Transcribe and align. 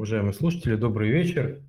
Уважаемые 0.00 0.32
слушатели, 0.32 0.76
добрый 0.76 1.10
вечер. 1.10 1.60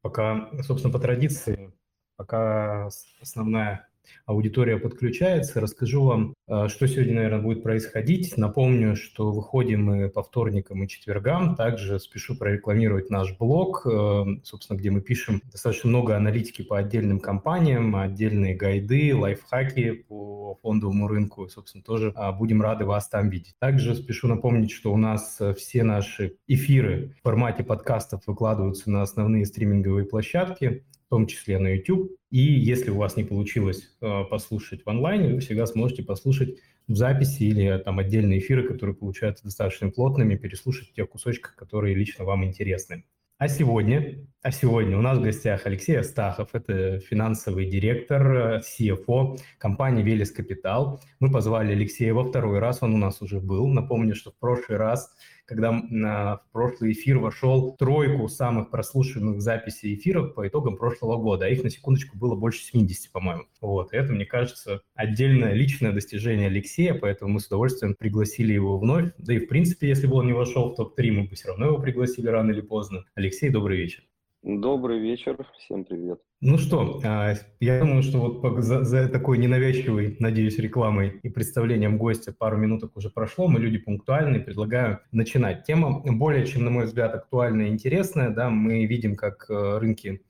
Пока, 0.00 0.50
собственно, 0.62 0.92
по 0.92 0.98
традиции, 0.98 1.72
пока 2.16 2.88
основная 3.20 3.88
аудитория 4.26 4.78
подключается. 4.78 5.60
Расскажу 5.60 6.04
вам, 6.04 6.34
э, 6.48 6.68
что 6.68 6.86
сегодня, 6.86 7.14
наверное, 7.14 7.40
будет 7.40 7.62
происходить. 7.62 8.36
Напомню, 8.36 8.96
что 8.96 9.32
выходим 9.32 9.84
мы 9.84 10.08
по 10.08 10.22
вторникам 10.22 10.82
и 10.82 10.88
четвергам. 10.88 11.56
Также 11.56 11.98
спешу 11.98 12.36
прорекламировать 12.36 13.10
наш 13.10 13.36
блог, 13.36 13.86
э, 13.86 14.24
собственно, 14.44 14.78
где 14.78 14.90
мы 14.90 15.00
пишем 15.00 15.42
достаточно 15.50 15.90
много 15.90 16.16
аналитики 16.16 16.62
по 16.62 16.78
отдельным 16.78 17.20
компаниям, 17.20 17.96
отдельные 17.96 18.54
гайды, 18.54 19.14
лайфхаки 19.14 20.04
по 20.08 20.58
фондовому 20.62 21.08
рынку. 21.08 21.48
Собственно, 21.48 21.82
тоже 21.82 22.12
а, 22.14 22.32
будем 22.32 22.62
рады 22.62 22.84
вас 22.84 23.08
там 23.08 23.28
видеть. 23.28 23.54
Также 23.58 23.94
спешу 23.94 24.28
напомнить, 24.28 24.70
что 24.70 24.92
у 24.92 24.96
нас 24.96 25.36
э, 25.40 25.54
все 25.54 25.82
наши 25.82 26.36
эфиры 26.46 27.14
в 27.18 27.22
формате 27.22 27.64
подкастов 27.64 28.22
выкладываются 28.26 28.90
на 28.90 29.02
основные 29.02 29.46
стриминговые 29.46 30.06
площадки 30.06 30.84
том 31.12 31.26
числе 31.26 31.58
на 31.58 31.68
YouTube. 31.68 32.16
И 32.30 32.38
если 32.40 32.90
у 32.90 32.96
вас 32.96 33.16
не 33.18 33.24
получилось 33.24 33.94
э, 34.00 34.24
послушать 34.30 34.82
в 34.82 34.88
онлайне, 34.88 35.34
вы 35.34 35.40
всегда 35.40 35.66
сможете 35.66 36.02
послушать 36.02 36.56
в 36.88 36.94
записи 36.94 37.42
или 37.42 37.76
там 37.84 37.98
отдельные 37.98 38.38
эфиры, 38.38 38.66
которые 38.66 38.96
получаются 38.96 39.44
достаточно 39.44 39.90
плотными, 39.90 40.36
переслушать 40.36 40.88
в 40.88 40.94
тех 40.94 41.10
кусочках, 41.10 41.54
которые 41.54 41.94
лично 41.94 42.24
вам 42.24 42.46
интересны. 42.46 43.04
А 43.36 43.48
сегодня, 43.48 44.26
а 44.40 44.50
сегодня 44.52 44.96
у 44.96 45.02
нас 45.02 45.18
в 45.18 45.22
гостях 45.22 45.66
Алексей 45.66 45.98
Астахов, 45.98 46.54
это 46.54 47.00
финансовый 47.00 47.66
директор, 47.66 48.62
CFO 48.62 49.38
компании 49.58 50.02
«Велес 50.02 50.30
Капитал». 50.30 51.02
Мы 51.20 51.30
позвали 51.30 51.72
Алексея 51.72 52.14
во 52.14 52.24
второй 52.24 52.58
раз, 52.58 52.82
он 52.82 52.94
у 52.94 52.98
нас 52.98 53.20
уже 53.20 53.38
был. 53.38 53.66
Напомню, 53.68 54.14
что 54.14 54.30
в 54.30 54.38
прошлый 54.38 54.78
раз 54.78 55.14
когда 55.52 55.70
на, 55.90 56.40
прошлый 56.52 56.92
эфир 56.92 57.18
вошел 57.18 57.76
тройку 57.76 58.28
самых 58.28 58.70
прослушиваемых 58.70 59.42
записей 59.42 59.94
эфиров 59.94 60.34
по 60.34 60.48
итогам 60.48 60.76
прошлого 60.76 61.18
года, 61.18 61.44
а 61.44 61.48
их 61.48 61.62
на 61.62 61.68
секундочку 61.68 62.16
было 62.16 62.34
больше 62.34 62.62
70, 62.64 63.12
по-моему. 63.12 63.44
Вот, 63.60 63.92
и 63.92 63.96
это, 63.96 64.12
мне 64.12 64.24
кажется, 64.24 64.80
отдельное 64.94 65.52
личное 65.52 65.92
достижение 65.92 66.46
Алексея, 66.46 66.94
поэтому 66.94 67.34
мы 67.34 67.40
с 67.40 67.46
удовольствием 67.48 67.94
пригласили 67.94 68.54
его 68.54 68.78
вновь. 68.78 69.12
Да 69.18 69.34
и, 69.34 69.40
в 69.40 69.48
принципе, 69.48 69.88
если 69.88 70.06
бы 70.06 70.16
он 70.16 70.26
не 70.26 70.32
вошел 70.32 70.70
в 70.70 70.76
топ-3, 70.76 71.10
мы 71.10 71.24
бы 71.24 71.34
все 71.34 71.48
равно 71.48 71.66
его 71.66 71.78
пригласили 71.78 72.28
рано 72.28 72.50
или 72.50 72.62
поздно. 72.62 73.04
Алексей, 73.14 73.50
добрый 73.50 73.76
вечер. 73.76 74.04
Добрый 74.42 75.00
вечер, 75.00 75.46
всем 75.58 75.84
привет. 75.84 76.20
Ну 76.44 76.58
что, 76.58 77.00
а, 77.04 77.34
я 77.60 77.78
думаю, 77.78 78.02
что 78.02 78.18
вот 78.18 78.64
за, 78.64 79.08
такой 79.08 79.38
ненавязчивой, 79.38 80.16
надеюсь, 80.18 80.58
рекламой 80.58 81.20
и 81.22 81.28
представлением 81.28 81.98
гостя 81.98 82.34
пару 82.36 82.56
минуток 82.56 82.96
уже 82.96 83.10
прошло, 83.10 83.46
мы 83.46 83.60
люди 83.60 83.78
пунктуальные, 83.78 84.40
предлагаю 84.40 84.98
начинать. 85.12 85.62
Тема 85.62 86.00
более 86.00 86.44
чем, 86.44 86.64
на 86.64 86.70
мой 86.70 86.86
взгляд, 86.86 87.14
актуальная 87.14 87.68
и 87.68 87.70
интересная, 87.70 88.30
да, 88.30 88.50
мы 88.50 88.86
видим, 88.86 89.14
как 89.14 89.46
э, 89.50 89.78
рынки 89.78 90.20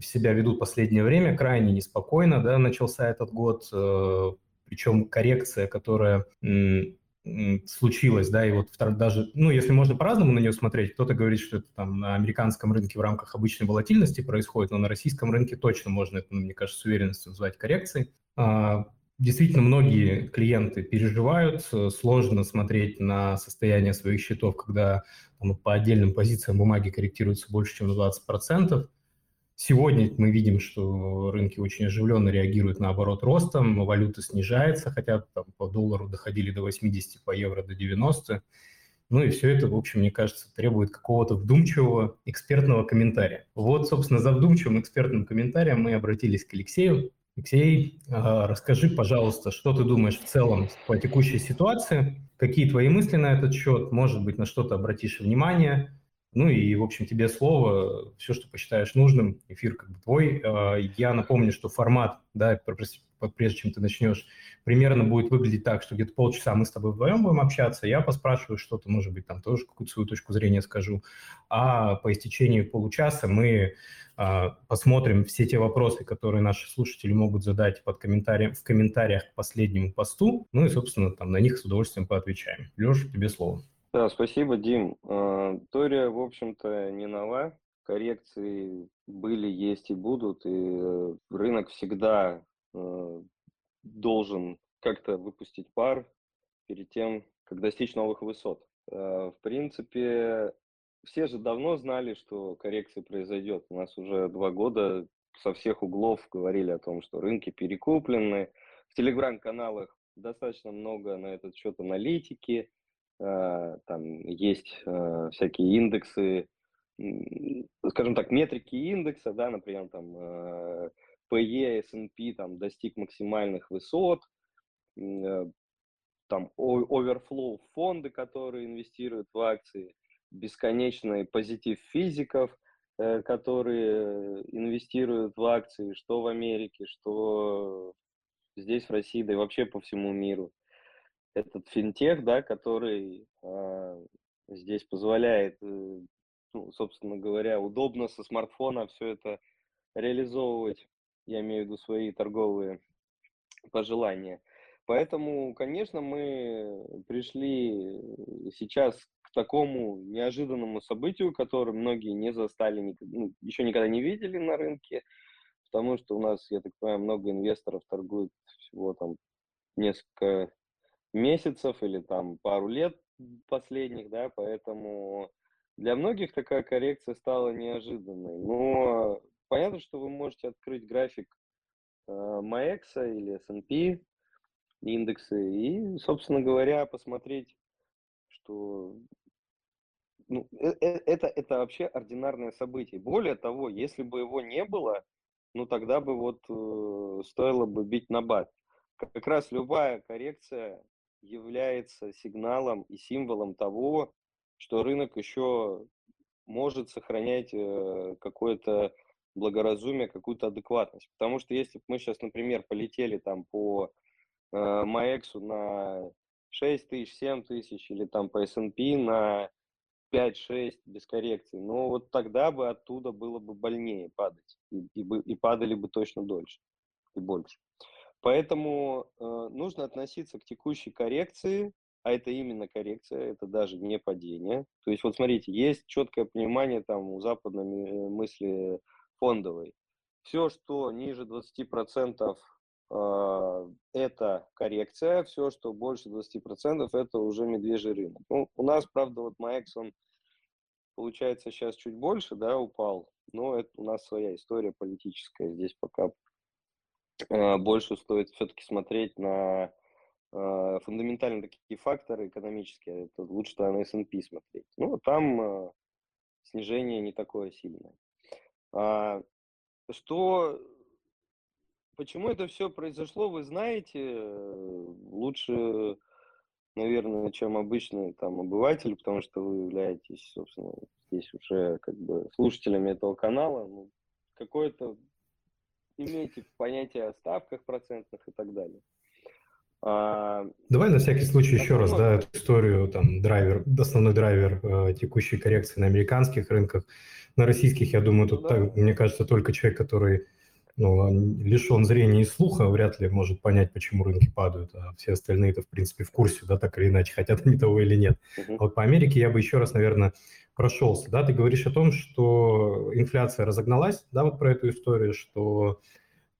себя 0.00 0.32
ведут 0.32 0.58
последнее 0.58 1.04
время, 1.04 1.36
крайне 1.36 1.72
неспокойно, 1.72 2.42
да, 2.42 2.58
начался 2.58 3.08
этот 3.08 3.30
год, 3.30 3.62
э, 3.72 4.32
причем 4.64 5.04
коррекция, 5.04 5.68
которая 5.68 6.26
случилось, 7.66 8.30
да, 8.30 8.46
и 8.46 8.52
вот 8.52 8.68
даже, 8.78 9.30
ну, 9.34 9.50
если 9.50 9.72
можно 9.72 9.94
по-разному 9.96 10.32
на 10.32 10.38
нее 10.38 10.52
смотреть, 10.52 10.94
кто-то 10.94 11.14
говорит, 11.14 11.40
что 11.40 11.58
это 11.58 11.66
там 11.74 12.00
на 12.00 12.14
американском 12.14 12.72
рынке 12.72 12.98
в 12.98 13.02
рамках 13.02 13.34
обычной 13.34 13.66
волатильности 13.66 14.20
происходит, 14.20 14.70
но 14.70 14.78
на 14.78 14.88
российском 14.88 15.30
рынке 15.30 15.56
точно 15.56 15.90
можно 15.90 16.18
это, 16.18 16.28
ну, 16.30 16.40
мне 16.40 16.54
кажется, 16.54 16.80
с 16.80 16.84
уверенностью 16.84 17.30
назвать 17.30 17.58
коррекцией. 17.58 18.12
А, 18.36 18.86
действительно, 19.18 19.62
многие 19.62 20.28
клиенты 20.28 20.82
переживают, 20.82 21.62
сложно 21.94 22.44
смотреть 22.44 23.00
на 23.00 23.36
состояние 23.36 23.94
своих 23.94 24.20
счетов, 24.20 24.56
когда 24.56 25.02
там, 25.38 25.56
по 25.56 25.74
отдельным 25.74 26.14
позициям 26.14 26.58
бумаги 26.58 26.90
корректируются 26.90 27.46
больше, 27.50 27.76
чем 27.76 27.88
на 27.88 27.94
20%. 27.94 28.88
Сегодня 29.60 30.12
мы 30.18 30.30
видим, 30.30 30.60
что 30.60 31.32
рынки 31.32 31.58
очень 31.58 31.86
оживленно 31.86 32.28
реагируют 32.28 32.78
на 32.78 32.90
оборот 32.90 33.24
ростом, 33.24 33.84
валюта 33.84 34.22
снижается, 34.22 34.92
хотя 34.92 35.24
там, 35.34 35.46
по 35.56 35.66
доллару 35.66 36.08
доходили 36.08 36.52
до 36.52 36.62
80, 36.62 37.24
по 37.24 37.32
евро 37.32 37.64
до 37.64 37.74
90. 37.74 38.44
Ну 39.10 39.20
и 39.20 39.30
все 39.30 39.50
это, 39.50 39.66
в 39.66 39.74
общем, 39.74 39.98
мне 39.98 40.12
кажется, 40.12 40.54
требует 40.54 40.92
какого-то 40.92 41.34
вдумчивого 41.34 42.18
экспертного 42.24 42.84
комментария. 42.84 43.46
Вот, 43.56 43.88
собственно, 43.88 44.20
за 44.20 44.30
вдумчивым 44.30 44.78
экспертным 44.78 45.26
комментарием 45.26 45.82
мы 45.82 45.94
обратились 45.94 46.44
к 46.44 46.54
Алексею. 46.54 47.10
Алексей, 47.36 48.00
а, 48.08 48.46
расскажи, 48.46 48.88
пожалуйста, 48.88 49.50
что 49.50 49.72
ты 49.72 49.82
думаешь 49.82 50.20
в 50.20 50.24
целом 50.24 50.68
по 50.86 50.96
текущей 50.96 51.40
ситуации, 51.40 52.22
какие 52.36 52.70
твои 52.70 52.88
мысли 52.88 53.16
на 53.16 53.32
этот 53.32 53.54
счет, 53.54 53.90
может 53.90 54.22
быть, 54.22 54.38
на 54.38 54.46
что-то 54.46 54.76
обратишь 54.76 55.18
внимание, 55.18 55.97
ну 56.32 56.48
и, 56.48 56.74
в 56.74 56.82
общем, 56.82 57.06
тебе 57.06 57.28
слово, 57.28 58.12
все, 58.18 58.34
что 58.34 58.48
посчитаешь 58.48 58.94
нужным, 58.94 59.40
эфир 59.48 59.74
как 59.74 59.90
бы 59.90 59.98
твой. 60.00 60.42
А, 60.44 60.76
я 60.76 61.14
напомню, 61.14 61.52
что 61.52 61.68
формат, 61.68 62.18
да, 62.34 62.60
прежде 63.36 63.58
чем 63.58 63.72
ты 63.72 63.80
начнешь, 63.80 64.26
примерно 64.64 65.04
будет 65.04 65.30
выглядеть 65.30 65.64
так, 65.64 65.82
что 65.82 65.94
где-то 65.94 66.12
полчаса 66.12 66.54
мы 66.54 66.66
с 66.66 66.70
тобой 66.70 66.92
вдвоем 66.92 67.22
будем 67.22 67.40
общаться, 67.40 67.86
я 67.86 68.00
поспрашиваю 68.00 68.58
что-то, 68.58 68.90
может 68.90 69.12
быть, 69.12 69.26
там 69.26 69.42
тоже 69.42 69.64
какую-то 69.66 69.92
свою 69.92 70.06
точку 70.06 70.32
зрения 70.32 70.62
скажу, 70.62 71.02
а 71.48 71.96
по 71.96 72.12
истечению 72.12 72.70
получаса 72.70 73.26
мы 73.26 73.74
а, 74.16 74.58
посмотрим 74.68 75.24
все 75.24 75.46
те 75.46 75.58
вопросы, 75.58 76.04
которые 76.04 76.42
наши 76.42 76.68
слушатели 76.70 77.12
могут 77.12 77.42
задать 77.42 77.82
под 77.84 77.98
комментарием, 77.98 78.54
в 78.54 78.62
комментариях 78.62 79.30
к 79.30 79.34
последнему 79.34 79.92
посту, 79.92 80.46
ну 80.52 80.66
и, 80.66 80.68
собственно, 80.68 81.10
там 81.12 81.30
на 81.30 81.38
них 81.38 81.56
с 81.56 81.64
удовольствием 81.64 82.06
поотвечаем. 82.06 82.70
Леша, 82.76 83.08
тебе 83.08 83.28
слово. 83.28 83.62
Да, 83.98 84.08
спасибо, 84.10 84.56
Дим. 84.56 84.92
История, 85.02 86.08
в 86.08 86.20
общем-то, 86.20 86.92
не 86.92 87.08
нова. 87.08 87.58
Коррекции 87.82 88.88
были, 89.08 89.48
есть 89.48 89.90
и 89.90 89.94
будут, 89.96 90.42
и 90.46 91.16
рынок 91.32 91.68
всегда 91.70 92.40
э, 92.74 93.22
должен 93.82 94.56
как-то 94.78 95.16
выпустить 95.16 95.66
пар 95.74 96.06
перед 96.68 96.88
тем, 96.90 97.24
как 97.42 97.60
достичь 97.60 97.96
новых 97.96 98.22
высот. 98.22 98.64
Э, 98.92 99.32
в 99.36 99.42
принципе, 99.42 100.52
все 101.04 101.26
же 101.26 101.38
давно 101.38 101.76
знали, 101.76 102.14
что 102.14 102.54
коррекция 102.54 103.02
произойдет. 103.02 103.64
У 103.68 103.78
нас 103.78 103.98
уже 103.98 104.28
два 104.28 104.52
года 104.52 105.08
со 105.42 105.54
всех 105.54 105.82
углов 105.82 106.20
говорили 106.30 106.70
о 106.70 106.78
том, 106.78 107.02
что 107.02 107.20
рынки 107.20 107.50
перекуплены. 107.50 108.48
В 108.90 108.94
телеграм-каналах 108.94 109.92
достаточно 110.14 110.70
много 110.70 111.16
на 111.16 111.34
этот 111.34 111.56
счет 111.56 111.80
аналитики. 111.80 112.70
Э, 113.20 113.78
там 113.86 114.20
есть 114.20 114.82
э, 114.86 115.30
всякие 115.32 115.76
индексы, 115.76 116.48
скажем 117.88 118.14
так, 118.14 118.30
метрики 118.30 118.74
индекса, 118.74 119.32
да, 119.32 119.50
например, 119.50 119.88
там 119.88 120.16
э, 120.16 120.90
PE, 121.32 121.80
S&P 121.80 122.34
там 122.34 122.58
достиг 122.58 122.96
максимальных 122.96 123.70
высот, 123.70 124.22
там 124.96 126.50
оверфлоу 126.56 127.60
фонды, 127.74 128.10
которые 128.10 128.66
инвестируют 128.66 129.28
в 129.32 129.38
акции, 129.38 129.94
бесконечный 130.30 131.24
позитив 131.24 131.78
физиков, 131.92 132.54
которые 132.96 134.42
инвестируют 134.50 135.36
в 135.36 135.44
акции, 135.44 135.92
что 135.92 136.20
в 136.22 136.26
Америке, 136.26 136.84
что 136.86 137.94
здесь, 138.56 138.86
в 138.86 138.90
России, 138.90 139.22
да 139.22 139.34
и 139.34 139.36
вообще 139.36 139.66
по 139.66 139.80
всему 139.80 140.12
миру 140.12 140.50
этот 141.38 141.68
финтех, 141.68 142.24
да, 142.24 142.42
который 142.42 143.26
э, 143.42 144.06
здесь 144.48 144.84
позволяет, 144.84 145.56
э, 145.62 146.00
ну, 146.54 146.72
собственно 146.72 147.16
говоря, 147.16 147.60
удобно 147.60 148.08
со 148.08 148.22
смартфона 148.22 148.86
все 148.88 149.12
это 149.12 149.38
реализовывать, 149.94 150.88
я 151.26 151.40
имею 151.40 151.62
в 151.62 151.66
виду 151.66 151.78
свои 151.78 152.12
торговые 152.12 152.80
пожелания. 153.70 154.40
Поэтому, 154.86 155.54
конечно, 155.54 156.00
мы 156.00 157.04
пришли 157.06 158.00
сейчас 158.52 158.96
к 159.20 159.32
такому 159.32 159.98
неожиданному 159.98 160.80
событию, 160.80 161.32
которое 161.32 161.72
многие 161.72 162.12
не 162.12 162.32
застали, 162.32 162.96
ну, 163.00 163.32
еще 163.42 163.64
никогда 163.64 163.86
не 163.86 164.02
видели 164.02 164.38
на 164.38 164.56
рынке, 164.56 165.02
потому 165.64 165.98
что 165.98 166.16
у 166.16 166.20
нас, 166.20 166.50
я 166.50 166.60
так 166.60 166.72
понимаю, 166.80 167.00
много 167.00 167.30
инвесторов 167.30 167.82
торгуют 167.88 168.32
всего 168.46 168.94
там 168.94 169.16
несколько 169.76 170.50
месяцев 171.12 171.82
или 171.82 172.00
там 172.00 172.38
пару 172.38 172.68
лет 172.68 172.98
последних, 173.48 174.10
да, 174.10 174.28
поэтому 174.28 175.30
для 175.76 175.96
многих 175.96 176.32
такая 176.32 176.62
коррекция 176.62 177.14
стала 177.14 177.50
неожиданной. 177.50 178.38
Но 178.38 179.20
понятно, 179.48 179.80
что 179.80 180.00
вы 180.00 180.08
можете 180.08 180.48
открыть 180.48 180.86
график 180.86 181.34
MAEX 182.08 182.80
или 182.96 183.36
S&P 183.36 184.00
индексы 184.82 185.52
и, 185.52 185.98
собственно 185.98 186.40
говоря, 186.40 186.86
посмотреть, 186.86 187.56
что 188.28 188.96
ну, 190.28 190.46
э, 190.60 190.74
э, 190.80 191.00
это, 191.06 191.26
это 191.26 191.58
вообще 191.58 191.86
ординарное 191.86 192.52
событие. 192.52 193.00
Более 193.00 193.34
того, 193.34 193.68
если 193.68 194.02
бы 194.02 194.20
его 194.20 194.40
не 194.40 194.64
было, 194.64 195.04
ну 195.54 195.66
тогда 195.66 196.00
бы 196.00 196.16
вот 196.16 196.44
э, 196.48 197.22
стоило 197.24 197.66
бы 197.66 197.84
бить 197.84 198.10
на 198.10 198.22
бат. 198.22 198.50
Как 198.96 199.26
раз 199.26 199.50
любая 199.52 200.02
коррекция 200.06 200.82
является 201.22 202.12
сигналом 202.12 202.82
и 202.82 202.96
символом 202.96 203.54
того, 203.54 204.14
что 204.56 204.82
рынок 204.82 205.16
еще 205.16 205.86
может 206.46 206.90
сохранять 206.90 207.50
э, 207.52 208.16
какое-то 208.20 208.94
благоразумие, 209.34 210.08
какую-то 210.08 210.48
адекватность. 210.48 211.08
Потому 211.18 211.38
что 211.38 211.54
если 211.54 211.78
бы 211.78 211.84
мы 211.88 211.98
сейчас, 211.98 212.20
например, 212.20 212.64
полетели 212.68 213.18
там 213.18 213.44
по 213.44 213.90
э, 214.52 214.56
MAEX 214.56 215.38
на 215.38 216.10
6 216.50 216.88
тысяч, 216.88 217.14
7 217.16 217.42
тысяч 217.44 217.90
или 217.90 218.04
там 218.06 218.28
по 218.28 218.42
S&P 218.42 218.96
на 218.96 219.50
5-6 220.12 220.72
без 220.86 221.06
коррекции, 221.06 221.58
ну 221.58 221.88
вот 221.88 222.10
тогда 222.10 222.50
бы 222.50 222.68
оттуда 222.68 223.12
было 223.12 223.38
бы 223.38 223.54
больнее 223.54 224.10
падать. 224.16 224.58
И, 224.70 224.86
и, 224.94 225.02
и 225.02 225.34
падали 225.34 225.74
бы 225.74 225.88
точно 225.88 226.22
дольше 226.22 226.60
и 227.14 227.20
больше. 227.20 227.58
Поэтому 228.20 229.06
э, 229.18 229.48
нужно 229.50 229.84
относиться 229.84 230.38
к 230.38 230.44
текущей 230.44 230.90
коррекции, 230.90 231.72
а 232.02 232.12
это 232.12 232.30
именно 232.30 232.68
коррекция, 232.68 233.32
это 233.32 233.46
даже 233.46 233.76
не 233.78 233.98
падение. 233.98 234.66
То 234.84 234.90
есть 234.90 235.04
вот 235.04 235.16
смотрите, 235.16 235.52
есть 235.52 235.86
четкое 235.86 236.24
понимание 236.24 236.82
там 236.82 237.08
у 237.10 237.20
западной 237.20 237.88
э, 237.88 238.08
мысли 238.08 238.80
фондовой. 239.18 239.74
Все, 240.22 240.48
что 240.48 240.90
ниже 240.90 241.24
20%, 241.24 242.36
э, 242.90 243.70
это 243.92 244.48
коррекция, 244.54 245.22
все, 245.24 245.50
что 245.50 245.72
больше 245.72 246.08
20%, 246.08 246.88
это 246.92 247.18
уже 247.18 247.46
медвежий 247.46 247.92
рынок. 247.92 248.22
Ну, 248.28 248.48
у 248.56 248.62
нас, 248.62 248.84
правда, 248.86 249.22
вот 249.22 249.34
Маэкс, 249.38 249.76
он 249.76 249.92
получается 250.96 251.50
сейчас 251.50 251.76
чуть 251.76 251.94
больше, 251.94 252.34
да, 252.34 252.58
упал, 252.58 253.08
но 253.32 253.56
это 253.56 253.70
у 253.76 253.84
нас 253.84 254.06
своя 254.06 254.34
история 254.34 254.72
политическая. 254.76 255.52
Здесь 255.52 255.74
пока 255.78 256.10
больше 257.28 257.96
стоит 257.96 258.30
все-таки 258.30 258.64
смотреть 258.64 259.18
на 259.18 259.72
э, 260.32 260.78
фундаментальные 260.84 261.42
такие 261.42 261.78
факторы 261.78 262.28
экономические. 262.28 263.06
Это 263.06 263.22
лучше 263.22 263.54
на 263.58 263.80
S&P 263.80 264.22
смотреть. 264.22 264.66
Ну, 264.76 264.98
там 264.98 265.40
э, 265.40 265.70
снижение 266.44 267.00
не 267.00 267.12
такое 267.12 267.50
сильное. 267.50 267.92
А, 268.72 269.22
что, 269.90 270.60
почему 271.96 272.28
это 272.28 272.46
все 272.46 272.70
произошло, 272.70 273.28
вы 273.30 273.44
знаете, 273.44 274.20
лучше, 275.10 275.96
наверное, 276.76 277.30
чем 277.30 277.56
обычный 277.56 278.12
там 278.14 278.40
обыватель, 278.40 278.96
потому 278.96 279.22
что 279.22 279.42
вы 279.42 279.64
являетесь, 279.64 280.30
собственно, 280.32 280.72
здесь 281.10 281.32
уже 281.34 281.78
как 281.78 281.96
бы 281.96 282.28
слушателями 282.34 282.90
этого 282.90 283.14
канала. 283.14 283.66
Ну, 283.66 283.90
какое-то 284.34 284.96
имеете 285.98 286.44
понятие 286.56 287.08
о 287.08 287.12
ставках 287.12 287.64
процентных 287.64 288.20
и 288.26 288.30
так 288.30 288.52
далее. 288.52 288.80
А, 289.82 290.46
Давай 290.68 290.90
на 290.90 290.98
всякий 290.98 291.24
случай 291.24 291.54
еще 291.54 291.76
раз, 291.76 291.92
да, 291.92 292.14
эту 292.14 292.26
историю, 292.32 292.88
там, 292.88 293.22
драйвер, 293.22 293.64
основной 293.78 294.12
драйвер 294.12 294.60
э, 294.62 294.94
текущей 294.94 295.36
коррекции 295.36 295.80
на 295.80 295.86
американских 295.86 296.50
рынках, 296.50 296.84
на 297.36 297.46
российских, 297.46 297.92
я 297.92 298.00
думаю, 298.00 298.28
тут, 298.28 298.42
ну, 298.42 298.48
да. 298.48 298.54
так, 298.56 298.76
мне 298.76 298.94
кажется, 298.94 299.24
только 299.24 299.52
человек, 299.52 299.78
который 299.78 300.26
ну, 300.78 301.10
лишен 301.38 301.84
зрения 301.84 302.22
и 302.22 302.24
слуха, 302.24 302.68
вряд 302.68 302.98
ли 303.00 303.08
может 303.08 303.42
понять, 303.42 303.72
почему 303.72 304.04
рынки 304.04 304.30
падают, 304.30 304.74
а 304.74 304.94
все 304.96 305.12
остальные-то, 305.12 305.62
в 305.62 305.68
принципе, 305.68 306.04
в 306.04 306.10
курсе, 306.10 306.40
да, 306.46 306.56
так 306.56 306.78
или 306.78 306.88
иначе, 306.88 307.12
хотят 307.12 307.46
они 307.46 307.58
того 307.58 307.80
или 307.80 307.96
нет. 307.96 308.18
Uh-huh. 308.38 308.56
А 308.56 308.62
вот 308.62 308.74
по 308.74 308.82
Америке 308.82 309.20
я 309.20 309.28
бы 309.28 309.38
еще 309.38 309.58
раз, 309.58 309.74
наверное, 309.74 310.14
прошелся, 310.54 311.10
да, 311.10 311.22
ты 311.22 311.32
говоришь 311.32 311.66
о 311.66 311.70
том, 311.70 311.92
что 311.92 312.90
инфляция 312.94 313.44
разогналась, 313.44 314.06
да, 314.12 314.24
вот 314.24 314.38
про 314.38 314.52
эту 314.52 314.70
историю, 314.70 315.12
что 315.12 315.80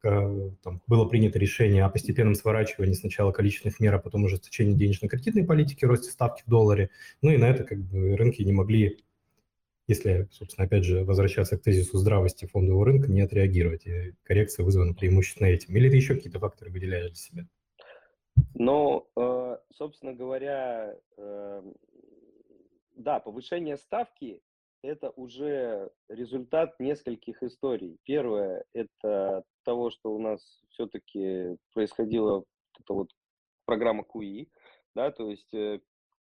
Э, 0.04 0.50
там, 0.62 0.80
было 0.86 1.06
принято 1.06 1.38
решение 1.38 1.84
о 1.84 1.88
постепенном 1.88 2.34
сворачивании 2.34 2.92
сначала 2.92 3.32
количественных 3.32 3.80
мер, 3.80 3.94
а 3.94 3.98
потом 3.98 4.24
уже 4.24 4.34
ужесточении 4.34 4.74
денежно-кредитной 4.74 5.44
политики, 5.44 5.84
росте 5.84 6.10
ставки 6.10 6.44
в 6.46 6.50
долларе. 6.50 6.90
Ну 7.20 7.30
и 7.30 7.36
на 7.36 7.46
это 7.46 7.64
как 7.64 7.78
бы 7.78 8.16
рынки 8.16 8.42
не 8.42 8.52
могли, 8.52 9.00
если, 9.88 10.28
собственно, 10.30 10.66
опять 10.66 10.84
же, 10.84 11.02
возвращаться 11.02 11.56
к 11.56 11.62
тезису 11.62 11.96
здравости 11.96 12.44
фондового 12.44 12.84
рынка, 12.84 13.10
не 13.10 13.22
отреагировать. 13.22 13.86
И 13.86 14.12
коррекция 14.22 14.64
вызвана 14.64 14.94
преимущественно 14.94 15.48
этим. 15.48 15.74
Или 15.74 15.88
ты 15.88 15.96
еще 15.96 16.14
какие-то 16.14 16.38
факторы 16.38 16.70
выделяешь 16.70 17.08
для 17.08 17.16
себя? 17.16 17.42
Ну, 18.54 19.08
э, 19.16 19.56
собственно 19.72 20.12
говоря, 20.12 20.94
э, 21.16 21.62
да, 22.96 23.18
повышение 23.18 23.78
ставки 23.78 24.42
это 24.82 25.10
уже 25.10 25.90
результат 26.08 26.78
нескольких 26.78 27.42
историй. 27.42 27.98
Первое– 28.04 28.64
это 28.74 29.42
того, 29.64 29.90
что 29.90 30.14
у 30.14 30.18
нас 30.18 30.62
все-таки 30.68 31.56
происходила 31.72 32.44
эта 32.78 32.92
вот 32.92 33.10
программа 33.64 34.04
КУИ, 34.04 34.50
да, 34.94 35.10
то 35.10 35.30
есть, 35.30 35.52
э, 35.54 35.80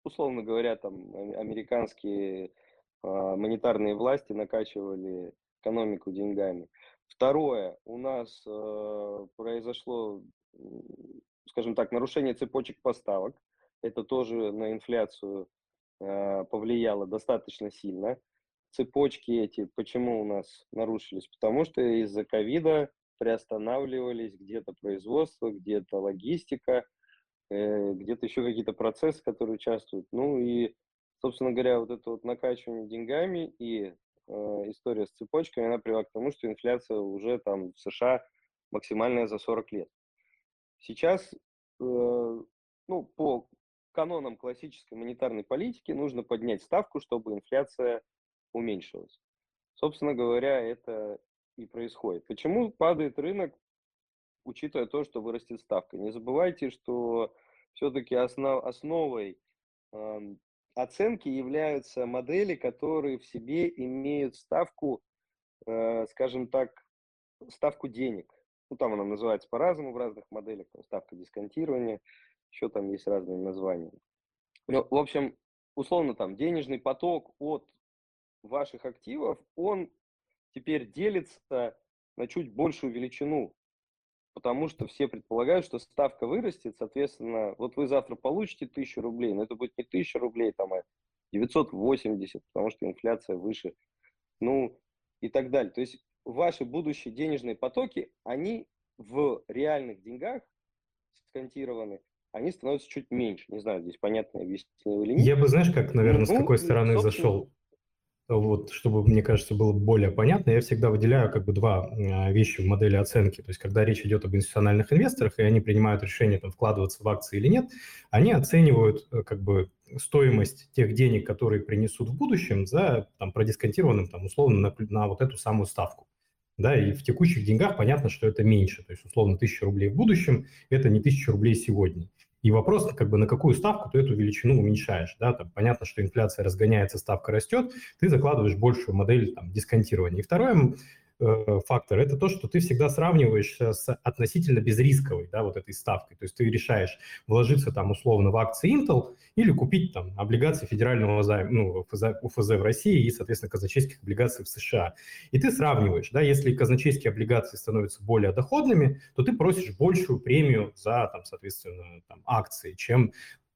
условно 0.05 0.43
говоря, 0.43 0.77
там 0.77 1.15
американские 1.37 2.47
э, 2.47 2.51
монетарные 3.07 3.95
власти 3.95 4.33
накачивали 4.33 5.33
экономику 5.61 6.13
деньгами. 6.13 6.69
Второе, 7.07 7.79
у 7.85 7.99
нас 7.99 8.43
э, 8.47 9.27
произошло, 9.37 10.23
скажем 11.49 11.75
так, 11.75 11.93
нарушение 11.93 12.35
цепочек 12.35 12.81
поставок. 12.83 13.37
Это 13.83 14.03
тоже 14.05 14.53
на 14.53 14.73
инфляцию 14.73 15.49
э, 16.01 16.45
повлияло 16.45 17.07
достаточно 17.07 17.71
сильно 17.71 18.19
цепочки 18.75 19.31
эти, 19.31 19.67
почему 19.77 20.21
у 20.21 20.25
нас 20.25 20.67
нарушились? 20.73 21.29
Потому 21.29 21.65
что 21.65 21.81
из-за 21.81 22.25
ковида 22.25 22.91
приостанавливались 23.19 24.35
где-то 24.35 24.75
производство, 24.81 25.51
где-то 25.51 26.01
логистика, 26.01 26.85
э, 27.51 27.93
где-то 27.93 28.27
еще 28.27 28.43
какие-то 28.43 28.73
процессы, 28.73 29.23
которые 29.23 29.55
участвуют. 29.55 30.07
Ну 30.13 30.39
и, 30.41 30.75
собственно 31.25 31.53
говоря, 31.53 31.81
вот 31.81 31.91
это 31.91 32.11
вот 32.11 32.23
накачивание 32.23 32.87
деньгами 32.87 33.47
и 33.59 33.95
э, 34.27 34.33
история 34.67 35.07
с 35.07 35.13
цепочками, 35.13 35.69
она 35.69 35.79
привела 35.79 36.05
к 36.05 36.13
тому, 36.13 36.31
что 36.31 36.47
инфляция 36.47 36.99
уже 36.99 37.39
там 37.39 37.73
в 37.73 37.81
США 37.81 38.23
максимальная 38.71 39.27
за 39.27 39.39
40 39.39 39.73
лет. 39.73 39.89
Сейчас, 40.81 41.33
э, 41.33 41.37
ну, 41.81 43.05
по 43.17 43.49
канонам 43.93 44.37
классической 44.37 44.99
монетарной 44.99 45.45
политики 45.45 45.93
нужно 45.93 46.23
поднять 46.23 46.63
ставку, 46.63 47.01
чтобы 47.01 47.33
инфляция 47.33 48.03
уменьшилась. 48.53 49.19
Собственно 49.77 50.13
говоря, 50.13 50.61
это 50.61 51.19
и 51.57 51.65
происходит. 51.65 52.27
Почему 52.27 52.71
падает 52.71 53.19
рынок, 53.19 53.59
учитывая 54.45 54.85
то, 54.85 55.05
что 55.05 55.23
вырастет 55.23 55.63
ставка? 55.63 55.97
Не 55.97 56.11
забывайте, 56.11 56.69
что 56.69 57.35
все-таки 57.73 58.15
основ, 58.15 58.63
основой 58.63 59.39
э, 59.95 60.35
оценки 60.75 61.29
являются 61.29 62.07
модели, 62.07 62.55
которые 62.55 63.19
в 63.19 63.27
себе 63.27 63.69
имеют 63.69 64.37
ставку, 64.37 65.03
э, 65.67 66.07
скажем 66.09 66.49
так, 66.49 66.85
ставку 67.49 67.89
денег. 67.89 68.33
Ну, 68.71 68.77
там 68.77 68.93
она 68.95 69.05
называется 69.05 69.49
по-разному 69.49 69.93
в 69.93 69.97
разных 69.97 70.25
моделях, 70.31 70.67
там, 70.73 70.83
ставка 70.83 71.17
дисконтирования, 71.17 72.01
еще 72.51 72.69
там 72.69 72.91
есть 72.91 73.07
разные 73.07 73.39
названия. 73.39 73.93
Ну, 74.67 74.87
в 74.91 74.97
общем, 74.97 75.37
условно 75.77 76.15
там 76.15 76.37
денежный 76.37 76.79
поток 76.79 77.35
от 77.39 77.69
ваших 78.43 78.85
активов, 78.85 79.39
он 79.55 79.91
теперь 80.55 80.91
делится 80.91 81.77
на 82.17 82.27
чуть 82.27 82.55
большую 82.55 82.93
величину, 82.93 83.55
потому 84.35 84.69
что 84.69 84.87
все 84.87 85.09
предполагают, 85.09 85.65
что 85.65 85.79
ставка 85.79 86.27
вырастет, 86.27 86.77
соответственно, 86.77 87.55
вот 87.57 87.77
вы 87.77 87.87
завтра 87.87 88.17
получите 88.17 88.67
1000 88.67 89.01
рублей, 89.01 89.33
но 89.33 89.45
это 89.45 89.55
будет 89.55 89.73
не 89.79 89.85
1000 89.85 90.19
рублей, 90.19 90.53
там, 90.53 90.75
а 90.75 90.83
980, 91.33 92.43
потому 92.53 92.71
что 92.71 92.87
инфляция 92.87 93.37
выше, 93.37 93.75
ну 94.41 94.79
и 95.21 95.29
так 95.29 95.51
далее. 95.51 95.73
То 95.73 95.81
есть 95.81 96.05
ваши 96.25 96.65
будущие 96.65 97.15
денежные 97.15 97.57
потоки, 97.57 98.11
они 98.25 98.67
в 98.99 99.43
реальных 99.49 100.03
деньгах 100.03 100.43
сконтированы, 101.29 102.01
они 102.33 102.51
становятся 102.51 102.89
чуть 102.89 103.11
меньше. 103.11 103.45
Не 103.49 103.61
знаю, 103.61 103.83
здесь 103.83 103.97
понятно 103.99 104.41
объяснил 104.41 105.03
или 105.03 105.15
нет. 105.15 105.27
Я 105.27 105.37
бы, 105.37 105.49
знаешь, 105.49 105.71
как, 105.73 105.95
наверное, 105.95 106.27
ну, 106.27 106.27
с 106.27 106.39
какой 106.39 106.59
стороны 106.59 106.99
зашел 106.99 107.51
вот, 108.29 108.71
чтобы, 108.73 109.07
мне 109.07 109.23
кажется, 109.23 109.55
было 109.55 109.73
более 109.73 110.11
понятно, 110.11 110.51
я 110.51 110.61
всегда 110.61 110.91
выделяю 110.91 111.31
как 111.31 111.45
бы 111.45 111.53
два 111.53 111.91
а, 111.91 112.33
вещи 112.33 112.63
в 112.63 112.67
модели 112.67 112.97
оценки. 112.97 113.43
То 113.43 113.51
есть, 113.51 113.61
когда 113.61 113.85
речь 113.85 114.01
идет 114.01 114.25
об 114.25 114.35
институциональных 114.35 114.93
инвесторах, 114.93 115.39
и 115.39 115.43
они 115.43 115.61
принимают 115.61 116.03
решение, 116.03 116.39
там, 116.39 116.51
вкладываться 116.51 117.03
в 117.03 117.09
акции 117.09 117.37
или 117.37 117.49
нет, 117.49 117.67
они 118.11 118.33
оценивают 118.33 119.07
э, 119.13 119.23
как 119.23 119.43
бы 119.43 119.71
стоимость 119.99 120.71
тех 120.73 120.95
денег, 120.95 121.27
которые 121.27 121.63
принесут 121.63 122.09
в 122.09 122.17
будущем, 122.17 122.67
за 122.67 123.09
там, 123.19 123.33
продисконтированным, 123.33 124.09
там, 124.09 124.25
условно, 124.25 124.59
на, 124.59 124.75
на 124.89 125.07
вот 125.07 125.21
эту 125.21 125.37
самую 125.37 125.67
ставку. 125.67 126.07
Да, 126.57 126.77
и 126.77 126.93
в 126.93 127.03
текущих 127.03 127.45
деньгах 127.45 127.77
понятно, 127.77 128.09
что 128.09 128.29
это 128.29 128.45
меньше. 128.45 128.85
То 128.85 128.93
есть, 128.93 129.05
условно, 129.05 129.35
1000 129.35 129.65
рублей 129.65 129.89
в 129.89 129.97
будущем– 129.97 130.47
это 130.71 130.89
не 130.89 131.01
1000 131.01 131.33
рублей 131.33 131.57
сегодня. 131.57 132.09
И 132.45 132.51
вопрос, 132.51 132.87
как 132.95 133.09
бы 133.09 133.17
на 133.17 133.27
какую 133.27 133.55
ставку 133.55 133.89
ты 133.89 134.01
эту 134.01 134.15
величину 134.15 134.61
уменьшаешь. 134.61 135.17
Да? 135.19 135.33
Там, 135.33 135.51
понятно, 135.51 135.87
что 135.87 136.03
инфляция 136.03 136.45
разгоняется, 136.45 136.99
ставка 136.99 137.33
растет, 137.33 137.73
ты 137.99 138.11
закладываешь 138.11 138.55
большую 138.55 138.95
модель 138.95 139.33
там, 139.35 139.51
дисконтирования. 139.51 140.21
И 140.21 140.23
второе, 140.23 140.75
фактор– 141.67 141.99
это 142.01 142.17
то, 142.17 142.29
что 142.29 142.49
ты 142.49 142.61
всегда 142.61 142.89
сравниваешься 142.89 143.73
с 143.73 143.93
относительно 144.03 144.61
безрисковой, 144.61 145.29
да, 145.31 145.43
вот 145.43 145.57
этой 145.57 145.73
ставкой. 145.73 146.17
То 146.17 146.25
есть 146.25 146.37
ты 146.37 146.45
решаешь 146.45 146.99
вложиться 147.27 147.73
там 147.73 147.91
условно 147.91 148.31
в 148.31 148.37
акции 148.37 148.75
Intel 148.75 149.17
или 149.37 149.53
купить 149.53 149.93
там 149.93 150.13
облигации 150.19 150.67
федерального 150.67 151.23
займа, 151.23 151.51
ну, 151.51 151.87
ФЗ, 151.91 152.05
УФЗ 152.23 152.49
в 152.51 152.63
России 152.63 153.05
и, 153.05 153.11
соответственно, 153.11 153.51
казначейских 153.51 154.03
облигаций 154.03 154.45
в 154.45 154.49
США. 154.49 154.95
И 155.31 155.39
ты 155.39 155.51
сравниваешь, 155.51 156.11
да, 156.11 156.21
если 156.21 156.55
казначейские 156.55 157.11
облигации 157.11 157.57
становятся 157.57 158.03
более 158.03 158.33
доходными, 158.33 159.01
то 159.15 159.23
ты 159.23 159.33
просишь 159.33 159.77
большую 159.77 160.21
премию 160.21 160.73
за, 160.77 161.09
там, 161.13 161.25
соответственно, 161.25 162.03
там, 162.09 162.23
акции, 162.27 162.75
чем 162.75 163.13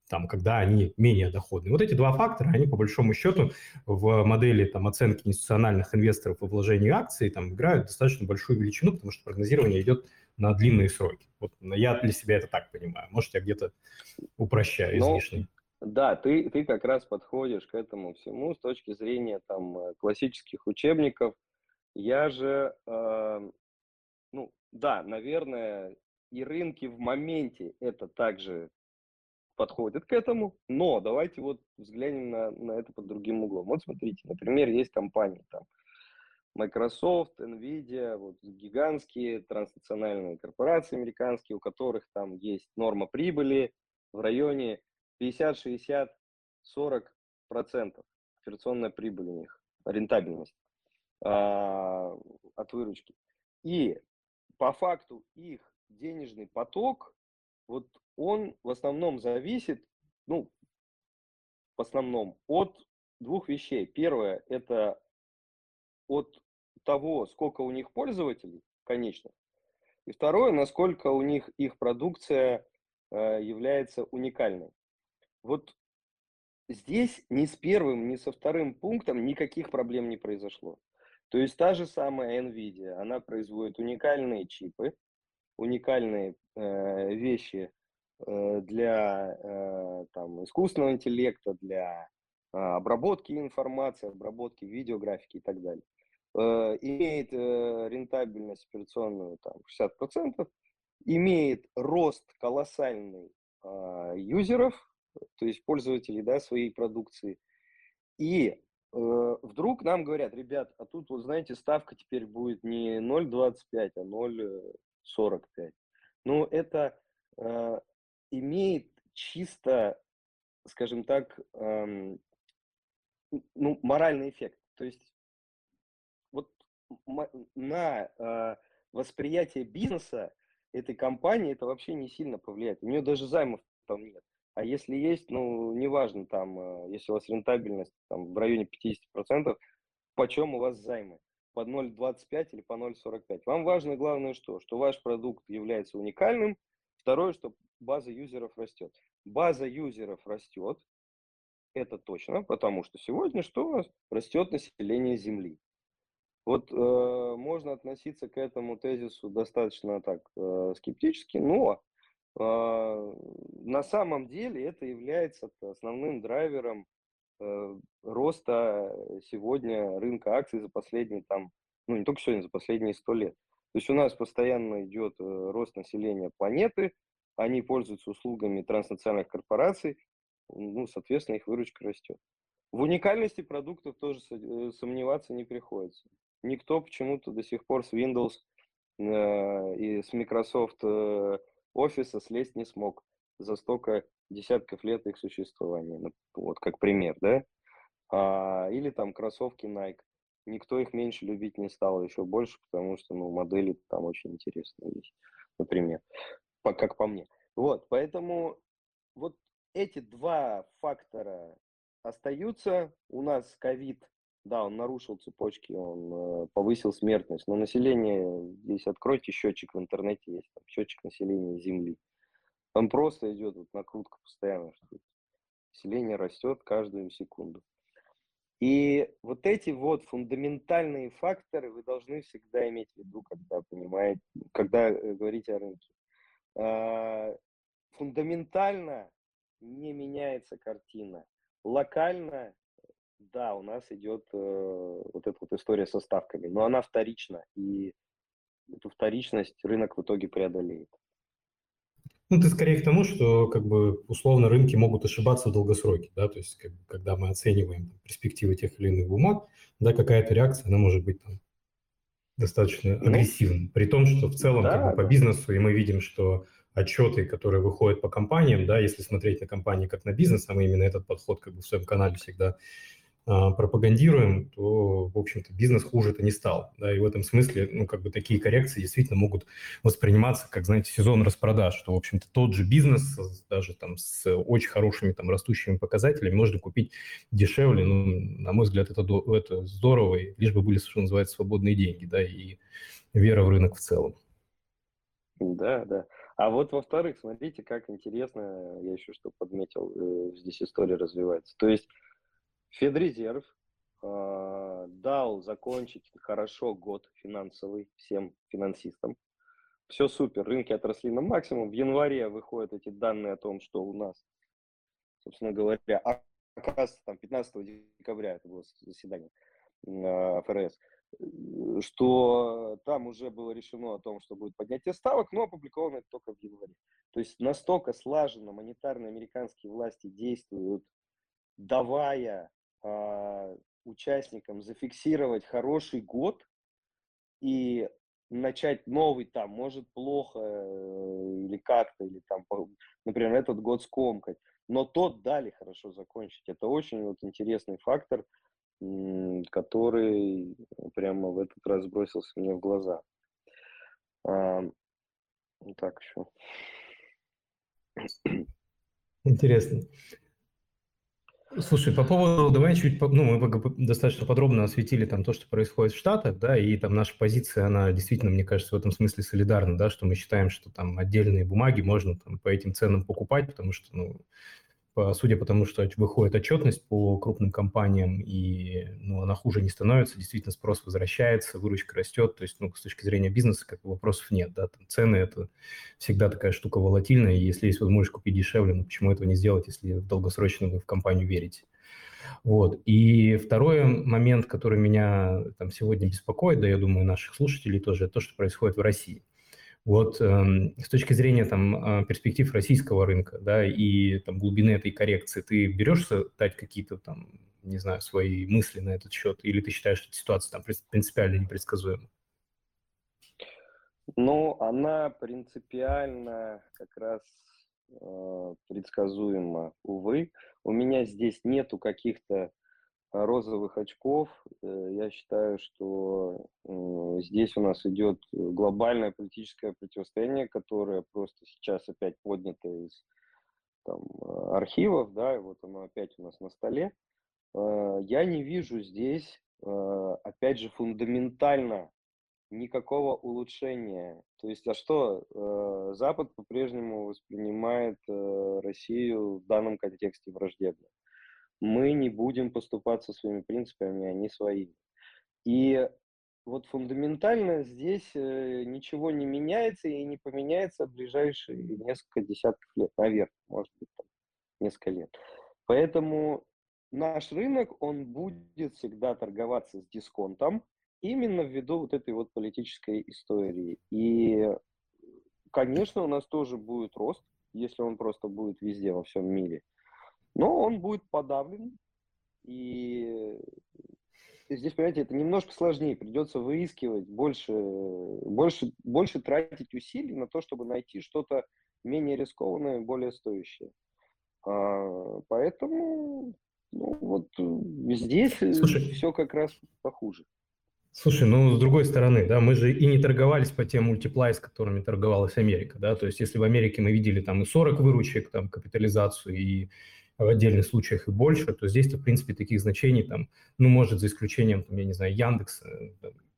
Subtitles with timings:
[0.08, 1.72] там, когда они менее доходные.
[1.72, 3.52] Вот эти два фактора, они по большому счету
[3.86, 9.12] в модели там, оценки институциональных инвесторов во вложении акций там, играют достаточно большую величину, потому
[9.12, 11.26] что прогнозирование идет на длинные сроки.
[11.40, 13.08] Вот я для себя это так понимаю.
[13.10, 13.72] Может, я где-то
[14.36, 15.48] упрощаю Но, излишне.
[15.80, 20.66] Да, ты, ты как раз подходишь к этому всему с точки зрения там, э, классических
[20.66, 21.34] учебников.
[21.94, 23.50] Я же, э,
[24.32, 25.96] ну да, наверное,
[26.30, 28.68] и рынки в моменте это также
[29.58, 33.66] подходят к этому, но давайте вот взглянем на, на это под другим углом.
[33.66, 35.64] Вот смотрите, например, есть компании там
[36.54, 43.74] Microsoft, Nvidia, вот гигантские транснациональные корпорации американские, у которых там есть норма прибыли
[44.12, 44.80] в районе
[45.18, 46.16] 50, 60,
[46.62, 47.12] 40
[47.48, 48.04] процентов
[48.42, 50.56] операционная прибыль у них, рентабельность
[51.24, 52.16] а,
[52.54, 53.14] от выручки.
[53.64, 54.00] И
[54.56, 57.12] по факту их денежный поток
[57.66, 57.88] вот
[58.18, 59.82] он в основном зависит,
[60.26, 60.50] ну,
[61.76, 62.76] в основном от
[63.20, 63.86] двух вещей.
[63.86, 65.00] Первое– это
[66.08, 66.42] от
[66.82, 69.30] того, сколько у них пользователей, конечно.
[70.04, 72.66] И второе, насколько у них их продукция
[73.10, 74.70] э, является уникальной.
[75.44, 75.76] Вот
[76.68, 80.78] здесь ни с первым, ни со вторым пунктом никаких проблем не произошло.
[81.28, 84.94] То есть та же самая NVIDIA, она производит уникальные чипы,
[85.56, 87.70] уникальные э, вещи
[88.26, 92.08] для э, там, искусственного интеллекта, для
[92.52, 95.84] а, обработки информации, обработки видеографики и так далее.
[96.34, 100.48] Э, имеет рентабельность операционную там, 60%,
[101.04, 103.30] имеет рост колоссальный
[103.62, 104.74] а, юзеров,
[105.36, 107.38] то есть пользователей да, своей продукции.
[108.18, 108.60] И
[108.90, 115.70] вдруг нам говорят, ребят, а тут, вот знаете, ставка теперь будет не 0,25, а 0,45.
[116.24, 116.98] Ну, это
[118.30, 120.00] имеет чисто,
[120.66, 122.20] скажем так, эм,
[123.54, 124.58] ну, моральный эффект.
[124.76, 125.12] То есть
[126.32, 126.50] вот
[127.54, 128.56] на э,
[128.92, 130.32] восприятие бизнеса
[130.72, 132.82] этой компании это вообще не сильно повлияет.
[132.82, 134.22] У нее даже займов там нет.
[134.54, 139.56] А если есть, ну, неважно, там, э, если у вас рентабельность там, в районе 50%,
[140.14, 141.18] почем у вас займы?
[141.54, 143.42] По 0,25 или по 0,45.
[143.46, 144.60] Вам важно главное что?
[144.60, 146.56] Что ваш продукт является уникальным.
[146.98, 148.92] Второе, что база юзеров растет.
[149.24, 150.78] База юзеров растет,
[151.74, 153.82] это точно, потому что сегодня что?
[154.10, 155.58] Растет население Земли.
[156.44, 161.82] Вот э, можно относиться к этому тезису достаточно так э, скептически, но
[162.40, 163.14] э,
[163.64, 166.86] на самом деле это является основным драйвером
[167.40, 171.50] э, роста сегодня рынка акций за последние там,
[171.86, 173.36] ну не только сегодня, за последние сто лет.
[173.72, 176.92] То есть у нас постоянно идет э, рост населения планеты,
[177.36, 179.98] они пользуются услугами транснациональных корпораций,
[180.48, 182.16] ну, соответственно, их выручка растет.
[182.72, 186.08] В уникальности продуктов тоже э, сомневаться не приходится.
[186.42, 188.32] Никто почему-то до сих пор с Windows
[188.98, 191.38] э, и с Microsoft э,
[191.76, 193.04] Office слезть не смог
[193.38, 195.98] за столько десятков лет их существования.
[195.98, 197.44] Ну, вот как пример, да?
[198.10, 200.00] А, или там кроссовки Nike.
[200.48, 204.92] Никто их меньше любить не стал, еще больше, потому что ну, модели там очень интересные
[204.94, 205.14] есть,
[205.58, 206.00] например
[206.62, 207.26] по, как по мне.
[207.56, 208.58] Вот, поэтому
[209.14, 209.36] вот
[209.74, 211.56] эти два фактора
[212.02, 212.92] остаются.
[213.08, 214.02] У нас ковид,
[214.44, 220.32] да, он нарушил цепочки, он э, повысил смертность, но население, здесь откройте счетчик в интернете,
[220.32, 221.96] есть там счетчик населения Земли.
[222.74, 224.98] Он просто идет вот накрутка постоянно, что
[225.72, 227.62] население растет каждую секунду.
[228.60, 234.20] И вот эти вот фундаментальные факторы вы должны всегда иметь в виду, когда понимаете,
[234.52, 235.88] когда э, говорите о рынке.
[236.56, 237.36] А,
[237.92, 239.10] фундаментально
[239.60, 241.24] не меняется картина.
[241.62, 242.52] Локально,
[243.18, 247.94] да, у нас идет э, вот эта вот история со ставками, но она вторична, и
[248.72, 250.90] эту вторичность рынок в итоге преодолеет.
[252.30, 256.28] Ну, ты скорее к тому, что как бы условно рынки могут ошибаться в долгосроке, да,
[256.28, 259.46] то есть как бы, когда мы оцениваем там, перспективы тех или иных бумаг,
[259.80, 261.40] да, какая-то реакция, она может быть там
[262.36, 263.70] достаточно ну, агрессивным.
[263.70, 267.24] При том, что в целом да, как бы, по бизнесу, и мы видим, что отчеты,
[267.24, 270.82] которые выходят по компаниям, да, если смотреть на компании как на бизнес, а мы именно
[270.82, 272.56] этот подход как бы в своем канале всегда
[273.28, 276.72] пропагандируем, то в общем-то, бизнес хуже-то не стал.
[276.78, 279.44] Да, и в этом смысле, ну, как бы такие коррекции действительно могут
[279.82, 283.18] восприниматься, как, знаете, сезон распродаж, что, в общем-то, тот же бизнес,
[283.50, 286.92] даже там с очень хорошими там растущими показателями можно купить
[287.30, 287.84] дешевле.
[287.84, 292.06] Ну, на мой взгляд, это, это здорово, и лишь бы были, что называется, свободные деньги,
[292.06, 292.56] да, и
[293.12, 294.14] вера в рынок в целом.
[295.38, 296.06] Да, да.
[296.36, 301.54] А вот во-вторых, смотрите, как интересно, я еще что подметил, э, здесь история развивается.
[301.58, 301.88] То есть
[302.70, 303.44] Федрезерв
[304.02, 309.16] э, дал закончить хорошо год финансовый всем финансистам.
[309.88, 311.70] Все супер, рынки отросли на максимум.
[311.70, 314.26] В январе выходят эти данные о том, что у нас,
[315.20, 316.22] собственно говоря, а,
[317.04, 317.64] там 15
[317.98, 319.30] декабря это было заседание
[319.86, 320.78] э, ФРС,
[321.18, 326.06] Э, что там уже было решено о том, что будет поднятие ставок, но опубликовано это
[326.10, 326.74] только в январе.
[327.12, 330.84] То есть настолько слаженно монетарные американские власти действуют,
[331.56, 332.50] давая
[333.84, 336.46] участникам зафиксировать хороший год
[337.40, 337.88] и
[338.30, 342.44] начать новый там, может плохо э, или как-то, или там,
[343.04, 344.36] например, этот год скомкать,
[344.68, 346.46] но тот дали хорошо закончить.
[346.46, 348.24] Это очень вот интересный фактор,
[349.50, 350.56] который
[350.94, 353.00] прямо в этот раз бросился мне в глаза.
[354.26, 354.62] А,
[355.76, 356.26] так еще.
[359.24, 359.80] Интересно.
[361.56, 365.98] Слушай, по поводу, давай чуть, ну, мы достаточно подробно осветили там то, что происходит в
[365.98, 369.88] Штатах, да, и там наша позиция, она действительно, мне кажется, в этом смысле солидарна, да,
[369.88, 373.88] что мы считаем, что там отдельные бумаги можно там по этим ценам покупать, потому что,
[373.96, 374.20] ну,
[375.14, 380.16] судя по тому, что выходит отчетность по крупным компаниям, и ну, она хуже не становится,
[380.16, 384.52] действительно спрос возвращается, выручка растет, то есть ну, с точки зрения бизнеса как вопросов нет.
[384.54, 384.68] Да?
[384.68, 385.48] Там цены– это
[385.98, 389.66] всегда такая штука волатильная, и если есть возможность купить дешевле, ну почему этого не сделать,
[389.66, 391.62] если долгосрочно вы в компанию верите?
[392.44, 392.80] Вот.
[392.84, 398.14] И второй момент, который меня там сегодня беспокоит, да, я думаю, наших слушателей тоже, это
[398.14, 399.22] то, что происходит в России.
[399.88, 400.44] Вот э,
[400.76, 405.66] с точки зрения там а, перспектив российского рынка, да, и там глубины этой коррекции, ты
[405.66, 410.12] берешься дать какие-то там, не знаю, свои мысли на этот счет, или ты считаешь, что
[410.12, 412.06] ситуация там принципиально непредсказуема?
[414.14, 417.22] Ну, она принципиально как раз
[417.98, 420.32] э, предсказуема, увы.
[420.64, 422.52] У меня здесь нету каких-то
[423.12, 424.28] розовых очков.
[424.62, 426.46] Э, я считаю, что
[427.20, 433.04] здесь у нас идет глобальное политическое противостояние, которое просто сейчас опять поднято из
[433.84, 434.02] там,
[434.52, 436.92] архивов, да, и вот оно опять у нас на столе.
[437.54, 441.90] Э, я не вижу здесь, э, опять же, фундаментально
[442.50, 444.22] никакого улучшения.
[444.40, 445.26] То есть, а что
[445.96, 450.86] Запад по-прежнему воспринимает Россию в данном контексте враждебно?
[451.60, 454.68] Мы не будем поступаться своими принципами, они свои.
[455.44, 455.88] И
[456.44, 462.90] вот фундаментально здесь э, ничего не меняется и не поменяется в ближайшие несколько десятков лет,
[462.96, 464.06] наверное, может быть, там,
[464.60, 465.10] несколько лет.
[465.66, 466.44] Поэтому
[466.90, 470.64] наш рынок, он будет всегда торговаться с дисконтом,
[471.02, 473.78] именно ввиду вот этой вот политической истории.
[473.90, 474.48] И,
[475.52, 479.62] конечно, у нас тоже будет рост, если он просто будет везде, во всем мире–
[480.38, 481.76] но он будет подавлен.
[482.46, 483.36] И
[484.48, 485.96] здесь, понимаете, это немножко сложнее.
[485.96, 491.44] Придется выискивать больше, больше, больше тратить усилий на то, чтобы найти что-то
[491.84, 493.70] менее рискованное, более стоящее.
[494.46, 496.34] А, поэтому
[496.72, 497.28] ну, вот
[497.96, 500.24] здесь Слушай, все как раз похуже.
[500.92, 504.40] Слушай, ну, с другой стороны, да, мы же и не торговались по тем мультиплай, с
[504.40, 508.30] которыми торговалась Америка, да, то есть если в Америке мы видели там и 40 выручек,
[508.30, 509.68] там, капитализацию, и
[510.18, 514.08] в отдельных случаях и больше, то здесь, в принципе, таких значений там, ну, может, за
[514.08, 515.68] исключением, там, я не знаю, Яндекса,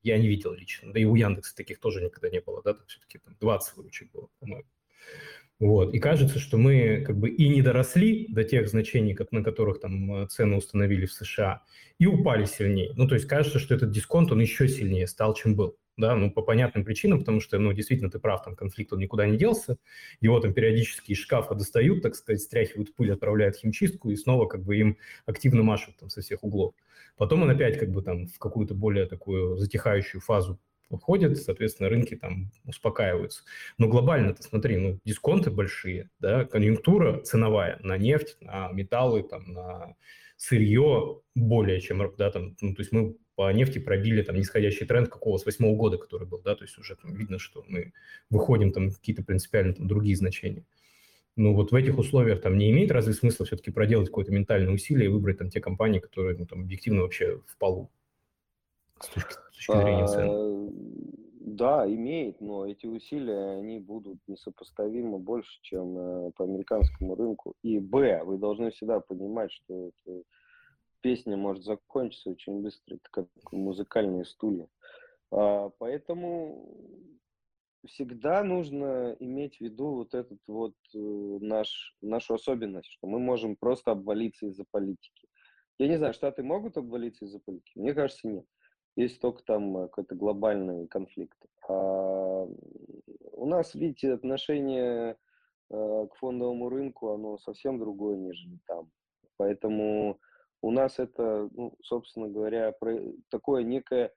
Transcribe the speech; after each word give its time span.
я 0.02 0.18
не 0.18 0.28
видел 0.28 0.52
лично, 0.52 0.92
да 0.92 1.00
и 1.00 1.04
у 1.04 1.14
Яндекса 1.14 1.56
таких 1.56 1.80
тоже 1.80 2.02
никогда 2.02 2.28
не 2.28 2.40
было, 2.40 2.62
да, 2.62 2.74
там 2.74 2.86
все-таки 2.86 3.18
там 3.18 3.36
20 3.40 3.76
выручек 3.76 4.12
было, 4.12 4.28
по-моему. 4.38 4.66
Вот. 5.58 5.92
И 5.92 5.98
кажется, 5.98 6.38
что 6.38 6.56
мы 6.56 7.04
как 7.06 7.18
бы 7.18 7.28
и 7.28 7.48
не 7.50 7.60
доросли 7.60 8.26
до 8.30 8.44
тех 8.44 8.66
значений, 8.68 9.16
на 9.30 9.44
которых 9.44 9.78
там 9.78 10.26
цены 10.28 10.56
установили 10.56 11.04
в 11.04 11.12
США, 11.12 11.62
и 11.98 12.06
упали 12.06 12.46
сильнее. 12.46 12.92
Ну, 12.96 13.06
то 13.06 13.14
есть 13.14 13.26
кажется, 13.26 13.58
что 13.58 13.74
этот 13.74 13.90
дисконт, 13.90 14.32
он 14.32 14.40
еще 14.40 14.68
сильнее 14.68 15.06
стал, 15.06 15.34
чем 15.34 15.54
был 15.54 15.76
да, 16.00 16.16
ну, 16.16 16.30
по 16.30 16.42
понятным 16.42 16.84
причинам, 16.84 17.20
потому 17.20 17.40
что, 17.40 17.58
ну, 17.58 17.72
действительно, 17.72 18.10
ты 18.10 18.18
прав, 18.18 18.42
там 18.42 18.56
конфликт, 18.56 18.92
он 18.92 18.98
никуда 18.98 19.26
не 19.26 19.36
делся, 19.36 19.76
его 20.20 20.40
там 20.40 20.52
периодически 20.52 21.12
из 21.12 21.18
шкафа 21.18 21.54
достают, 21.54 22.02
так 22.02 22.14
сказать, 22.14 22.40
стряхивают 22.40 22.94
пыль, 22.94 23.12
отправляют 23.12 23.56
в 23.56 23.60
химчистку, 23.60 24.10
и 24.10 24.16
снова 24.16 24.46
как 24.46 24.64
бы 24.64 24.76
им 24.76 24.98
активно 25.26 25.62
машут 25.62 25.96
там 25.98 26.10
со 26.10 26.20
всех 26.20 26.42
углов. 26.42 26.74
Потом 27.16 27.42
он 27.42 27.50
опять 27.50 27.78
как 27.78 27.90
бы 27.90 28.02
там 28.02 28.26
в 28.26 28.38
какую-то 28.38 28.74
более 28.74 29.06
такую 29.06 29.56
затихающую 29.56 30.20
фазу 30.20 30.58
входит, 30.90 31.38
соответственно, 31.38 31.88
рынки 31.88 32.16
там 32.16 32.50
успокаиваются. 32.64 33.44
Но 33.78 33.88
глобально-то, 33.88 34.42
смотри, 34.42 34.76
ну, 34.76 34.98
дисконты 35.04 35.50
большие, 35.50 36.10
да, 36.18 36.44
конъюнктура 36.44 37.20
ценовая 37.20 37.78
на 37.82 37.96
нефть, 37.96 38.36
на 38.40 38.72
металлы, 38.72 39.22
там, 39.22 39.52
на 39.52 39.94
сырье 40.40 41.20
более 41.34 41.80
чем, 41.82 42.14
да, 42.16 42.30
там, 42.30 42.56
ну, 42.62 42.74
то 42.74 42.80
есть 42.80 42.92
мы 42.92 43.14
по 43.34 43.52
нефти 43.52 43.78
пробили 43.78 44.22
там 44.22 44.36
нисходящий 44.36 44.86
тренд 44.86 45.10
какого 45.10 45.36
с 45.36 45.44
восьмого 45.44 45.76
года, 45.76 45.98
который 45.98 46.26
был, 46.26 46.40
да, 46.40 46.54
то 46.54 46.64
есть 46.64 46.78
уже 46.78 46.96
там 46.96 47.14
видно, 47.14 47.38
что 47.38 47.62
мы 47.68 47.92
выходим 48.30 48.72
там 48.72 48.90
какие-то 48.90 49.22
принципиально 49.22 49.74
там 49.74 49.86
другие 49.86 50.16
значения. 50.16 50.64
Ну 51.36 51.54
вот 51.54 51.72
в 51.72 51.74
этих 51.74 51.98
условиях 51.98 52.40
там 52.40 52.56
не 52.56 52.70
имеет 52.70 52.90
разве 52.90 53.12
смысла 53.12 53.44
все-таки 53.44 53.70
проделать 53.70 54.08
какое-то 54.08 54.32
ментальное 54.32 54.72
усилие 54.72 55.06
и 55.06 55.12
выбрать 55.12 55.38
там 55.38 55.50
те 55.50 55.60
компании, 55.60 56.00
которые 56.00 56.38
ну, 56.38 56.46
там 56.46 56.62
объективно 56.62 57.02
вообще 57.02 57.42
в 57.46 57.58
полу? 57.58 57.90
с 58.98 59.08
точки, 59.08 59.32
с 59.32 59.66
точки 59.66 59.82
зрения 59.82 60.06
цен? 60.06 61.19
Да, 61.42 61.86
имеет, 61.90 62.38
но 62.42 62.66
эти 62.66 62.84
усилия, 62.84 63.58
они 63.58 63.78
будут 63.78 64.18
несопоставимо 64.26 65.18
больше, 65.18 65.58
чем 65.62 65.98
э, 65.98 66.32
по 66.32 66.44
американскому 66.44 67.14
рынку. 67.14 67.54
И 67.62 67.78
Б, 67.78 68.22
вы 68.24 68.36
должны 68.36 68.70
всегда 68.70 69.00
понимать, 69.00 69.50
что 69.50 69.88
это, 69.88 70.22
песня 71.00 71.38
может 71.38 71.64
закончиться 71.64 72.28
очень 72.28 72.60
быстро, 72.60 72.96
это 72.96 73.08
как 73.10 73.26
музыкальные 73.52 74.26
стулья. 74.26 74.68
А, 75.30 75.70
поэтому 75.78 76.76
всегда 77.86 78.44
нужно 78.44 79.16
иметь 79.18 79.56
в 79.56 79.60
виду 79.62 79.94
вот 79.94 80.14
этот 80.14 80.40
вот 80.46 80.74
э, 80.94 80.98
наш, 80.98 81.96
нашу 82.02 82.34
особенность, 82.34 82.90
что 82.90 83.06
мы 83.06 83.18
можем 83.18 83.56
просто 83.56 83.92
обвалиться 83.92 84.44
из-за 84.44 84.64
политики. 84.70 85.26
Я 85.78 85.88
не 85.88 85.96
знаю, 85.96 86.12
Штаты 86.12 86.42
могут 86.42 86.76
обвалиться 86.76 87.24
из-за 87.24 87.40
политики? 87.40 87.78
Мне 87.78 87.94
кажется, 87.94 88.28
нет. 88.28 88.44
Есть 88.96 89.20
только 89.20 89.42
там 89.44 89.76
э, 89.76 89.82
какой-то 89.88 90.14
глобальный 90.14 90.86
конфликт. 90.88 91.38
А 91.68 92.46
у 93.32 93.46
нас, 93.46 93.74
видите, 93.74 94.12
отношение 94.12 95.16
э, 95.70 96.06
к 96.10 96.14
фондовому 96.16 96.68
рынку, 96.68 97.12
оно 97.12 97.38
совсем 97.38 97.78
другое, 97.78 98.16
нежели 98.16 98.58
там. 98.66 98.90
Поэтому 99.36 100.18
у 100.62 100.70
нас 100.70 100.98
это, 100.98 101.48
ну, 101.52 101.74
собственно 101.82 102.28
говоря, 102.28 102.74
такое 103.30 103.62
некое 103.62 104.12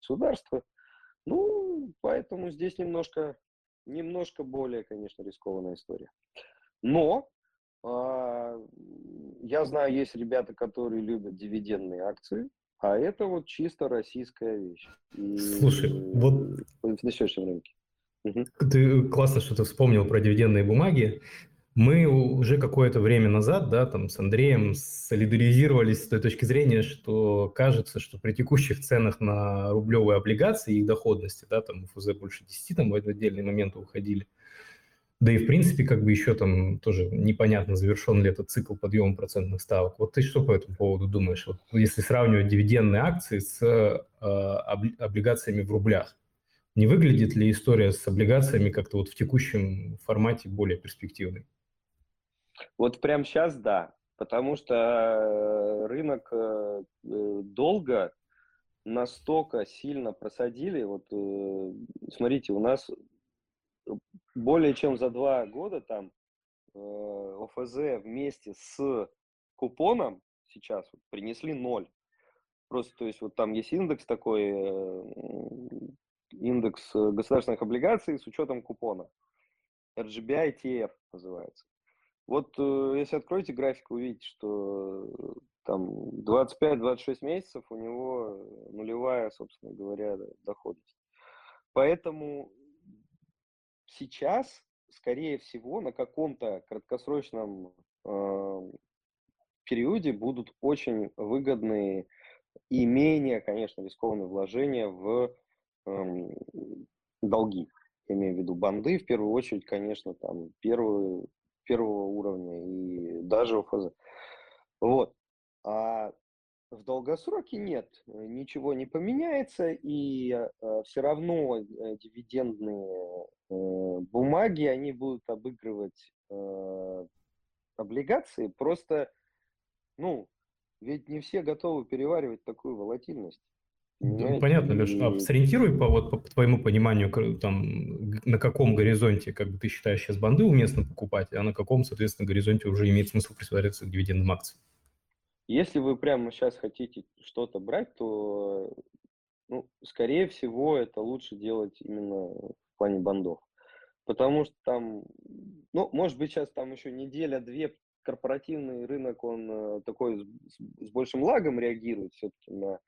государства. 0.00 0.62
Ну, 1.24 1.92
поэтому 2.00 2.50
здесь 2.50 2.78
немножко, 2.78 3.36
немножко 3.86 4.42
более, 4.42 4.82
конечно, 4.84 5.22
рискованная 5.22 5.74
история. 5.74 6.10
Но 6.82 7.28
я 7.84 9.64
знаю, 9.64 9.92
есть 9.92 10.14
ребята, 10.14 10.54
которые 10.54 11.02
любят 11.02 11.36
дивидендные 11.36 12.02
акции, 12.02 12.48
а 12.78 12.96
это 12.96 13.26
вот 13.26 13.46
чисто 13.46 13.88
российская 13.88 14.58
вещь. 14.58 14.88
И 15.16 15.36
Слушай, 15.36 15.92
вот 15.92 16.34
в 16.82 16.98
сегодняшнем 17.00 17.44
рынке. 17.46 17.72
Угу. 18.24 18.44
Ты 18.70 19.02
классно, 19.08 19.40
что 19.40 19.54
ты 19.54 19.64
вспомнил 19.64 20.04
про 20.04 20.20
дивидендные 20.20 20.64
бумаги. 20.64 21.22
Мы 21.74 22.06
уже 22.06 22.58
какое-то 22.58 23.00
время 23.00 23.30
назад, 23.30 23.70
да, 23.70 23.86
там 23.86 24.10
с 24.10 24.18
Андреем 24.18 24.74
солидаризировались 24.74 26.04
с 26.04 26.08
той 26.08 26.20
точки 26.20 26.44
зрения, 26.44 26.82
что 26.82 27.48
кажется, 27.48 27.98
что 27.98 28.18
при 28.18 28.32
текущих 28.32 28.80
ценах 28.80 29.20
на 29.20 29.70
рублевые 29.70 30.18
облигации 30.18 30.74
и 30.74 30.80
их 30.80 30.86
доходности, 30.86 31.46
да, 31.48 31.62
там 31.62 31.86
ФЗ 31.86 32.12
больше 32.12 32.44
10, 32.44 32.76
там 32.76 32.90
в 32.90 32.94
отдельные 32.94 33.42
моменты 33.42 33.78
уходили, 33.78 34.26
да 35.22 35.30
и 35.30 35.38
в 35.38 35.46
принципе 35.46 35.84
как 35.84 36.02
бы 36.02 36.10
еще 36.10 36.34
там 36.34 36.80
тоже 36.80 37.06
непонятно, 37.06 37.76
завершен 37.76 38.24
ли 38.24 38.30
этот 38.30 38.50
цикл 38.50 38.74
подъема 38.74 39.14
процентных 39.14 39.62
ставок. 39.62 40.00
Вот 40.00 40.14
ты 40.14 40.22
что 40.22 40.44
по 40.44 40.50
этому 40.50 40.76
поводу 40.76 41.06
думаешь? 41.06 41.46
Вот 41.46 41.58
если 41.70 42.00
сравнивать 42.00 42.48
дивидендные 42.48 43.02
акции 43.02 43.38
с 43.38 43.62
э, 43.62 44.00
облигациями 44.98 45.62
в 45.62 45.70
рублях, 45.70 46.16
не 46.74 46.88
выглядит 46.88 47.36
ли 47.36 47.52
история 47.52 47.92
с 47.92 48.04
облигациями 48.08 48.70
как-то 48.70 48.96
вот 48.96 49.10
в 49.10 49.14
текущем 49.14 49.96
формате 50.04 50.48
более 50.48 50.76
перспективной? 50.76 51.46
Вот 52.76 53.00
прямо 53.00 53.24
сейчас 53.24 53.56
да, 53.56 53.94
потому 54.16 54.56
что 54.56 54.74
э, 54.74 55.86
рынок 55.86 56.30
э, 56.32 56.82
э, 57.04 57.40
долго 57.44 58.12
настолько 58.84 59.66
сильно 59.66 60.12
просадили. 60.12 60.82
Вот 60.82 61.04
смотрите, 62.12 62.52
у 62.52 62.58
нас 62.58 62.90
более 64.34 64.74
чем 64.74 64.96
за 64.96 65.10
два 65.10 65.46
года 65.46 65.80
там 65.80 66.12
ОФЗ 66.74 68.02
вместе 68.02 68.54
с 68.54 69.08
купоном 69.56 70.22
сейчас 70.48 70.90
принесли 71.10 71.54
ноль. 71.54 71.88
Просто, 72.68 72.96
то 72.96 73.06
есть, 73.06 73.20
вот 73.20 73.34
там 73.34 73.52
есть 73.52 73.72
индекс 73.72 74.06
такой, 74.06 74.50
индекс 76.30 76.90
государственных 76.94 77.60
облигаций 77.60 78.18
с 78.18 78.26
учетом 78.26 78.62
купона. 78.62 79.08
RGBI 79.98 80.56
TF 80.62 80.90
называется. 81.12 81.66
Вот 82.26 82.54
э, 82.58 82.94
если 82.96 83.16
откроете 83.16 83.52
график, 83.52 83.90
увидите, 83.90 84.26
что 84.26 85.04
э, 85.04 85.40
там 85.64 85.90
25-26 86.20 87.18
месяцев 87.20 87.64
у 87.70 87.76
него 87.76 88.68
нулевая, 88.70 89.30
собственно 89.30 89.74
говоря, 89.74 90.16
доходность. 90.42 90.96
Поэтому 91.72 92.50
сейчас, 93.98 94.62
скорее 94.90 95.38
всего, 95.38 95.80
на 95.80 95.92
каком-то 95.92 96.62
краткосрочном 96.68 97.72
э, 98.04 98.70
периоде 99.64 100.12
будут 100.12 100.54
очень 100.60 101.10
выгодные 101.16 102.06
и 102.68 102.84
менее, 102.84 103.40
конечно, 103.40 103.82
рискованные 103.82 104.26
вложения 104.26 104.88
в 104.88 105.34
э, 105.86 106.28
долги. 107.22 107.68
Я 108.08 108.14
имею 108.16 108.34
в 108.34 108.38
виду 108.38 108.54
банды, 108.54 108.98
в 108.98 109.06
первую 109.06 109.32
очередь, 109.32 109.64
конечно, 109.64 110.14
там 110.14 110.50
первую 110.60 111.28
первого 111.64 112.04
уровня 112.06 112.66
и 112.66 113.22
даже 113.22 113.58
ОФЗ. 113.58 113.92
Вот. 114.80 115.14
А 115.64 116.12
в 116.72 116.84
долгосроке 116.84 117.58
нет, 117.58 117.88
ничего 118.06 118.74
не 118.74 118.86
поменяется, 118.86 119.70
и 119.70 120.32
э, 120.32 120.82
все 120.84 121.00
равно 121.00 121.58
э, 121.58 121.62
дивидендные 121.98 123.26
э, 123.50 124.00
бумаги, 124.10 124.64
они 124.64 124.92
будут 124.92 125.22
обыгрывать 125.26 126.12
э, 126.30 127.06
облигации, 127.76 128.52
просто, 128.56 129.10
ну, 129.98 130.28
ведь 130.80 131.08
не 131.08 131.20
все 131.20 131.42
готовы 131.42 131.84
переваривать 131.84 132.42
такую 132.44 132.76
волатильность. 132.76 133.40
Да, 134.00 134.38
понятно, 134.40 134.72
Леш. 134.72 134.96
А 135.00 135.16
сориентируй 135.20 135.78
по, 135.78 135.86
вот, 135.86 136.10
по 136.10 136.18
твоему 136.18 136.60
пониманию, 136.60 137.38
там, 137.38 138.10
на 138.24 138.38
каком 138.38 138.74
горизонте 138.74 139.32
как 139.32 139.48
бы, 139.48 139.58
ты 139.58 139.68
считаешь 139.68 140.02
сейчас 140.02 140.16
банды 140.16 140.42
уместно 140.42 140.82
покупать, 140.84 141.32
а 141.32 141.42
на 141.44 141.54
каком, 141.54 141.84
соответственно, 141.84 142.26
горизонте 142.26 142.68
уже 142.68 142.88
имеет 142.90 143.10
смысл 143.10 143.34
присмотреться 143.34 143.84
к 143.86 143.90
дивидендным 143.90 144.32
акциям? 144.32 144.60
Если 145.48 145.78
вы 145.78 145.96
прямо 145.96 146.30
сейчас 146.30 146.56
хотите 146.56 147.04
что-то 147.20 147.58
брать, 147.58 147.94
то, 147.96 148.72
ну, 149.48 149.68
скорее 149.84 150.28
всего, 150.28 150.76
это 150.76 151.00
лучше 151.00 151.36
делать 151.36 151.80
именно 151.80 152.28
в 152.28 152.76
плане 152.78 153.00
бандов. 153.00 153.40
Потому 154.04 154.44
что 154.44 154.54
там, 154.64 155.04
ну, 155.72 155.88
может 155.92 156.18
быть, 156.18 156.30
сейчас 156.30 156.50
там 156.52 156.72
еще 156.72 156.90
неделя-две 156.90 157.76
корпоративный 158.02 158.84
рынок, 158.86 159.22
он 159.24 159.50
э, 159.50 159.80
такой 159.82 160.26
с, 160.48 160.86
с 160.86 160.90
большим 160.90 161.22
лагом 161.22 161.60
реагирует 161.60 162.12
все-таки 162.14 162.52
на 162.52 162.80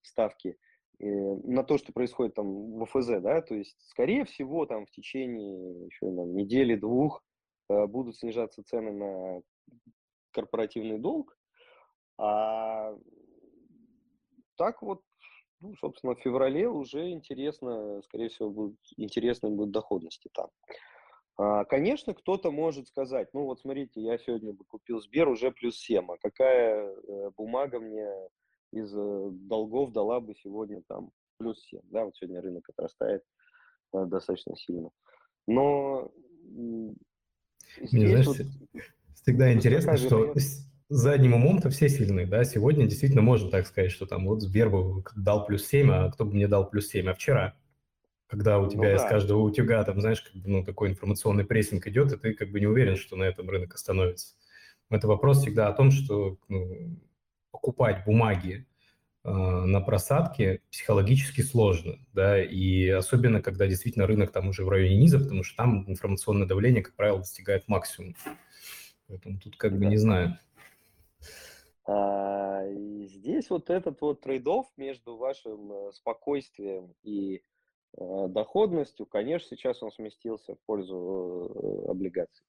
ставки 0.00 0.56
э, 0.98 1.04
на 1.06 1.62
то, 1.62 1.76
что 1.76 1.92
происходит 1.92 2.34
там 2.34 2.78
в 2.78 2.86
ФЗ, 2.86 3.20
да, 3.20 3.42
то 3.42 3.54
есть, 3.54 3.76
скорее 3.88 4.24
всего, 4.24 4.66
там 4.66 4.86
в 4.86 4.90
течение 4.90 5.86
еще 5.86 6.06
недели-двух 6.06 7.22
э, 7.68 7.86
будут 7.86 8.16
снижаться 8.16 8.62
цены 8.64 8.92
на 8.92 9.42
корпоративный 10.32 10.98
долг, 10.98 11.36
а 12.18 12.94
так 14.56 14.82
вот, 14.82 15.02
ну, 15.60 15.74
собственно, 15.76 16.14
в 16.14 16.20
феврале 16.20 16.68
уже 16.68 17.10
интересно, 17.10 18.02
скорее 18.02 18.28
всего, 18.28 18.50
будут 18.50 18.78
интересные 18.96 19.52
будут 19.52 19.72
доходности 19.72 20.28
там. 20.32 20.48
А, 21.36 21.64
конечно, 21.64 22.14
кто-то 22.14 22.50
может 22.50 22.88
сказать, 22.88 23.28
ну 23.32 23.44
вот 23.44 23.60
смотрите, 23.60 24.00
я 24.00 24.18
сегодня 24.18 24.52
бы 24.52 24.64
купил 24.64 25.00
Сбер 25.00 25.28
уже 25.28 25.50
плюс 25.50 25.78
7, 25.78 26.06
а 26.12 26.16
какая 26.18 26.86
э, 26.86 27.30
бумага 27.36 27.80
мне 27.80 28.08
из 28.70 28.94
э, 28.94 29.28
долгов 29.30 29.92
дала 29.92 30.20
бы 30.20 30.34
сегодня 30.34 30.82
там 30.86 31.10
плюс 31.38 31.60
7. 31.64 31.80
Да, 31.84 32.04
вот 32.04 32.16
сегодня 32.16 32.42
рынок 32.42 32.68
отрастает 32.68 33.22
э, 33.94 34.04
достаточно 34.04 34.54
сильно. 34.56 34.90
Но 35.46 36.12
Мне, 36.44 36.94
знаешь, 37.90 38.26
вот 38.26 38.36
всегда 39.22 39.52
интересно, 39.54 39.96
что 39.96 40.34
задним 40.92 41.34
умом-то 41.34 41.70
все 41.70 41.88
сильные, 41.88 42.26
да, 42.26 42.44
сегодня 42.44 42.86
действительно 42.86 43.22
можно 43.22 43.50
так 43.50 43.66
сказать, 43.66 43.90
что 43.90 44.04
там 44.04 44.26
вот 44.26 44.42
Сбер 44.42 44.68
бы 44.68 45.02
дал 45.16 45.46
плюс 45.46 45.66
7, 45.66 45.90
а 45.90 46.10
кто 46.12 46.24
бы 46.24 46.34
мне 46.34 46.48
дал 46.48 46.68
плюс 46.68 46.88
7, 46.88 47.08
а 47.08 47.14
вчера, 47.14 47.54
когда 48.26 48.58
у 48.58 48.68
тебя 48.68 48.90
ну, 48.90 48.96
из 48.96 49.02
да. 49.02 49.08
каждого 49.08 49.40
утюга, 49.40 49.82
там, 49.84 50.00
знаешь, 50.00 50.20
как 50.20 50.34
бы, 50.34 50.48
ну, 50.48 50.64
такой 50.64 50.90
информационный 50.90 51.44
прессинг 51.44 51.86
идет, 51.86 52.12
и 52.12 52.18
ты 52.18 52.34
как 52.34 52.50
бы 52.50 52.60
не 52.60 52.66
уверен, 52.66 52.96
что 52.96 53.16
на 53.16 53.24
этом 53.24 53.48
рынок 53.48 53.74
остановится. 53.74 54.34
Это 54.90 55.08
вопрос 55.08 55.40
всегда 55.40 55.68
о 55.68 55.72
том, 55.72 55.90
что 55.90 56.36
ну, 56.48 56.98
покупать 57.50 58.04
бумаги 58.04 58.66
э, 59.24 59.30
на 59.30 59.80
просадке 59.80 60.60
психологически 60.70 61.40
сложно, 61.40 61.94
да, 62.12 62.42
и 62.42 62.88
особенно, 62.88 63.40
когда 63.40 63.66
действительно 63.66 64.06
рынок 64.06 64.30
там 64.30 64.48
уже 64.48 64.62
в 64.62 64.68
районе 64.68 64.98
низа, 64.98 65.18
потому 65.18 65.42
что 65.42 65.56
там 65.56 65.90
информационное 65.90 66.46
давление, 66.46 66.82
как 66.82 66.94
правило, 66.94 67.20
достигает 67.20 67.66
максимума. 67.66 68.14
Поэтому 69.08 69.38
тут 69.38 69.56
как 69.56 69.78
бы 69.78 69.86
не 69.86 69.96
знаю. 69.96 70.38
А, 71.84 72.64
здесь 73.06 73.50
вот 73.50 73.70
этот 73.70 74.00
вот 74.00 74.20
трейдов 74.20 74.66
между 74.76 75.16
вашим 75.16 75.72
э, 75.72 75.92
спокойствием 75.92 76.94
и 77.02 77.36
э, 77.36 78.28
доходностью, 78.28 79.06
конечно, 79.06 79.56
сейчас 79.56 79.82
он 79.82 79.90
сместился 79.90 80.54
в 80.54 80.60
пользу 80.64 81.50
э, 81.86 81.90
облигаций. 81.90 82.46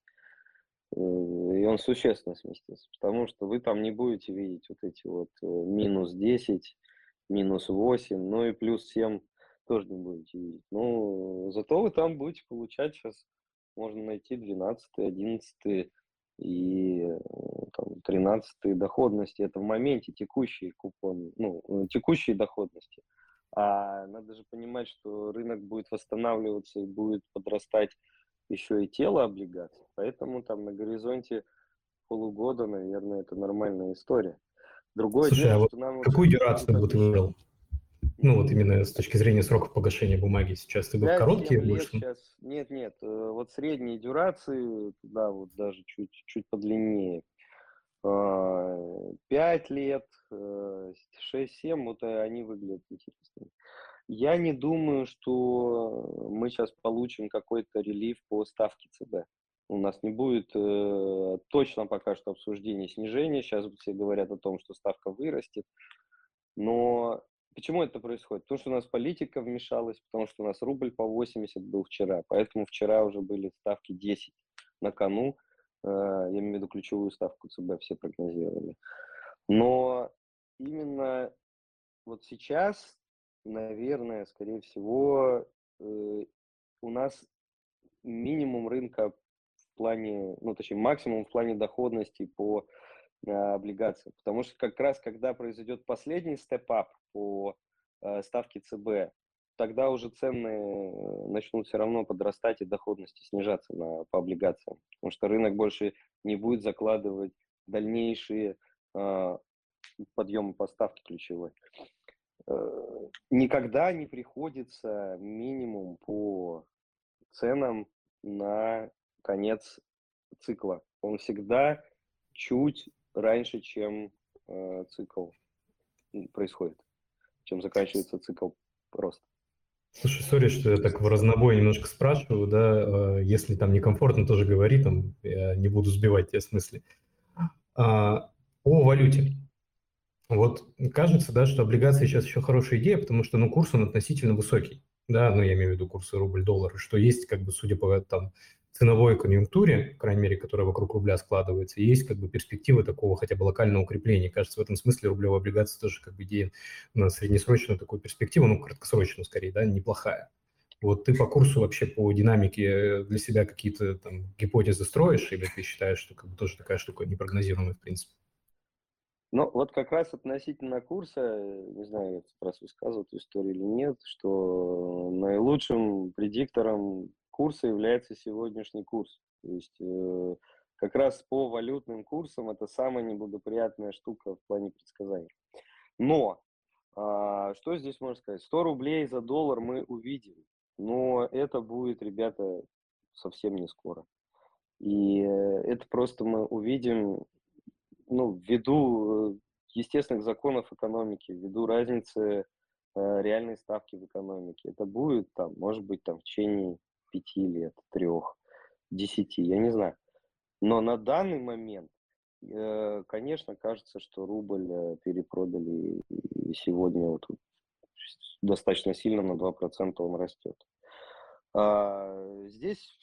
И 0.96 1.66
он 1.66 1.80
существенно 1.80 2.36
сместится, 2.36 2.88
потому 3.00 3.26
что 3.26 3.48
вы 3.48 3.60
там 3.60 3.82
не 3.82 3.90
будете 3.90 4.32
видеть 4.32 4.68
вот 4.70 4.84
эти 4.84 5.08
вот 5.08 5.30
э, 5.42 5.48
минус 5.48 6.14
10, 6.14 6.78
минус 7.30 7.70
8, 7.70 8.16
ну 8.16 8.46
и 8.46 8.52
плюс 8.52 8.88
7 8.92 9.20
тоже 9.66 9.88
не 9.88 9.98
будете 9.98 10.38
видеть. 10.38 10.66
Ну, 10.70 11.50
зато 11.52 11.82
вы 11.82 11.90
там 11.90 12.20
будете 12.20 12.44
получать 12.48 12.94
сейчас, 12.94 13.26
можно 13.76 14.04
найти 14.04 14.36
12, 14.36 14.88
11 14.98 15.92
и 16.38 17.02
э, 17.02 17.20
там, 17.74 18.02
13 18.02 18.78
доходности. 18.78 19.42
Это 19.42 19.60
в 19.60 19.64
моменте 19.64 20.12
текущие 20.12 20.74
купоны, 20.78 21.32
ну, 21.38 21.62
э, 21.68 21.88
текущие 21.90 22.36
доходности. 22.36 23.02
А 23.56 24.08
надо 24.08 24.34
же 24.34 24.44
понимать, 24.50 24.88
что 24.88 25.32
рынок 25.32 25.62
будет 25.62 25.86
восстанавливаться 25.92 26.80
и 26.80 26.86
будет 26.86 27.22
подрастать 27.34 27.92
еще 28.50 28.84
и 28.84 28.88
тело 28.88 29.24
облигаций. 29.24 29.84
Поэтому 29.96 30.42
там 30.42 30.66
на 30.66 30.74
горизонте 30.74 31.44
полугода, 32.08 32.68
наверное, 32.68 33.22
это 33.22 33.36
нормальная 33.36 33.94
история. 33.94 34.38
Другое 34.96 35.30
Слушай, 35.30 35.44
дело, 35.44 35.66
а 35.66 35.68
что 35.68 35.78
нам... 35.78 36.02
Какую 36.02 36.30
дюрацию 36.30 36.80
вот 36.80 36.94
выбрал? 36.94 37.36
Ну, 38.24 38.42
вот 38.42 38.50
именно 38.52 38.86
с 38.86 38.94
точки 38.94 39.18
зрения 39.18 39.44
сроков 39.44 39.74
погашения 39.74 40.18
бумаги 40.18 40.54
сейчас. 40.54 40.88
Ты 40.88 40.98
бы 40.98 41.08
короткие 41.08 41.60
больше? 41.60 41.90
Сейчас... 41.92 42.38
Нет, 42.40 42.70
нет, 42.70 42.96
э, 43.02 43.06
вот 43.06 43.52
средние 43.52 44.00
дюрации, 44.00 44.94
да, 45.04 45.30
вот 45.30 45.54
даже 45.56 45.84
чуть, 45.86 46.24
чуть 46.26 46.46
подлиннее. 46.50 47.22
5 48.02 48.06
а, 48.06 49.74
лет, 49.74 50.06
6-7, 50.32 51.48
э, 51.64 51.76
вот 51.76 52.02
они 52.04 52.44
выглядят 52.44 52.82
интересными. 52.90 53.52
Я 54.08 54.38
не 54.38 54.54
думаю, 54.54 55.06
что 55.06 56.30
мы 56.30 56.50
сейчас 56.50 56.72
получим 56.82 57.28
какой-то 57.28 57.82
релив 57.82 58.18
по 58.30 58.46
ставке 58.46 58.88
ЦБ. 58.92 59.26
У 59.68 59.78
нас 59.78 60.00
не 60.02 60.12
будет 60.12 60.50
э, 60.56 61.38
точно 61.50 61.88
пока 61.88 62.16
что 62.16 62.32
обсуждения 62.32 62.88
снижения. 62.88 63.42
Сейчас 63.42 63.66
все 63.80 63.92
говорят 63.92 64.32
о 64.32 64.38
том, 64.38 64.60
что 64.60 64.74
ставка 64.74 65.12
вырастет. 65.12 65.66
Но 66.56 67.22
почему 67.54 67.84
это 67.84 68.00
происходит? 68.00 68.46
Потому 68.46 68.60
что 68.60 68.70
у 68.70 68.74
нас 68.74 68.86
политика 68.86 69.42
вмешалась, 69.42 70.00
потому 70.12 70.28
что 70.28 70.44
у 70.44 70.48
нас 70.48 70.62
рубль 70.62 70.92
по 70.92 71.08
80 71.08 71.64
был 71.64 71.84
вчера. 71.84 72.24
Поэтому 72.28 72.66
вчера 72.66 73.04
уже 73.04 73.22
были 73.22 73.52
ставки 73.60 73.94
10 73.94 74.34
на 74.82 74.92
кону. 74.92 75.38
Э, 75.84 76.28
я 76.32 76.40
имею 76.40 76.54
в 76.54 76.56
виду 76.58 76.68
ключевую 76.68 77.12
ставку 77.12 77.48
ЦБ, 77.48 77.80
все 77.82 77.96
прогнозировали. 77.96 78.76
Но 79.48 80.12
именно 80.60 81.34
вот 82.06 82.24
сейчас 82.24 82.98
наверное, 83.46 84.26
скорее 84.26 84.62
всего, 84.62 85.48
э, 85.80 86.26
у 86.82 86.90
нас 86.90 87.24
минимум 88.04 88.68
рынка 88.68 89.12
в 89.12 89.76
плане, 89.76 90.36
ну, 90.42 90.56
точнее, 90.56 90.78
максимум 90.78 91.26
в 91.26 91.30
плане 91.30 91.56
доходности 91.56 92.26
по 92.26 92.66
облигациям. 93.26 94.14
Потому 94.18 94.44
что 94.44 94.56
как 94.58 94.80
раз, 94.80 95.00
когда 95.00 95.34
произойдет 95.34 95.86
последний 95.86 96.38
степ-ап 96.38 96.90
по 97.14 97.56
э, 98.02 98.22
ставке 98.24 98.60
ЦБ, 98.60 99.14
тогда 99.56 99.90
уже 99.90 100.10
цены 100.10 100.48
э, 100.48 101.28
начнут 101.28 101.68
все 101.68 101.78
равно 101.78 102.06
подрастать 102.06 102.62
и 102.62 102.66
доходности 102.66 103.22
снижаться 103.28 103.76
на, 103.76 104.04
по 104.06 104.20
облигациям. 104.20 104.78
Потому 104.96 105.12
что 105.12 105.28
рынок 105.28 105.56
больше 105.56 105.94
не 106.24 106.36
будет 106.36 106.64
закладывать 106.64 107.34
дальнейшие 107.68 108.58
э, 108.96 109.38
подъемы 110.16 110.54
по 110.54 110.68
ставке 110.68 111.04
ключевой. 111.04 111.52
Э, 112.48 113.10
никогда 113.30 113.92
не 113.94 114.06
приходится 114.06 115.18
минимум 115.20 115.98
по 115.98 116.66
ценам 117.32 117.88
на 118.22 118.90
конец 119.22 119.80
цикла. 120.40 120.82
Он 121.02 121.18
всегда 121.18 121.84
чуть 122.34 122.90
раньше, 123.14 123.60
чем 123.62 124.12
э, 124.48 124.86
цикл 124.90 125.28
происходит, 126.32 126.78
чем 127.44 127.62
заканчивается 127.62 128.20
цикл 128.20 128.50
роста. 128.92 129.24
Слушай, 129.92 130.24
сори, 130.24 130.48
что 130.48 130.72
я 130.72 130.78
так 130.78 131.02
в 131.02 131.08
разнобой 131.08 131.56
немножко 131.56 131.88
спрашиваю, 131.88 132.48
да, 132.48 133.20
э, 133.20 133.24
если 133.24 133.56
там 133.56 133.74
некомфортно, 133.74 134.26
тоже 134.26 134.46
говори, 134.46 134.84
там, 134.84 135.16
я 135.22 135.56
не 135.56 135.68
буду 135.68 135.92
сбивать 135.92 136.32
тебя 136.32 136.42
с 136.42 136.52
мысли. 136.52 136.84
А, 137.76 138.32
о 138.64 138.84
валюте. 138.84 139.34
Вот 140.30 140.64
кажется, 140.94 141.32
да, 141.32 141.46
что 141.46 141.62
облигации 141.62 142.08
сейчас 142.08 142.26
еще 142.26 142.42
хорошая 142.42 142.80
идея, 142.80 142.98
потому 142.98 143.24
что, 143.24 143.38
ну, 143.38 143.52
курс 143.52 143.74
он 143.74 143.84
относительно 143.84 144.34
высокий, 144.34 144.84
да, 145.08 145.30
ну, 145.34 145.44
я 145.44 145.54
имею 145.54 145.70
в 145.70 145.74
виду 145.74 145.88
курсы 145.88 146.18
рубль-доллар, 146.18 146.74
что 146.78 146.98
есть, 146.98 147.28
как 147.28 147.44
бы, 147.44 147.52
судя 147.52 147.76
по 147.76 148.00
там 148.02 148.34
ценовой 148.74 149.18
конъюнктуре, 149.18 149.92
по 149.94 150.02
крайней 150.02 150.22
мере, 150.22 150.38
которая 150.38 150.66
вокруг 150.66 150.94
рубля 150.94 151.18
складывается, 151.18 151.80
есть 151.80 152.08
как 152.08 152.18
бы 152.18 152.28
перспективы 152.28 152.84
такого 152.84 153.16
хотя 153.16 153.36
бы 153.36 153.44
локального 153.44 153.84
укрепления. 153.84 154.30
Кажется, 154.30 154.60
в 154.60 154.64
этом 154.64 154.76
смысле 154.76 155.10
рублевая 155.10 155.40
облигация 155.40 155.80
тоже 155.80 156.02
как 156.02 156.16
бы 156.16 156.24
идея 156.24 156.52
на 156.94 157.10
среднесрочную 157.10 157.80
такую 157.80 158.02
перспективу, 158.02 158.48
ну, 158.48 158.60
краткосрочную 158.60 159.26
скорее, 159.26 159.52
да, 159.52 159.64
неплохая. 159.64 160.30
Вот 160.82 161.06
ты 161.06 161.16
по 161.16 161.28
курсу 161.28 161.62
вообще 161.62 161.86
по 161.86 162.12
динамике 162.12 163.04
для 163.04 163.18
себя 163.18 163.46
какие-то 163.46 163.96
там 163.96 164.34
гипотезы 164.38 164.84
строишь, 164.84 165.32
или 165.32 165.46
ты 165.56 165.62
считаешь, 165.62 166.00
что 166.00 166.16
как 166.16 166.30
бы 166.30 166.36
тоже 166.36 166.58
такая 166.58 166.78
штука 166.78 167.06
непрогнозируемая 167.06 167.76
в 167.76 167.80
принципе? 167.80 168.14
Ну, 169.32 169.50
вот 169.52 169.72
как 169.72 169.92
раз 169.92 170.14
относительно 170.14 170.82
курса, 170.82 171.40
не 171.76 171.86
знаю, 171.86 172.12
я 172.12 172.18
этот 172.20 172.36
раз 172.42 172.62
высказывал 172.62 173.04
эту 173.04 173.18
историю 173.18 173.56
или 173.56 173.64
нет, 173.64 173.98
что 174.04 175.10
наилучшим 175.12 176.12
предиктором 176.14 177.10
курса 177.34 177.68
является 177.68 178.16
сегодняшний 178.16 178.84
курс. 178.84 179.20
То 179.42 179.52
есть 179.52 179.76
э, 179.82 180.36
как 180.76 180.96
раз 180.96 181.24
по 181.24 181.50
валютным 181.50 182.04
курсам 182.04 182.50
это 182.50 182.68
самая 182.68 183.04
неблагоприятная 183.04 183.92
штука 183.92 184.36
в 184.36 184.40
плане 184.48 184.70
предсказаний. 184.70 185.30
Но 185.98 186.40
э, 186.96 187.54
что 187.58 187.78
здесь 187.78 188.00
можно 188.00 188.16
сказать? 188.16 188.42
100 188.42 188.64
рублей 188.64 189.08
за 189.08 189.20
доллар 189.20 189.60
мы 189.60 189.84
увидим, 189.84 190.36
но 190.78 191.28
это 191.32 191.60
будет, 191.60 192.04
ребята, 192.04 192.62
совсем 193.14 193.56
не 193.56 193.68
скоро. 193.68 194.06
И 194.80 195.22
э, 195.22 195.62
это 195.66 195.88
просто 195.88 196.24
мы 196.24 196.46
увидим 196.46 197.26
ну, 198.08 198.34
ввиду 198.34 199.34
э, 199.34 199.40
естественных 199.74 200.24
законов 200.24 200.72
экономики, 200.72 201.32
ввиду 201.32 201.66
разницы 201.66 202.46
э, 202.96 203.22
реальной 203.22 203.58
ставки 203.58 203.96
в 203.96 204.06
экономике. 204.06 204.70
Это 204.70 204.86
будет 204.86 205.34
там, 205.34 205.54
может 205.58 205.84
быть, 205.84 206.04
там 206.04 206.20
в 206.20 206.24
течение 206.24 206.78
пяти 207.14 207.48
лет, 207.48 207.74
трех, 207.92 208.36
десяти, 208.90 209.44
я 209.44 209.60
не 209.60 209.72
знаю. 209.72 209.96
Но 210.62 210.82
на 210.82 210.98
данный 210.98 211.40
момент, 211.40 211.92
э, 212.42 213.04
конечно, 213.08 213.56
кажется, 213.56 214.00
что 214.00 214.26
рубль 214.26 214.68
э, 214.72 214.98
перепродали, 215.04 216.02
сегодня 216.56 217.10
вот 217.10 217.28
достаточно 218.42 218.94
сильно 218.94 219.22
на 219.22 219.34
2% 219.34 219.94
он 219.98 220.16
растет. 220.16 220.56
А, 221.54 222.46
здесь, 222.48 222.98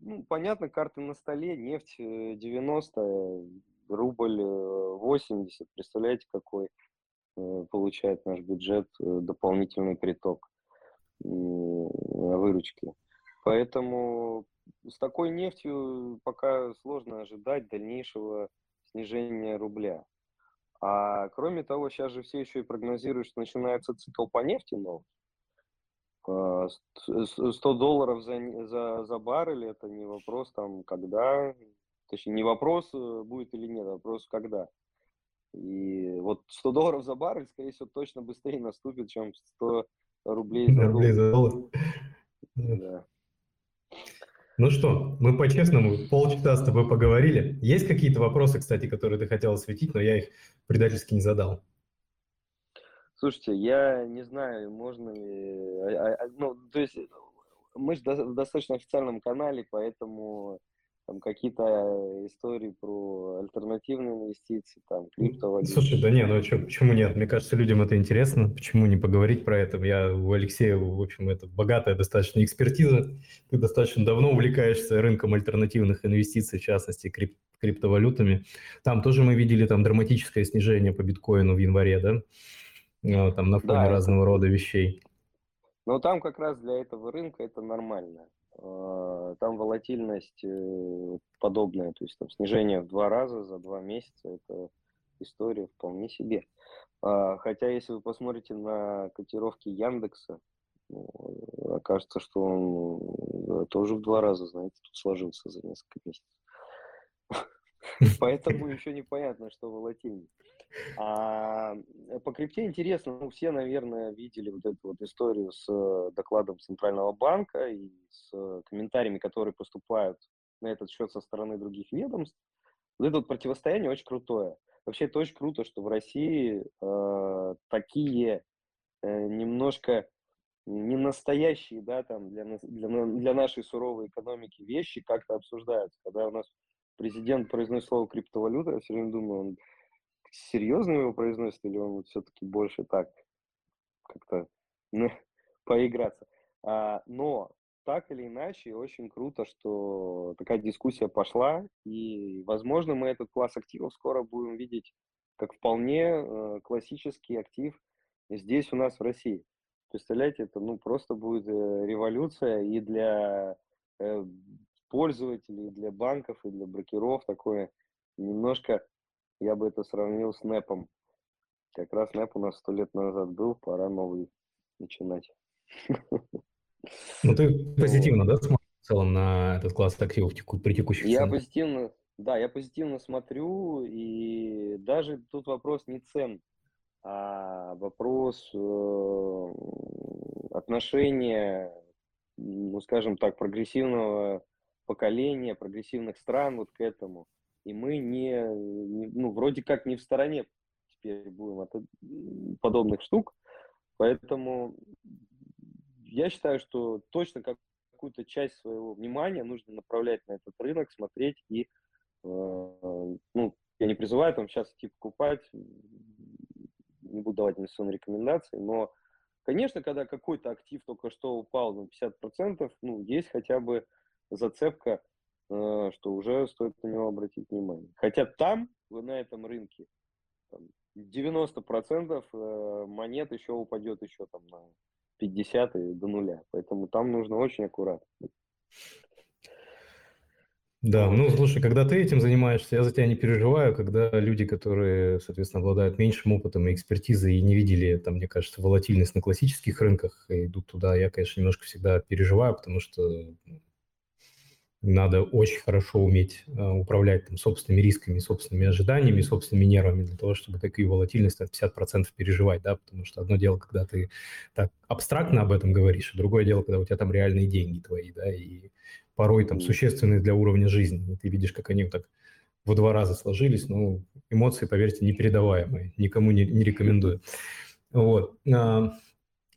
ну, 0.00 0.24
понятно, 0.28 0.68
карты 0.68 1.00
на 1.00 1.14
столе, 1.14 1.56
нефть 1.56 1.96
90, 1.98 3.00
э, 3.00 3.44
рубль 3.88 4.42
80, 4.42 5.60
э, 5.60 5.70
представляете, 5.74 6.26
какой 6.32 6.68
получает 7.70 8.26
наш 8.26 8.40
бюджет 8.40 8.88
дополнительный 8.98 9.96
приток 9.96 10.50
выручки. 11.20 12.92
Поэтому 13.42 14.44
с 14.88 14.98
такой 14.98 15.30
нефтью 15.30 16.20
пока 16.24 16.72
сложно 16.82 17.22
ожидать 17.22 17.68
дальнейшего 17.68 18.48
снижения 18.90 19.56
рубля. 19.56 20.04
А 20.80 21.28
кроме 21.30 21.62
того, 21.62 21.90
сейчас 21.90 22.12
же 22.12 22.22
все 22.22 22.40
еще 22.40 22.60
и 22.60 22.64
прогнозируют, 22.64 23.28
что 23.28 23.40
начинается 23.40 23.94
цикл 23.94 24.26
по 24.26 24.42
нефти 24.42 24.74
новый. 24.74 25.04
100 26.24 27.74
долларов 27.74 28.22
за, 28.22 28.66
за, 28.66 29.04
за 29.04 29.18
баррель 29.18 29.64
это 29.64 29.88
не 29.88 30.04
вопрос 30.04 30.52
там 30.52 30.84
когда, 30.84 31.52
Точнее, 32.12 32.34
не 32.34 32.42
вопрос, 32.42 32.90
э, 32.92 33.22
будет 33.24 33.54
или 33.54 33.66
нет, 33.66 33.86
а 33.86 33.92
вопрос, 33.92 34.26
когда. 34.28 34.68
И 35.54 36.10
вот 36.20 36.42
100 36.46 36.72
долларов 36.72 37.04
за 37.04 37.14
баррель, 37.14 37.48
скорее 37.48 37.72
всего, 37.72 37.88
точно 37.90 38.20
быстрее 38.20 38.60
наступит, 38.60 39.08
чем 39.08 39.32
100 39.32 39.86
рублей 40.26 40.70
за 40.74 40.82
рублей 40.82 41.12
За 41.12 41.30
доллар. 41.32 41.52
Да. 42.54 43.06
Ну 44.58 44.70
что, 44.70 45.16
мы 45.18 45.36
по-честному 45.36 46.08
полчаса 46.08 46.56
с 46.56 46.64
тобой 46.64 46.88
поговорили. 46.88 47.58
Есть 47.62 47.88
какие-то 47.88 48.20
вопросы, 48.20 48.58
кстати, 48.58 48.86
которые 48.86 49.18
ты 49.18 49.26
хотел 49.26 49.54
осветить, 49.54 49.94
но 49.94 50.00
я 50.00 50.18
их 50.18 50.28
предательски 50.66 51.14
не 51.14 51.20
задал. 51.20 51.62
Слушайте, 53.16 53.54
я 53.54 54.04
не 54.04 54.22
знаю, 54.22 54.70
можно 54.70 55.10
ли... 55.10 55.96
А, 55.96 56.14
а, 56.14 56.28
ну, 56.36 56.56
то 56.72 56.80
есть 56.80 56.96
мы 57.74 57.94
же 57.94 58.02
в 58.02 58.34
достаточно 58.34 58.74
официальном 58.74 59.20
канале, 59.20 59.64
поэтому 59.70 60.58
там 61.12 61.20
какие-то 61.20 62.26
истории 62.26 62.74
про 62.80 63.40
альтернативные 63.40 64.14
инвестиции, 64.14 64.80
там 64.88 65.08
криптовалюты. 65.14 65.70
Слушай, 65.70 66.00
да 66.00 66.10
не, 66.10 66.26
ну 66.26 66.38
а 66.38 66.42
что, 66.42 66.58
почему 66.58 66.94
нет? 66.94 67.14
Мне 67.16 67.26
кажется, 67.26 67.54
людям 67.56 67.82
это 67.82 67.96
интересно. 67.96 68.48
Почему 68.48 68.86
не 68.86 68.96
поговорить 68.96 69.44
про 69.44 69.58
это? 69.58 69.76
Я 69.84 70.14
у 70.14 70.32
Алексея, 70.32 70.76
в 70.76 71.00
общем, 71.00 71.28
это 71.28 71.46
богатая 71.46 71.94
достаточно 71.94 72.42
экспертиза. 72.42 73.10
Ты 73.50 73.58
достаточно 73.58 74.04
давно 74.04 74.30
увлекаешься 74.30 75.02
рынком 75.02 75.34
альтернативных 75.34 76.04
инвестиций, 76.06 76.58
в 76.58 76.62
частности, 76.62 77.10
крип 77.10 77.36
криптовалютами. 77.60 78.44
Там 78.82 79.02
тоже 79.02 79.22
мы 79.22 79.36
видели 79.36 79.66
там 79.68 79.84
драматическое 79.84 80.42
снижение 80.42 80.92
по 80.92 81.02
биткоину 81.04 81.54
в 81.54 81.58
январе, 81.58 82.00
да? 82.00 82.22
А, 83.04 83.30
там 83.30 83.50
на 83.50 83.60
фоне 83.60 83.72
да, 83.74 83.88
разного 83.88 84.22
это... 84.22 84.26
рода 84.26 84.46
вещей. 84.48 85.00
Но 85.86 86.00
там 86.00 86.20
как 86.20 86.40
раз 86.40 86.58
для 86.58 86.80
этого 86.80 87.12
рынка 87.12 87.44
это 87.44 87.60
нормально. 87.60 88.26
А, 88.58 89.34
там 89.40 89.56
волатильность 89.56 90.44
э, 90.44 91.18
подобная, 91.40 91.92
то 91.92 92.04
есть 92.04 92.18
там 92.18 92.30
снижение 92.30 92.80
в 92.80 92.88
два 92.88 93.08
раза 93.08 93.44
за 93.44 93.58
два 93.58 93.80
месяца, 93.80 94.28
это 94.28 94.68
история 95.20 95.68
вполне 95.68 96.08
себе. 96.08 96.46
А, 97.00 97.38
хотя 97.38 97.68
если 97.68 97.92
вы 97.94 98.00
посмотрите 98.00 98.54
на 98.54 99.10
котировки 99.14 99.68
Яндекса, 99.68 100.38
ну, 100.88 101.08
окажется, 101.76 102.20
что 102.20 102.42
он 102.42 103.66
тоже 103.68 103.94
в 103.94 104.02
два 104.02 104.20
раза, 104.20 104.46
знаете, 104.46 104.76
тут 104.82 104.96
сложился 104.96 105.48
за 105.48 105.66
несколько 105.66 106.00
месяцев. 106.04 106.28
Поэтому 108.20 108.68
еще 108.68 108.92
непонятно, 108.92 109.50
что 109.50 109.70
волатильнее. 109.70 110.28
А 110.96 111.74
по 112.24 112.32
крипте 112.32 112.64
интересно, 112.64 113.18
ну, 113.18 113.30
все, 113.30 113.50
наверное, 113.50 114.12
видели 114.12 114.50
вот 114.50 114.64
эту 114.64 114.78
вот 114.82 115.00
историю 115.02 115.52
с 115.52 115.66
э, 115.68 116.10
докладом 116.12 116.58
Центрального 116.58 117.12
банка 117.12 117.66
и 117.68 117.90
с 118.10 118.32
комментариями, 118.70 119.18
которые 119.18 119.52
поступают 119.52 120.18
на 120.62 120.68
этот 120.68 120.90
счет 120.90 121.12
со 121.12 121.20
стороны 121.20 121.58
других 121.58 121.92
ведомств. 121.92 122.38
Вот 122.98 123.08
это 123.08 123.18
вот 123.18 123.28
противостояние 123.28 123.90
очень 123.90 124.04
крутое. 124.04 124.56
Вообще 124.86 125.04
это 125.04 125.18
очень 125.18 125.34
круто, 125.34 125.64
что 125.64 125.82
в 125.82 125.88
России 125.88 126.64
э, 126.80 127.54
такие 127.68 128.42
э, 129.02 129.26
немножко 129.26 130.08
не 130.66 130.96
настоящие, 130.96 131.82
да, 131.82 132.02
там 132.02 132.30
для, 132.30 132.44
для, 132.44 133.06
для 133.06 133.34
нашей 133.34 133.64
суровой 133.64 134.06
экономики 134.06 134.62
вещи 134.62 135.00
как-то 135.00 135.34
обсуждаются. 135.34 135.98
Когда 136.04 136.28
у 136.28 136.30
нас 136.30 136.50
президент 137.02 137.50
произносит 137.50 137.88
слово 137.88 138.06
криптовалюта, 138.06 138.70
я 138.70 138.78
все 138.78 138.94
время 138.94 139.10
думаю, 139.10 139.40
он 139.40 139.56
серьезно 140.30 140.92
его 140.92 141.12
произносит, 141.12 141.58
или 141.64 141.76
он 141.76 142.04
все-таки 142.04 142.46
больше 142.46 142.84
так 142.84 143.10
как-то 144.04 144.46
ну, 144.92 145.10
поиграться. 145.64 146.28
А, 146.62 147.02
но 147.06 147.50
так 147.84 148.08
или 148.12 148.28
иначе, 148.28 148.76
очень 148.76 149.08
круто, 149.08 149.44
что 149.46 150.36
такая 150.38 150.58
дискуссия 150.58 151.08
пошла, 151.08 151.66
и, 151.84 152.44
возможно, 152.44 152.94
мы 152.94 153.08
этот 153.08 153.30
класс 153.32 153.56
активов 153.56 153.92
скоро 153.94 154.22
будем 154.22 154.54
видеть 154.54 154.94
как 155.34 155.54
вполне 155.54 156.04
э, 156.04 156.60
классический 156.62 157.34
актив 157.34 157.76
здесь 158.30 158.72
у 158.72 158.76
нас 158.76 159.00
в 159.00 159.02
России. 159.02 159.44
Представляете, 159.90 160.44
это 160.44 160.60
ну 160.60 160.78
просто 160.78 161.16
будет 161.16 161.48
э, 161.48 161.84
революция 161.84 162.62
и 162.62 162.78
для 162.78 163.56
э, 163.98 164.24
пользователей, 164.92 165.68
и 165.68 165.70
для 165.70 165.90
банков, 165.90 166.38
и 166.44 166.50
для 166.50 166.66
брокеров 166.66 167.24
такое 167.24 167.70
немножко 168.18 168.84
я 169.40 169.56
бы 169.56 169.68
это 169.68 169.82
сравнил 169.82 170.34
с 170.34 170.42
НЭПом. 170.42 170.88
Как 171.74 171.92
раз 171.94 172.12
НЭП 172.12 172.36
у 172.36 172.40
нас 172.40 172.58
сто 172.58 172.72
лет 172.72 172.92
назад 172.92 173.30
был, 173.32 173.54
пора 173.54 173.88
новый 173.88 174.30
начинать. 174.78 175.32
Ну, 177.22 177.34
ты 177.34 177.74
позитивно, 177.80 178.26
да, 178.26 178.36
смотришь 178.36 178.68
в 178.82 178.86
целом 178.86 179.14
на 179.14 179.56
этот 179.56 179.72
класс 179.72 180.00
активов 180.00 180.34
при 180.62 180.74
текущих 180.74 181.06
Я 181.06 181.26
позитивно, 181.26 181.90
да, 182.18 182.36
я 182.36 182.50
позитивно 182.50 182.98
смотрю, 182.98 183.84
и 183.86 184.76
даже 184.76 185.22
тут 185.30 185.46
вопрос 185.46 185.84
не 185.86 186.00
цен, 186.00 186.42
а 187.02 187.74
вопрос 187.76 188.50
э, 188.52 189.52
отношения, 190.50 191.72
ну, 192.36 192.80
скажем 192.82 193.16
так, 193.16 193.38
прогрессивного 193.38 194.44
поколения, 194.86 195.54
прогрессивных 195.54 196.16
стран 196.18 196.56
вот 196.56 196.70
к 196.72 196.80
этому. 196.80 197.26
И 197.64 197.72
мы 197.72 197.98
не, 197.98 198.32
не 198.32 199.06
ну, 199.08 199.30
вроде 199.32 199.62
как 199.62 199.86
не 199.86 199.96
в 199.96 200.02
стороне 200.02 200.46
теперь 200.88 201.30
будем 201.30 201.60
от 201.60 201.72
подобных 202.60 203.02
штук, 203.02 203.34
поэтому 203.96 204.76
я 206.04 206.28
считаю, 206.30 206.58
что 206.58 207.02
точно 207.10 207.42
как 207.42 207.56
какую-то 207.92 208.24
часть 208.24 208.56
своего 208.56 208.94
внимания 208.94 209.44
нужно 209.44 209.74
направлять 209.74 210.26
на 210.26 210.34
этот 210.34 210.54
рынок, 210.58 210.90
смотреть 210.90 211.44
и, 211.48 211.62
э, 211.62 211.66
ну, 212.24 213.56
я 213.78 213.86
не 213.86 213.94
призываю 213.94 214.34
там 214.34 214.48
сейчас 214.48 214.72
идти 214.74 214.88
покупать, 214.88 215.48
не 217.02 217.20
буду 217.20 217.36
давать 217.36 217.58
инвестиционные 217.58 217.94
рекомендации, 217.94 218.56
но, 218.56 218.92
конечно, 219.44 219.82
когда 219.82 220.04
какой-то 220.04 220.50
актив 220.50 220.82
только 220.84 221.10
что 221.10 221.36
упал 221.36 221.74
на 221.74 221.86
50%, 221.86 222.72
ну, 222.82 223.02
есть 223.02 223.28
хотя 223.28 223.60
бы 223.60 223.86
зацепка 224.36 225.00
Э, 225.52 225.90
что 225.94 226.14
уже 226.14 226.46
стоит 226.48 226.72
на 226.82 226.88
него 226.88 227.08
обратить 227.08 227.50
внимание. 227.50 227.90
Хотя 227.96 228.24
там, 228.24 228.70
на 228.88 229.20
этом 229.20 229.44
рынке, 229.44 229.84
там, 230.50 230.62
90% 230.96 232.24
э, 232.32 232.84
монет 232.86 233.32
еще 233.32 233.52
упадет 233.52 234.00
еще 234.02 234.26
там 234.32 234.46
на 234.46 234.60
50 235.18 235.76
и 235.76 235.92
до 235.92 236.06
нуля. 236.06 236.42
Поэтому 236.52 236.88
там 236.88 237.12
нужно 237.12 237.36
очень 237.36 237.64
аккуратно. 237.64 238.06
Да, 240.80 241.10
ну 241.10 241.28
слушай, 241.28 241.60
когда 241.60 241.86
ты 241.86 242.02
этим 242.02 242.20
занимаешься, 242.20 242.76
я 242.76 242.82
за 242.82 242.92
тебя 242.92 243.06
не 243.06 243.14
переживаю, 243.14 243.76
когда 243.76 244.08
люди, 244.18 244.46
которые, 244.46 245.20
соответственно, 245.20 245.60
обладают 245.60 245.98
меньшим 245.98 246.32
опытом 246.32 246.66
и 246.66 246.72
экспертизой 246.72 247.36
и 247.36 247.42
не 247.42 247.54
видели, 247.54 247.98
там, 247.98 248.14
мне 248.14 248.26
кажется, 248.26 248.60
волатильность 248.62 249.14
на 249.14 249.20
классических 249.20 249.80
рынках, 249.80 250.24
идут 250.28 250.66
туда, 250.66 250.96
я, 250.96 251.08
конечно, 251.10 251.40
немножко 251.40 251.66
всегда 251.66 252.00
переживаю, 252.00 252.56
потому 252.56 252.80
что 252.80 253.02
надо 254.82 255.22
очень 255.22 255.60
хорошо 255.60 256.00
уметь 256.00 256.44
э, 256.48 256.60
управлять 256.60 257.26
там, 257.26 257.38
собственными 257.38 257.80
рисками, 257.80 258.18
собственными 258.18 258.66
ожиданиями, 258.66 259.20
собственными 259.20 259.64
нервами 259.64 260.02
для 260.02 260.16
того, 260.16 260.34
чтобы 260.34 260.58
такие 260.58 260.88
волатильности 260.88 261.44
от 261.44 261.50
50% 261.50 262.06
переживать, 262.16 262.62
да, 262.62 262.76
потому 262.76 263.04
что 263.04 263.20
одно 263.20 263.36
дело, 263.36 263.58
когда 263.58 263.86
ты 263.86 264.10
так 264.54 264.72
абстрактно 264.88 265.42
об 265.42 265.52
этом 265.52 265.72
говоришь, 265.72 266.10
а 266.12 266.18
другое 266.18 266.44
дело, 266.44 266.62
когда 266.62 266.80
у 266.80 266.84
тебя 266.84 266.96
там 266.96 267.12
реальные 267.12 267.46
деньги 267.46 267.78
твои, 267.78 268.12
да, 268.12 268.32
и 268.32 268.70
порой 269.14 269.44
там 269.44 269.60
существенные 269.60 270.20
для 270.20 270.34
уровня 270.34 270.68
жизни, 270.68 271.12
и 271.12 271.16
ты 271.16 271.28
видишь, 271.28 271.52
как 271.52 271.70
они 271.70 271.84
вот 271.84 271.92
так 271.92 272.08
в 272.64 272.74
два 272.74 272.92
раза 272.92 273.14
сложились, 273.14 273.68
ну, 273.68 274.04
эмоции, 274.30 274.66
поверьте, 274.66 275.04
непередаваемые, 275.04 275.92
никому 275.96 276.32
не, 276.32 276.44
не 276.44 276.64
рекомендую. 276.64 277.20
Вот. 277.92 278.36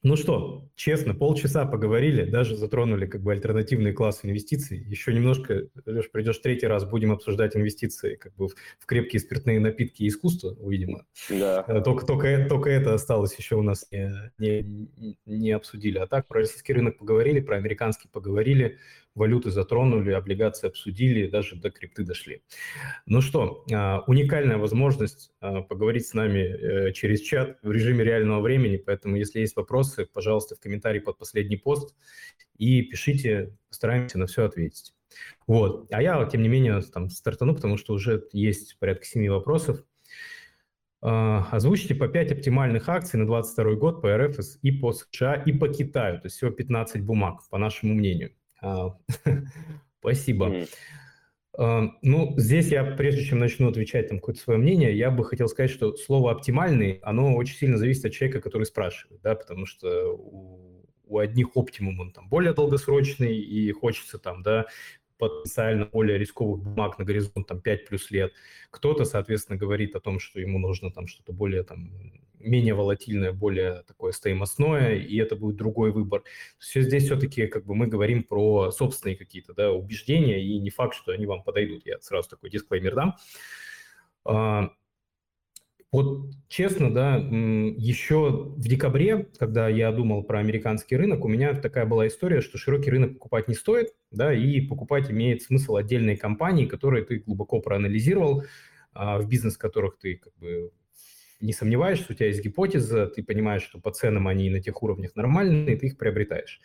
Ну 0.05 0.17
что, 0.17 0.69
честно, 0.75 1.15
полчаса 1.15 1.65
поговорили, 1.65 2.25
даже 2.25 2.55
затронули 2.55 3.07
как 3.07 3.23
бы 3.23 3.31
альтернативные 3.31 3.91
классы 3.91 4.27
инвестиций. 4.27 4.77
Еще 4.77 5.11
немножко, 5.11 5.63
Леш, 5.87 6.11
придешь 6.11 6.37
третий 6.37 6.67
раз, 6.67 6.85
будем 6.85 7.11
обсуждать 7.11 7.55
инвестиции 7.55 8.13
как 8.13 8.35
бы 8.35 8.49
в, 8.49 8.53
в 8.77 8.85
крепкие 8.85 9.19
спиртные 9.19 9.59
напитки 9.59 10.03
и 10.03 10.09
искусство, 10.09 10.55
видимо. 10.63 11.07
Да. 11.27 11.65
Э, 11.67 11.81
только, 11.81 12.05
только, 12.05 12.45
только 12.47 12.69
это 12.69 12.93
осталось 12.93 13.33
еще 13.35 13.55
у 13.55 13.63
нас 13.63 13.87
не, 14.37 14.61
не, 14.61 15.17
не 15.25 15.51
обсудили. 15.51 15.97
А 15.97 16.05
так 16.05 16.27
про 16.27 16.41
российский 16.41 16.73
рынок 16.73 16.99
поговорили, 16.99 17.39
про 17.39 17.57
американский 17.57 18.07
поговорили 18.07 18.77
валюты 19.15 19.49
затронули, 19.49 20.11
облигации 20.11 20.67
обсудили, 20.67 21.27
даже 21.27 21.55
до 21.55 21.71
крипты 21.71 22.03
дошли. 22.03 22.43
Ну 23.05 23.21
что, 23.21 23.63
а, 23.71 24.03
уникальная 24.07 24.57
возможность 24.57 25.31
а, 25.39 25.61
поговорить 25.61 26.05
с 26.07 26.13
нами 26.13 26.39
э, 26.39 26.91
через 26.91 27.21
чат 27.21 27.57
в 27.63 27.71
режиме 27.71 28.03
реального 28.03 28.41
времени, 28.41 28.77
поэтому 28.77 29.15
если 29.15 29.39
есть 29.39 29.55
вопросы, 29.55 30.05
пожалуйста, 30.05 30.55
в 30.55 30.59
комментарии 30.59 30.99
под 30.99 31.17
последний 31.17 31.57
пост 31.57 31.95
и 32.57 32.81
пишите, 32.81 33.57
постараемся 33.69 34.19
на 34.19 34.27
все 34.27 34.43
ответить. 34.43 34.93
Вот. 35.47 35.87
А 35.91 36.01
я, 36.01 36.23
тем 36.25 36.41
не 36.41 36.49
менее, 36.49 36.81
там 36.81 37.09
стартану, 37.09 37.55
потому 37.55 37.77
что 37.77 37.93
уже 37.93 38.27
есть 38.33 38.77
порядка 38.79 39.05
семи 39.05 39.29
вопросов. 39.29 39.83
А, 41.01 41.47
озвучите 41.51 41.95
по 41.95 42.07
5 42.07 42.31
оптимальных 42.31 42.89
акций 42.89 43.17
на 43.17 43.25
2022 43.25 43.75
год 43.75 44.01
по 44.01 44.17
РФ 44.17 44.39
и 44.61 44.71
по 44.71 44.91
США, 44.91 45.35
и 45.35 45.53
по 45.53 45.67
Китаю. 45.69 46.19
То 46.19 46.25
есть 46.25 46.37
всего 46.37 46.51
15 46.51 47.03
бумаг, 47.03 47.41
по 47.49 47.57
нашему 47.57 47.93
мнению. 47.93 48.31
А, 48.65 48.97
спасибо. 49.99 50.65
А, 51.57 51.83
ну, 52.01 52.33
здесь 52.37 52.69
я, 52.69 52.83
прежде 52.83 53.23
чем 53.23 53.37
начну 53.37 53.69
отвечать 53.69 54.09
там 54.09 54.17
какое-то 54.17 54.41
свое 54.41 54.59
мнение, 54.59 54.97
я 54.97 55.11
бы 55.11 55.23
хотел 55.23 55.47
сказать, 55.47 55.69
что 55.69 55.95
слово 55.95 56.31
«оптимальный», 56.31 56.99
оно 57.03 57.35
очень 57.35 57.55
сильно 57.55 57.77
зависит 57.77 58.05
от 58.05 58.13
человека, 58.13 58.41
который 58.41 58.63
спрашивает, 58.63 59.21
да, 59.21 59.35
потому 59.35 59.67
что 59.67 60.15
у, 60.15 60.89
у 61.05 61.19
одних 61.19 61.55
оптимум 61.55 61.99
он 61.99 62.11
там 62.11 62.27
более 62.27 62.53
долгосрочный 62.53 63.37
и 63.37 63.71
хочется 63.71 64.17
там, 64.17 64.41
да, 64.41 64.65
потенциально 65.19 65.85
более 65.85 66.17
рисковых 66.17 66.61
бумаг 66.63 66.97
на 66.97 67.05
горизонт 67.05 67.47
там 67.47 67.61
5 67.61 67.87
плюс 67.87 68.09
лет. 68.09 68.33
Кто-то, 68.71 69.05
соответственно, 69.05 69.59
говорит 69.59 69.95
о 69.95 69.99
том, 69.99 70.19
что 70.19 70.39
ему 70.39 70.57
нужно 70.57 70.91
там 70.91 71.07
что-то 71.07 71.33
более 71.33 71.63
там 71.63 71.91
менее 72.45 72.73
волатильное, 72.73 73.31
более 73.31 73.83
такое 73.87 74.11
стоимостное, 74.11 74.95
и 74.95 75.17
это 75.17 75.35
будет 75.35 75.55
другой 75.55 75.91
выбор. 75.91 76.23
Все 76.57 76.81
здесь 76.81 77.05
все-таки 77.05 77.47
как 77.47 77.65
бы 77.65 77.75
мы 77.75 77.87
говорим 77.87 78.23
про 78.23 78.71
собственные 78.71 79.17
какие-то 79.17 79.53
да, 79.53 79.71
убеждения, 79.71 80.43
и 80.43 80.57
не 80.59 80.69
факт, 80.69 80.95
что 80.95 81.11
они 81.11 81.25
вам 81.25 81.43
подойдут. 81.43 81.85
Я 81.85 81.99
сразу 82.01 82.29
такой 82.29 82.49
дисклеймер 82.49 82.95
дам. 82.95 83.15
А, 84.25 84.69
вот 85.91 86.31
честно, 86.49 86.93
да, 86.93 87.15
еще 87.15 88.53
в 88.57 88.67
декабре, 88.67 89.29
когда 89.37 89.69
я 89.69 89.93
думал 89.93 90.23
про 90.23 90.39
американский 90.39 90.97
рынок, 90.97 91.23
у 91.23 91.29
меня 91.29 91.53
такая 91.53 91.85
была 91.85 92.07
история, 92.07 92.41
что 92.41 92.57
широкий 92.57 92.89
рынок 92.89 93.13
покупать 93.13 93.47
не 93.47 93.53
стоит, 93.53 93.93
да, 94.11 94.33
и 94.33 94.59
покупать 94.59 95.09
имеет 95.09 95.43
смысл 95.43 95.77
отдельные 95.77 96.17
компании, 96.17 96.65
которые 96.65 97.05
ты 97.05 97.19
глубоко 97.19 97.61
проанализировал, 97.61 98.43
а, 98.91 99.19
в 99.19 99.29
бизнес 99.29 99.57
которых 99.57 99.97
ты 99.97 100.15
как 100.17 100.33
бы 100.37 100.71
не 101.45 101.53
сомневаешься, 101.53 102.07
у 102.09 102.13
тебя 102.13 102.27
есть 102.27 102.43
гипотеза, 102.43 103.07
ты 103.07 103.23
понимаешь, 103.23 103.63
что 103.63 103.79
по 103.79 103.91
ценам 103.91 104.27
они 104.27 104.49
на 104.49 104.59
тех 104.59 104.81
уровнях 104.81 105.15
нормальные, 105.15 105.77
ты 105.77 105.87
их 105.87 105.97
приобретаешь. 105.97 106.59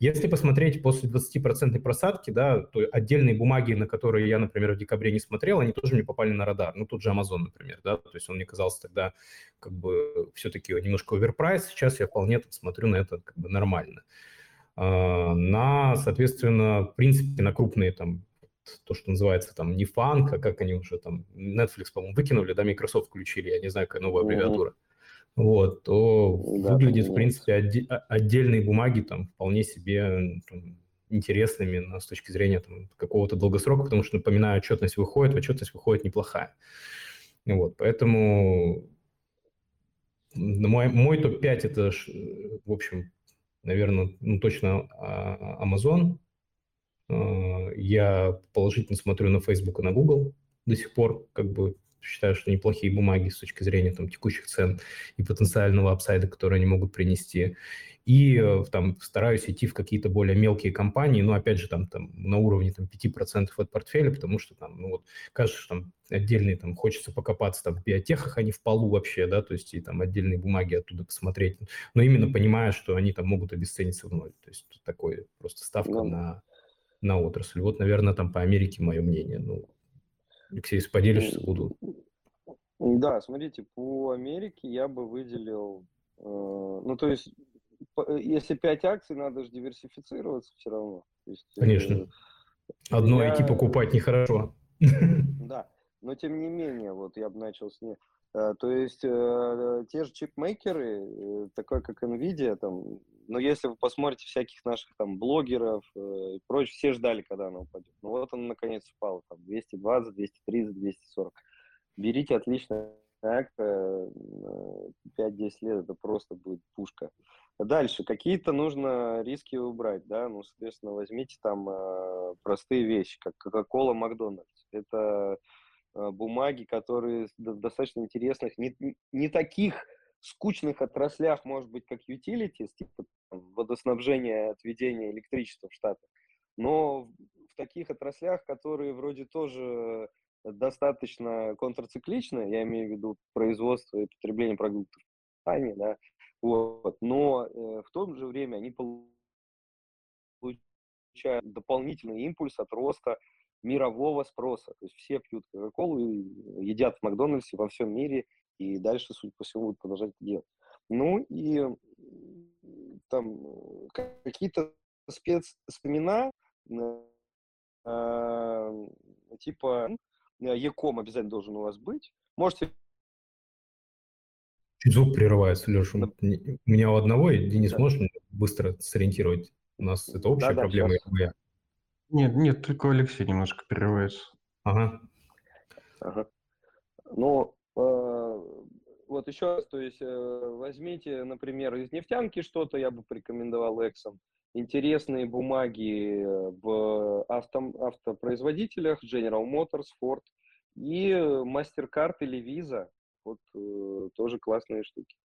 Если 0.00 0.26
посмотреть 0.26 0.82
после 0.82 1.08
20% 1.08 1.78
просадки, 1.80 2.30
да, 2.30 2.60
то 2.60 2.80
отдельные 2.92 3.34
бумаги, 3.34 3.74
на 3.74 3.86
которые 3.86 4.28
я, 4.28 4.38
например, 4.38 4.72
в 4.72 4.76
декабре 4.76 5.12
не 5.12 5.20
смотрел, 5.20 5.60
они 5.60 5.72
тоже 5.72 5.94
мне 5.94 6.04
попали 6.04 6.32
на 6.32 6.44
радар. 6.44 6.74
Ну, 6.74 6.86
тут 6.86 7.02
же 7.02 7.10
Amazon, 7.10 7.38
например, 7.38 7.80
да, 7.84 7.96
то 7.96 8.10
есть 8.12 8.28
он 8.28 8.36
мне 8.36 8.44
казался 8.44 8.82
тогда 8.82 9.14
как 9.60 9.72
бы 9.72 10.30
все-таки 10.34 10.72
немножко 10.72 11.16
оверпрайс, 11.16 11.66
сейчас 11.66 12.00
я 12.00 12.06
вполне 12.06 12.40
смотрю 12.50 12.88
на 12.88 12.96
это 12.96 13.18
как 13.18 13.38
бы 13.38 13.48
нормально. 13.48 14.02
А, 14.76 15.34
на, 15.34 15.96
соответственно, 15.96 16.82
в 16.82 16.96
принципе, 16.96 17.42
на 17.42 17.52
крупные 17.52 17.92
там 17.92 18.24
то, 18.84 18.94
что 18.94 19.10
называется 19.10 19.54
там 19.54 19.76
не 19.76 19.84
фанк, 19.84 20.32
а 20.32 20.38
как 20.38 20.60
они 20.60 20.74
уже 20.74 20.98
там, 20.98 21.26
Netflix, 21.34 21.86
по-моему, 21.92 22.14
выкинули, 22.14 22.52
да, 22.52 22.64
Microsoft 22.64 23.08
включили, 23.08 23.50
я 23.50 23.60
не 23.60 23.68
знаю, 23.68 23.86
какая 23.86 24.02
новая 24.02 24.22
аббревиатура. 24.22 24.70
Mm-hmm. 24.70 24.84
Вот, 25.36 25.82
то 25.82 26.40
да, 26.58 26.74
выглядит, 26.74 27.08
в 27.08 27.14
принципе, 27.14 27.58
отде- 27.58 27.86
отдельные 28.08 28.60
бумаги 28.60 29.00
там 29.00 29.28
вполне 29.28 29.64
себе 29.64 30.40
там, 30.48 30.78
интересными 31.10 31.78
но 31.78 32.00
с 32.00 32.06
точки 32.06 32.30
зрения 32.30 32.60
там, 32.60 32.88
какого-то 32.96 33.36
долгосрока, 33.36 33.84
потому 33.84 34.04
что, 34.04 34.16
напоминаю, 34.16 34.58
отчетность 34.58 34.96
выходит, 34.96 35.34
отчетность 35.34 35.74
выходит 35.74 36.04
неплохая. 36.04 36.54
Вот, 37.46 37.76
поэтому 37.76 38.88
мой, 40.34 40.88
мой 40.88 41.18
топ-5 41.18 41.46
это, 41.46 41.90
в 42.64 42.72
общем, 42.72 43.10
наверное, 43.62 44.16
ну, 44.20 44.38
точно 44.38 44.88
а, 44.98 45.64
Amazon, 45.64 46.12
Э, 46.12 46.23
я 47.08 48.38
положительно 48.52 48.96
смотрю 48.96 49.30
на 49.30 49.40
Facebook 49.40 49.78
и 49.80 49.82
на 49.82 49.92
Google 49.92 50.34
до 50.66 50.76
сих 50.76 50.94
пор, 50.94 51.26
как 51.32 51.52
бы 51.52 51.76
считаю, 52.04 52.34
что 52.34 52.50
неплохие 52.50 52.92
бумаги 52.92 53.28
с 53.28 53.38
точки 53.38 53.62
зрения 53.62 53.92
там, 53.92 54.08
текущих 54.08 54.46
цен 54.46 54.80
и 55.16 55.22
потенциального 55.22 55.92
апсайда, 55.92 56.28
который 56.28 56.56
они 56.56 56.66
могут 56.66 56.92
принести. 56.92 57.56
И 58.04 58.36
э, 58.36 58.64
там 58.70 59.00
стараюсь 59.00 59.48
идти 59.48 59.66
в 59.66 59.72
какие-то 59.72 60.10
более 60.10 60.36
мелкие 60.36 60.72
компании, 60.72 61.22
но 61.22 61.32
опять 61.32 61.58
же 61.58 61.68
там, 61.68 61.86
там 61.86 62.10
на 62.12 62.36
уровне 62.36 62.70
там, 62.70 62.84
5% 62.84 63.48
от 63.56 63.70
портфеля, 63.70 64.10
потому 64.10 64.38
что 64.38 64.54
там, 64.54 64.78
ну 64.78 64.90
вот, 64.90 65.04
кажется, 65.32 65.58
что 65.58 65.76
там 65.76 65.92
отдельные 66.10 66.58
там 66.58 66.76
хочется 66.76 67.12
покопаться 67.12 67.62
там 67.62 67.76
в 67.76 67.82
биотехах, 67.82 68.36
они 68.36 68.52
в 68.52 68.60
полу 68.60 68.90
вообще, 68.90 69.26
да, 69.26 69.40
то 69.40 69.54
есть 69.54 69.72
и 69.72 69.80
там 69.80 70.02
отдельные 70.02 70.38
бумаги 70.38 70.74
оттуда 70.74 71.04
посмотреть, 71.04 71.58
но 71.94 72.02
именно 72.02 72.30
понимая, 72.30 72.72
что 72.72 72.94
они 72.94 73.14
там 73.14 73.26
могут 73.26 73.54
обесцениться 73.54 74.06
в 74.06 74.12
ноль. 74.12 74.32
То 74.44 74.50
есть 74.50 74.66
такой 74.84 75.26
просто 75.38 75.64
ставка 75.64 75.90
ну, 75.90 76.04
на 76.04 76.42
на 77.04 77.20
отрасль. 77.20 77.60
Вот, 77.60 77.78
наверное, 77.78 78.14
там 78.14 78.32
по 78.32 78.40
Америке 78.40 78.82
мое 78.82 79.00
мнение. 79.02 79.38
Ну, 79.38 79.68
Алексей, 80.50 80.76
если 80.76 80.90
поделишься, 80.90 81.40
буду. 81.40 81.76
Да, 82.78 83.20
смотрите, 83.20 83.64
по 83.74 84.10
Америке 84.10 84.68
я 84.68 84.88
бы 84.88 85.08
выделил, 85.08 85.86
э, 86.18 86.22
ну, 86.24 86.96
то 86.96 87.08
есть, 87.08 87.32
по, 87.94 88.16
если 88.16 88.54
5 88.54 88.84
акций, 88.84 89.16
надо 89.16 89.44
же 89.44 89.50
диверсифицироваться 89.50 90.52
все 90.56 90.70
равно. 90.70 91.04
Есть, 91.26 91.46
э, 91.56 91.60
Конечно. 91.60 91.94
Э, 91.94 92.06
Одно 92.90 93.22
я... 93.22 93.34
IT 93.34 93.46
покупать 93.46 93.92
нехорошо. 93.92 94.54
Да, 95.40 95.68
но 96.00 96.14
тем 96.14 96.38
не 96.40 96.48
менее, 96.48 96.92
вот 96.92 97.16
я 97.16 97.28
бы 97.28 97.38
начал 97.38 97.70
с 97.70 97.80
них. 97.80 97.96
Э, 98.34 98.54
то 98.58 98.70
есть 98.70 99.04
э, 99.04 99.84
те 99.90 100.04
же 100.04 100.12
чипмейкеры, 100.12 101.06
э, 101.06 101.48
такой 101.54 101.80
как 101.82 102.02
Nvidia, 102.02 102.56
там, 102.56 102.98
но 103.28 103.38
если 103.38 103.68
вы 103.68 103.76
посмотрите 103.76 104.26
всяких 104.26 104.64
наших 104.64 104.90
там 104.96 105.18
блогеров 105.18 105.84
и 105.96 106.40
прочее, 106.46 106.72
все 106.72 106.92
ждали, 106.92 107.22
когда 107.22 107.48
она 107.48 107.60
упадет. 107.60 107.94
Ну 108.02 108.10
вот 108.10 108.28
она 108.32 108.48
наконец 108.48 108.84
упала, 108.96 109.22
там 109.28 109.38
220, 109.44 110.14
230, 110.14 110.74
240. 110.74 111.32
Берите 111.96 112.36
отличная 112.36 112.92
акция, 113.22 114.10
5-10 115.18 115.50
лет, 115.62 115.84
это 115.84 115.94
просто 116.00 116.34
будет 116.34 116.60
пушка. 116.74 117.10
Дальше, 117.58 118.04
какие-то 118.04 118.52
нужно 118.52 119.22
риски 119.22 119.56
убрать, 119.56 120.06
да, 120.06 120.28
ну, 120.28 120.42
соответственно, 120.42 120.92
возьмите 120.92 121.36
там 121.40 121.68
простые 122.42 122.84
вещи, 122.84 123.18
как 123.20 123.34
Coca-Cola, 123.42 123.94
Макдональдс. 123.94 124.66
Это 124.72 125.38
Э, 125.94 126.10
бумаги, 126.10 126.64
которые 126.64 127.28
достаточно 127.38 128.00
интересных, 128.00 128.58
не, 128.58 128.76
не 129.12 129.28
таких 129.28 129.86
скучных 130.24 130.80
отраслях, 130.80 131.44
может 131.44 131.68
быть, 131.68 131.84
как 131.86 132.00
utilities, 132.08 132.68
типа 132.74 133.04
там, 133.30 133.52
водоснабжение, 133.54 134.50
отведение 134.50 135.10
электричества 135.10 135.68
в 135.68 135.74
Штатах, 135.74 136.08
но 136.56 137.04
в 137.04 137.56
таких 137.56 137.90
отраслях, 137.90 138.44
которые 138.46 138.94
вроде 138.94 139.26
тоже 139.26 140.08
достаточно 140.44 141.54
контрцикличны, 141.56 142.50
я 142.50 142.62
имею 142.62 142.88
в 142.88 142.92
виду 142.92 143.16
производство 143.34 143.98
и 143.98 144.06
потребление 144.06 144.56
продуктов 144.56 145.02
питания, 145.40 145.74
да, 145.76 145.98
вот, 146.40 146.96
но 147.02 147.46
э, 147.46 147.82
в 147.86 147.90
то 147.90 148.14
же 148.14 148.26
время 148.26 148.56
они 148.56 148.70
получают 150.40 151.52
дополнительный 151.52 152.22
импульс 152.22 152.58
от 152.58 152.72
роста 152.72 153.18
мирового 153.62 154.24
спроса. 154.24 154.72
То 154.78 154.86
есть 154.86 154.94
все 154.96 155.20
пьют 155.20 155.44
Кока-Колу, 155.52 155.98
едят 156.60 156.98
в 156.98 157.02
Макдональдсе 157.02 157.56
во 157.56 157.68
всем 157.68 157.94
мире, 157.94 158.26
и 158.58 158.78
дальше, 158.78 159.14
судя 159.14 159.32
по 159.36 159.44
всему, 159.44 159.64
будут 159.64 159.80
продолжать 159.80 160.10
это 160.10 160.24
делать. 160.24 160.46
Ну 160.88 161.24
и 161.28 161.60
там 163.08 163.40
какие-то 163.92 164.72
спецспомена, 165.08 166.30
э, 167.84 168.86
типа 169.38 169.88
Яком 170.40 170.98
обязательно 170.98 171.30
должен 171.30 171.56
у 171.56 171.62
вас 171.62 171.78
быть. 171.78 172.12
Можете 172.36 172.70
Чуть 174.78 174.92
звук 174.92 175.14
прерывается, 175.14 175.70
Леша. 175.70 175.98
Да. 175.98 176.06
У 176.06 176.70
меня 176.70 176.90
у 176.90 176.96
одного, 176.96 177.30
и 177.30 177.48
Денис, 177.48 177.72
да. 177.72 177.78
можешь 177.78 178.00
быстро 178.30 178.76
сориентировать? 178.80 179.52
У 179.78 179.84
нас 179.84 180.08
это 180.10 180.28
общая 180.28 180.52
да, 180.52 180.60
проблема, 180.62 180.90
да, 180.90 181.24
я 181.24 181.32
нет, 182.10 182.36
нет, 182.36 182.64
только 182.64 182.90
Алексей 182.90 183.26
немножко 183.26 183.64
прерывается. 183.66 184.20
Ага. 184.62 185.00
Ага. 186.00 186.28
Ну, 187.10 187.54
э, 187.62 187.63
вот 187.76 189.28
еще 189.28 189.56
раз, 189.56 189.66
то 189.66 189.80
есть 189.80 190.00
э, 190.00 190.40
возьмите, 190.56 191.24
например, 191.24 191.74
из 191.76 191.92
нефтянки 191.92 192.42
что-то, 192.42 192.78
я 192.78 192.90
бы 192.90 193.02
порекомендовал 193.02 193.80
Exxon. 193.80 194.16
Интересные 194.54 195.26
бумаги 195.26 196.24
в 196.24 197.24
авто, 197.24 197.72
автопроизводителях, 197.80 199.02
General 199.04 199.44
Motors, 199.44 199.86
Ford 200.02 200.22
и 200.76 201.10
MasterCard 201.10 202.14
или 202.20 202.40
Visa. 202.40 202.88
Вот 203.24 203.38
э, 203.54 204.08
тоже 204.14 204.38
классные 204.38 204.84
штуки. 204.84 205.16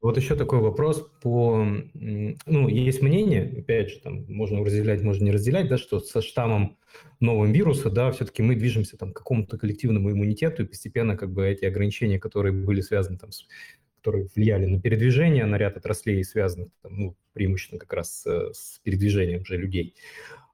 Вот 0.00 0.16
еще 0.16 0.36
такой 0.36 0.60
вопрос 0.60 1.08
по... 1.22 1.64
Ну, 1.94 2.68
есть 2.68 3.02
мнение, 3.02 3.54
опять 3.58 3.90
же, 3.90 4.00
там 4.00 4.24
можно 4.28 4.64
разделять, 4.64 5.02
можно 5.02 5.24
не 5.24 5.32
разделять, 5.32 5.68
да, 5.68 5.78
что 5.78 6.00
со 6.00 6.22
штаммом 6.22 6.78
новым 7.20 7.52
вируса, 7.52 7.90
да, 7.90 8.10
все-таки 8.10 8.42
мы 8.42 8.54
движемся 8.54 8.96
там 8.96 9.12
к 9.12 9.16
какому-то 9.16 9.58
коллективному 9.58 10.10
иммунитету, 10.10 10.62
и 10.62 10.66
постепенно 10.66 11.16
как 11.16 11.32
бы 11.32 11.46
эти 11.46 11.64
ограничения, 11.64 12.18
которые 12.18 12.52
были 12.52 12.80
связаны 12.80 13.18
там 13.18 13.32
с 13.32 13.46
которые 14.04 14.28
влияли 14.34 14.66
на 14.66 14.78
передвижение, 14.82 15.46
на 15.46 15.56
ряд 15.56 15.78
отраслей, 15.78 16.22
связанных 16.24 16.68
там, 16.82 16.94
ну, 16.94 17.16
преимущественно 17.32 17.80
как 17.80 17.94
раз 17.94 18.20
с, 18.20 18.52
с 18.52 18.78
передвижением 18.80 19.40
уже 19.40 19.56
людей, 19.56 19.94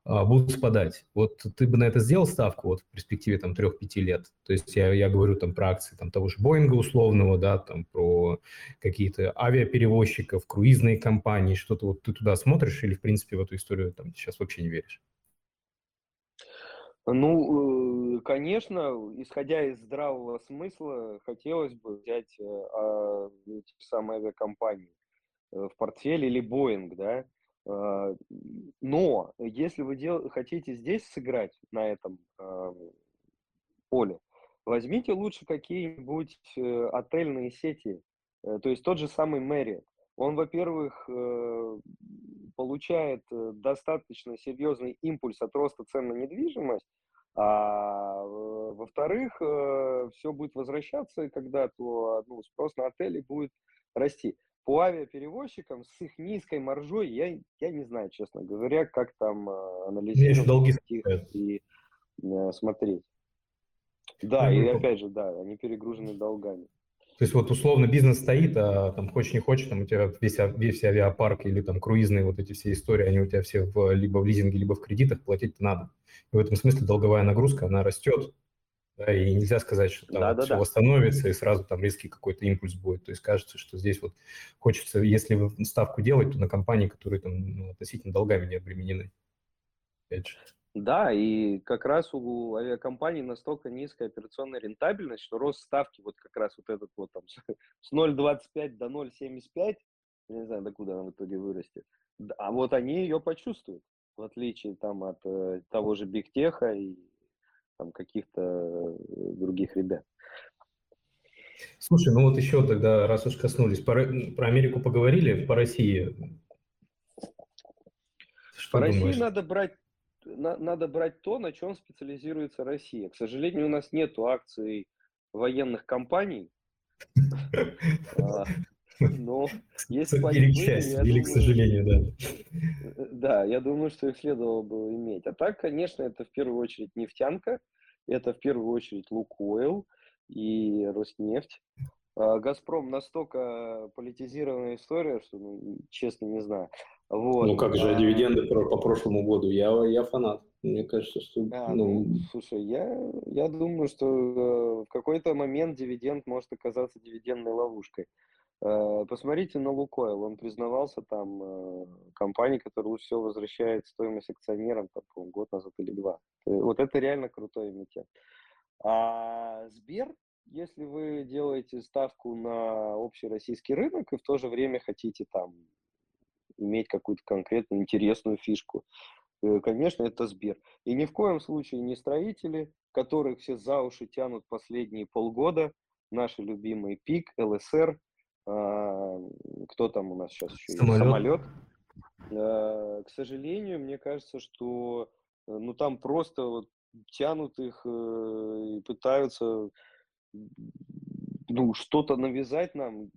будут 0.04 0.52
спадать. 0.52 1.04
Вот 1.14 1.44
ты 1.56 1.66
бы 1.66 1.76
на 1.76 1.84
это 1.84 2.00
сделал 2.00 2.26
ставку 2.26 2.68
вот 2.68 2.80
в 2.80 2.90
перспективе 2.90 3.38
там 3.38 3.52
3-5 3.52 4.00
лет? 4.00 4.26
То 4.44 4.52
есть 4.52 4.74
я, 4.74 4.92
я 4.92 5.08
говорю 5.08 5.36
там 5.36 5.54
про 5.54 5.70
акции 5.70 5.96
там, 5.96 6.10
того 6.10 6.28
же 6.28 6.36
Боинга 6.38 6.74
условного, 6.74 7.38
да, 7.38 7.58
там 7.58 7.84
про 7.84 8.40
какие-то 8.80 9.32
авиаперевозчиков, 9.36 10.46
круизные 10.46 10.98
компании, 10.98 11.54
что-то 11.54 11.86
вот 11.86 12.02
ты 12.02 12.12
туда 12.12 12.36
смотришь 12.36 12.82
или 12.82 12.94
в 12.94 13.00
принципе 13.00 13.36
в 13.36 13.40
эту 13.40 13.56
историю 13.56 13.92
там 13.92 14.14
сейчас 14.14 14.38
вообще 14.40 14.62
не 14.62 14.68
веришь? 14.68 15.00
Ну, 17.06 18.18
э, 18.18 18.20
конечно, 18.20 18.92
исходя 19.16 19.64
из 19.64 19.78
здравого 19.78 20.38
смысла, 20.38 21.18
хотелось 21.24 21.74
бы 21.74 21.96
взять 21.96 22.36
э, 22.38 22.44
а, 22.44 23.30
эти 23.46 23.74
самые 23.78 24.18
авиакомпании 24.18 24.92
э, 25.52 25.68
в 25.68 25.76
портфель 25.76 26.24
или 26.24 26.40
Боинг, 26.40 26.94
да, 26.96 27.18
а, 27.20 27.24
но 27.66 29.32
если 29.38 29.82
вы 29.82 29.96
дел... 29.96 30.28
хотите 30.30 30.74
здесь 30.74 31.06
сыграть 31.08 31.58
на 31.72 31.88
этом 31.88 32.18
э, 32.38 32.72
поле, 33.90 34.18
возьмите 34.64 35.12
лучше 35.12 35.44
какие-нибудь 35.44 36.38
э, 36.56 36.88
отельные 36.92 37.50
сети 37.50 38.02
Э, 38.42 38.58
то 38.62 38.68
есть 38.68 38.82
тот 38.82 38.98
же 38.98 39.08
самый 39.08 39.40
Мэри, 39.40 39.82
он, 40.16 40.36
во-первых, 40.36 41.04
э, 41.08 41.78
получает 42.56 43.22
э, 43.30 43.52
достаточно 43.54 44.36
серьезный 44.38 44.96
импульс 45.02 45.40
от 45.40 45.54
роста 45.54 45.84
цен 45.84 46.08
на 46.08 46.14
недвижимость, 46.14 46.86
а 47.36 48.22
во-вторых, 48.24 49.36
все 49.36 50.32
будет 50.32 50.54
возвращаться, 50.56 51.30
когда 51.30 51.68
то 51.68 52.24
ну, 52.26 52.42
спрос 52.42 52.76
на 52.76 52.86
отели 52.86 53.20
будет 53.20 53.52
расти. 53.94 54.36
По 54.70 54.82
авиаперевозчикам 54.82 55.82
с 55.82 56.00
их 56.00 56.16
низкой 56.16 56.60
маржой 56.60 57.08
я, 57.08 57.36
я 57.58 57.70
не 57.70 57.82
знаю, 57.82 58.08
честно 58.08 58.44
говоря, 58.44 58.86
как 58.86 59.12
там 59.18 59.48
анализировать 59.48 60.46
долги 60.46 60.74
их 60.86 61.34
и 61.34 61.60
смотреть. 62.52 63.02
Да, 64.22 64.48
и 64.52 64.64
опять 64.68 65.00
же, 65.00 65.08
да, 65.08 65.30
они 65.40 65.56
перегружены 65.56 66.14
долгами. 66.14 66.68
То 67.18 67.24
есть 67.24 67.34
вот 67.34 67.50
условно 67.50 67.86
бизнес 67.88 68.20
стоит, 68.20 68.56
а 68.56 68.92
там 68.92 69.10
хочешь 69.10 69.34
не 69.34 69.40
хочешь, 69.40 69.66
там 69.66 69.80
у 69.80 69.86
тебя 69.86 70.12
весь, 70.20 70.36
весь 70.38 70.84
авиапарк 70.84 71.46
или 71.46 71.62
там 71.62 71.80
круизные 71.80 72.24
вот 72.24 72.38
эти 72.38 72.52
все 72.52 72.70
истории, 72.70 73.06
они 73.08 73.18
у 73.18 73.26
тебя 73.26 73.42
все 73.42 73.64
в, 73.64 73.92
либо 73.92 74.18
в 74.18 74.24
лизинге, 74.24 74.56
либо 74.56 74.76
в 74.76 74.80
кредитах, 74.80 75.24
платить 75.24 75.58
надо. 75.58 75.90
И 76.32 76.36
в 76.36 76.38
этом 76.38 76.54
смысле 76.54 76.86
долговая 76.86 77.24
нагрузка, 77.24 77.66
она 77.66 77.82
растет, 77.82 78.32
да, 79.00 79.14
и 79.14 79.34
нельзя 79.34 79.58
сказать, 79.60 79.90
что 79.92 80.06
там 80.06 80.20
да, 80.20 80.34
да, 80.34 80.42
все 80.42 80.54
да. 80.54 80.60
восстановится 80.60 81.28
и 81.28 81.32
сразу 81.32 81.64
там 81.64 81.82
резкий 81.82 82.08
какой-то 82.10 82.44
импульс 82.44 82.74
будет. 82.74 83.04
То 83.04 83.12
есть 83.12 83.22
кажется, 83.22 83.56
что 83.56 83.78
здесь 83.78 84.02
вот 84.02 84.12
хочется, 84.58 85.00
если 85.00 85.64
ставку 85.64 86.02
делать, 86.02 86.32
то 86.32 86.38
на 86.38 86.48
компании, 86.48 86.88
которые 86.88 87.20
там 87.20 87.32
ну, 87.40 87.70
относительно 87.70 88.12
долгами 88.12 88.46
не 88.46 88.56
обременены. 88.56 89.10
Опять 90.06 90.28
же. 90.28 90.36
Да, 90.74 91.10
и 91.12 91.60
как 91.60 91.86
раз 91.86 92.12
у 92.12 92.56
авиакомпаний 92.56 93.22
настолько 93.22 93.70
низкая 93.70 94.08
операционная 94.08 94.60
рентабельность, 94.60 95.22
что 95.24 95.38
рост 95.38 95.62
ставки 95.62 96.02
вот 96.02 96.16
как 96.16 96.36
раз 96.36 96.54
вот 96.58 96.68
этот 96.68 96.90
вот 96.96 97.10
там 97.12 97.22
с 97.80 97.92
0,25 97.94 98.76
до 98.76 98.86
0,75, 98.86 99.76
я 100.28 100.36
не 100.36 100.44
знаю, 100.44 100.60
до 100.60 100.72
куда 100.72 100.92
она 100.92 101.04
в 101.04 101.10
итоге 101.10 101.38
вырастет, 101.38 101.84
а 102.36 102.52
вот 102.52 102.74
они 102.74 103.00
ее 103.00 103.18
почувствуют, 103.18 103.82
в 104.16 104.22
отличие 104.22 104.76
там 104.76 105.02
от 105.02 105.18
э, 105.24 105.62
того 105.70 105.96
же 105.96 106.04
Бигтеха 106.04 106.72
и 106.72 106.96
там 107.80 107.92
каких-то 107.92 108.42
э, 108.42 108.96
других 109.36 109.74
ребят. 109.74 110.04
Слушай, 111.78 112.12
ну 112.12 112.28
вот 112.28 112.36
еще 112.36 112.66
тогда, 112.66 113.06
раз 113.06 113.26
уж 113.26 113.36
коснулись, 113.36 113.80
про, 113.80 114.04
про 114.36 114.48
Америку 114.48 114.80
поговорили, 114.80 115.46
по 115.46 115.54
России. 115.54 116.14
Что 118.54 118.72
по 118.72 118.80
думаешь? 118.80 119.04
России 119.04 119.20
надо 119.20 119.42
брать 119.42 119.72
на, 120.26 120.58
надо 120.58 120.88
брать 120.88 121.22
то, 121.22 121.38
на 121.38 121.52
чем 121.52 121.74
специализируется 121.74 122.64
Россия. 122.64 123.08
К 123.08 123.16
сожалению, 123.16 123.66
у 123.66 123.70
нас 123.70 123.92
нет 123.92 124.18
акций 124.18 124.86
военных 125.32 125.86
компаний. 125.86 126.50
Но 129.00 129.46
если 129.88 130.18
Или 130.36 130.52
к 130.52 130.54
счастью, 130.54 131.04
или 131.04 131.22
к 131.22 131.26
сожалению, 131.26 131.84
да. 131.86 132.28
Э, 132.96 133.06
да, 133.10 133.44
я 133.44 133.60
думаю, 133.60 133.90
что 133.90 134.08
их 134.08 134.18
следовало 134.18 134.62
бы 134.62 134.76
иметь. 134.94 135.26
А 135.26 135.32
так, 135.32 135.60
конечно, 135.60 136.02
это 136.02 136.24
в 136.24 136.30
первую 136.30 136.58
очередь 136.58 136.90
нефтянка, 136.94 137.60
это 138.06 138.34
в 138.34 138.38
первую 138.38 138.68
очередь 138.68 139.10
Лукойл 139.10 139.86
и 140.28 140.86
Роснефть. 140.94 141.60
А, 142.16 142.38
Газпром 142.38 142.90
настолько 142.90 143.90
политизированная 143.94 144.76
история, 144.76 145.20
что, 145.20 145.38
ну, 145.38 145.78
честно, 145.90 146.26
не 146.26 146.40
знаю. 146.40 146.68
Вот. 147.08 147.46
Ну 147.46 147.56
как 147.56 147.76
же, 147.76 147.90
а... 147.90 147.94
дивиденды 147.94 148.46
по, 148.46 148.64
по 148.64 148.76
прошлому 148.76 149.24
году, 149.24 149.50
я, 149.50 149.70
я 149.86 150.04
фанат. 150.04 150.42
Мне 150.62 150.84
кажется, 150.84 151.20
что... 151.20 151.48
А, 151.52 151.74
ну... 151.74 152.04
ну, 152.04 152.16
слушай, 152.30 152.62
я, 152.62 152.86
я 153.26 153.48
думаю, 153.48 153.88
что 153.88 154.06
э, 154.06 154.84
в 154.84 154.86
какой-то 154.88 155.34
момент 155.34 155.78
дивиденд 155.78 156.26
может 156.26 156.52
оказаться 156.52 157.00
дивидендной 157.00 157.52
ловушкой. 157.52 158.06
Э, 158.62 159.04
посмотрите 159.08 159.58
на 159.58 159.70
Лукойл, 159.70 160.22
он 160.22 160.36
признавался 160.36 161.02
там 161.02 161.42
э, 161.42 161.86
компанией, 162.14 162.60
которая 162.60 162.96
все 162.98 163.20
возвращает 163.20 163.86
стоимость 163.86 164.30
акционерам, 164.30 164.88
там, 164.88 165.30
год 165.30 165.50
назад 165.52 165.72
или 165.78 165.92
два. 165.92 166.18
Вот 166.44 166.78
это 166.78 166.98
реально 166.98 167.28
крутой 167.28 167.70
эмитент. 167.70 168.06
А 168.82 169.68
Сбер, 169.68 170.12
если 170.46 170.84
вы 170.84 171.24
делаете 171.24 171.80
ставку 171.80 172.34
на 172.34 172.96
общий 172.96 173.28
российский 173.28 173.74
рынок 173.74 174.12
и 174.12 174.16
в 174.16 174.22
то 174.22 174.36
же 174.36 174.48
время 174.48 174.80
хотите 174.80 175.24
там 175.30 175.54
иметь 176.58 176.88
какую-то 176.88 177.22
конкретную 177.24 177.82
интересную 177.82 178.36
фишку. 178.36 178.84
Э, 179.42 179.60
конечно, 179.60 180.02
это 180.02 180.26
Сбер. 180.26 180.56
И 180.84 180.94
ни 180.94 181.06
в 181.06 181.12
коем 181.12 181.40
случае 181.40 181.80
не 181.80 181.96
строители, 181.96 182.70
которых 182.92 183.40
все 183.40 183.56
за 183.56 183.80
уши 183.80 184.06
тянут 184.06 184.44
последние 184.48 185.06
полгода, 185.06 185.72
наши 186.10 186.42
любимые 186.42 186.96
ПИК, 186.96 187.30
ЛСР, 187.38 187.98
кто 188.44 189.88
там 189.92 190.12
у 190.12 190.14
нас 190.16 190.32
сейчас 190.32 190.52
еще 190.52 190.72
самолет. 190.72 190.98
самолет. 190.98 191.40
А, 192.32 193.02
к 193.02 193.10
сожалению, 193.10 193.80
мне 193.80 193.98
кажется, 193.98 194.40
что 194.40 195.10
э, 195.46 195.52
ну 195.52 195.74
там 195.74 195.98
просто 195.98 196.42
вот 196.42 196.68
тянут 197.10 197.58
их 197.58 197.80
э, 197.84 198.64
и 198.66 198.80
пытаются 198.82 199.70
ну, 201.48 201.74
что-то 201.74 202.16
навязать 202.16 202.74
нам, 202.74 203.10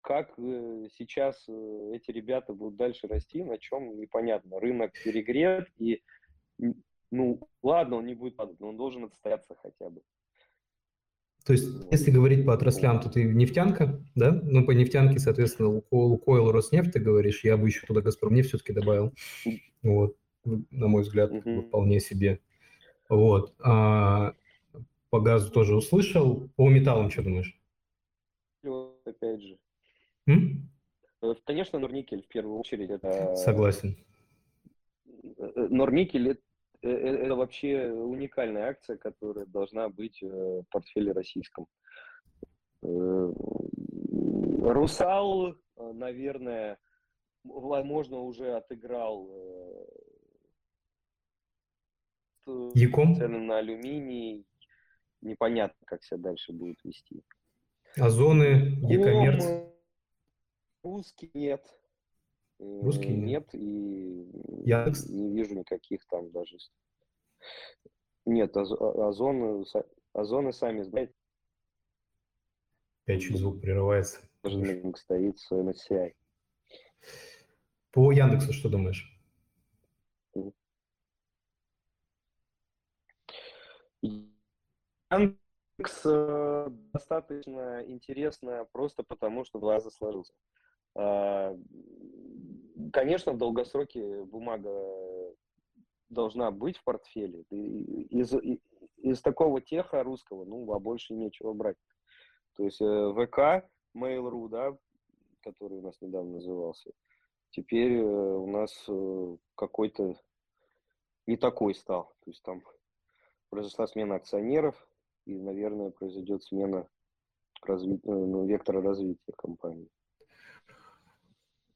как 0.00 0.32
э, 0.38 0.88
сейчас 0.96 1.48
эти 1.48 2.10
ребята 2.10 2.52
будут 2.52 2.76
дальше 2.76 3.06
расти, 3.06 3.42
на 3.44 3.58
чем 3.58 3.98
непонятно. 3.98 4.58
Рынок 4.58 4.92
перегрет, 5.04 5.68
и, 5.78 6.02
ну, 7.10 7.40
ладно, 7.62 7.96
он 7.96 8.06
не 8.06 8.14
будет 8.14 8.36
падать, 8.36 8.58
но 8.60 8.68
он 8.68 8.76
должен 8.76 9.04
отстояться 9.04 9.54
хотя 9.62 9.90
бы. 9.90 10.02
То 11.48 11.54
есть, 11.54 11.66
если 11.90 12.10
говорить 12.10 12.44
по 12.44 12.52
отраслям, 12.52 13.00
то 13.00 13.08
ты 13.08 13.24
нефтянка, 13.24 13.98
да? 14.14 14.38
Ну, 14.42 14.66
по 14.66 14.72
нефтянке, 14.72 15.18
соответственно, 15.18 15.70
Лукойл, 15.70 16.08
Лукойл 16.08 16.52
Роснефть, 16.52 16.92
ты 16.92 17.00
говоришь, 17.00 17.42
я 17.42 17.56
бы 17.56 17.68
еще 17.68 17.86
туда 17.86 18.02
Газпром 18.02 18.34
нефть 18.34 18.50
все-таки 18.50 18.74
добавил. 18.74 19.14
Вот, 19.82 20.14
на 20.44 20.88
мой 20.88 21.04
взгляд, 21.04 21.32
угу. 21.32 21.62
вполне 21.62 22.00
себе. 22.00 22.40
Вот. 23.08 23.54
А 23.64 24.34
по 25.08 25.20
газу 25.20 25.50
тоже 25.50 25.74
услышал. 25.74 26.50
По 26.56 26.68
металлам 26.68 27.08
что 27.10 27.22
думаешь? 27.22 27.58
Опять 29.06 29.40
же, 29.40 29.58
Э, 30.26 31.34
конечно, 31.46 31.78
Норникель 31.78 32.22
в 32.24 32.28
первую 32.28 32.58
очередь. 32.58 32.90
Это... 32.90 33.36
Согласен. 33.36 33.96
Э, 35.06 35.50
э, 35.56 35.66
Норникель 35.70 36.38
это, 36.82 37.06
это 37.06 37.34
вообще 37.34 37.90
уникальная 37.90 38.68
акция, 38.68 38.96
которая 38.96 39.46
должна 39.46 39.88
быть 39.88 40.22
в 40.22 40.64
портфеле 40.70 41.12
российском. 41.12 41.66
Русал, 44.62 45.54
наверное, 45.76 46.78
возможно, 47.44 48.20
уже 48.20 48.54
отыграл 48.54 49.28
Яком? 52.74 53.14
цены 53.16 53.38
на 53.38 53.58
алюминий. 53.58 54.46
Непонятно, 55.20 55.84
как 55.84 56.04
себя 56.04 56.18
дальше 56.18 56.52
будет 56.52 56.78
вести. 56.84 57.24
Озоны, 57.96 58.78
Якомерц? 58.88 59.44
Русский 60.84 61.30
нет. 61.34 61.66
Русский 62.58 63.14
нет. 63.14 63.48
и 63.54 64.30
Яндекс? 64.64 65.08
не 65.08 65.32
вижу 65.32 65.54
никаких 65.54 66.04
там 66.06 66.30
даже. 66.32 66.56
Нет, 68.24 68.56
а, 68.56 68.62
озоны, 69.08 69.64
озоны 70.12 70.52
сами 70.52 70.82
знаете. 70.82 71.14
Опять 73.04 73.22
чуть 73.22 73.38
звук 73.38 73.60
прерывается. 73.60 74.20
Стоит 74.42 75.38
с 75.38 75.52
MSCI. 75.52 76.14
По 77.92 78.12
Яндексу 78.12 78.52
что 78.52 78.68
думаешь? 78.68 79.18
Яндекс 85.10 86.02
э, 86.04 86.66
достаточно 86.92 87.82
интересно 87.86 88.66
просто 88.72 89.02
потому, 89.04 89.44
что 89.44 89.58
глаза 89.58 89.90
сложился. 89.90 90.34
Конечно, 92.92 93.32
в 93.32 93.38
долгосроке 93.38 94.22
бумага 94.24 94.70
должна 96.08 96.50
быть 96.50 96.78
в 96.78 96.84
портфеле. 96.84 97.42
Из, 97.50 98.32
из 98.98 99.20
такого 99.20 99.60
теха 99.60 100.02
русского, 100.02 100.44
ну, 100.44 100.72
а 100.72 100.78
больше 100.78 101.14
нечего 101.14 101.52
брать. 101.52 101.76
То 102.56 102.64
есть 102.64 102.80
э, 102.80 103.12
ВК, 103.12 103.68
Mail.ru, 103.96 104.48
да, 104.48 104.76
который 105.42 105.78
у 105.78 105.82
нас 105.82 106.00
недавно 106.00 106.34
назывался, 106.34 106.90
теперь 107.50 107.98
э, 107.98 108.02
у 108.02 108.46
нас 108.46 108.72
э, 108.88 109.36
какой-то 109.54 110.16
не 111.26 111.36
такой 111.36 111.74
стал. 111.74 112.14
То 112.24 112.30
есть 112.30 112.42
там 112.42 112.62
произошла 113.50 113.86
смена 113.86 114.16
акционеров, 114.16 114.88
и, 115.24 115.38
наверное, 115.38 115.90
произойдет 115.90 116.42
смена 116.42 116.88
разви... 117.62 118.00
ну, 118.04 118.46
вектора 118.46 118.82
развития 118.82 119.32
компании. 119.36 119.88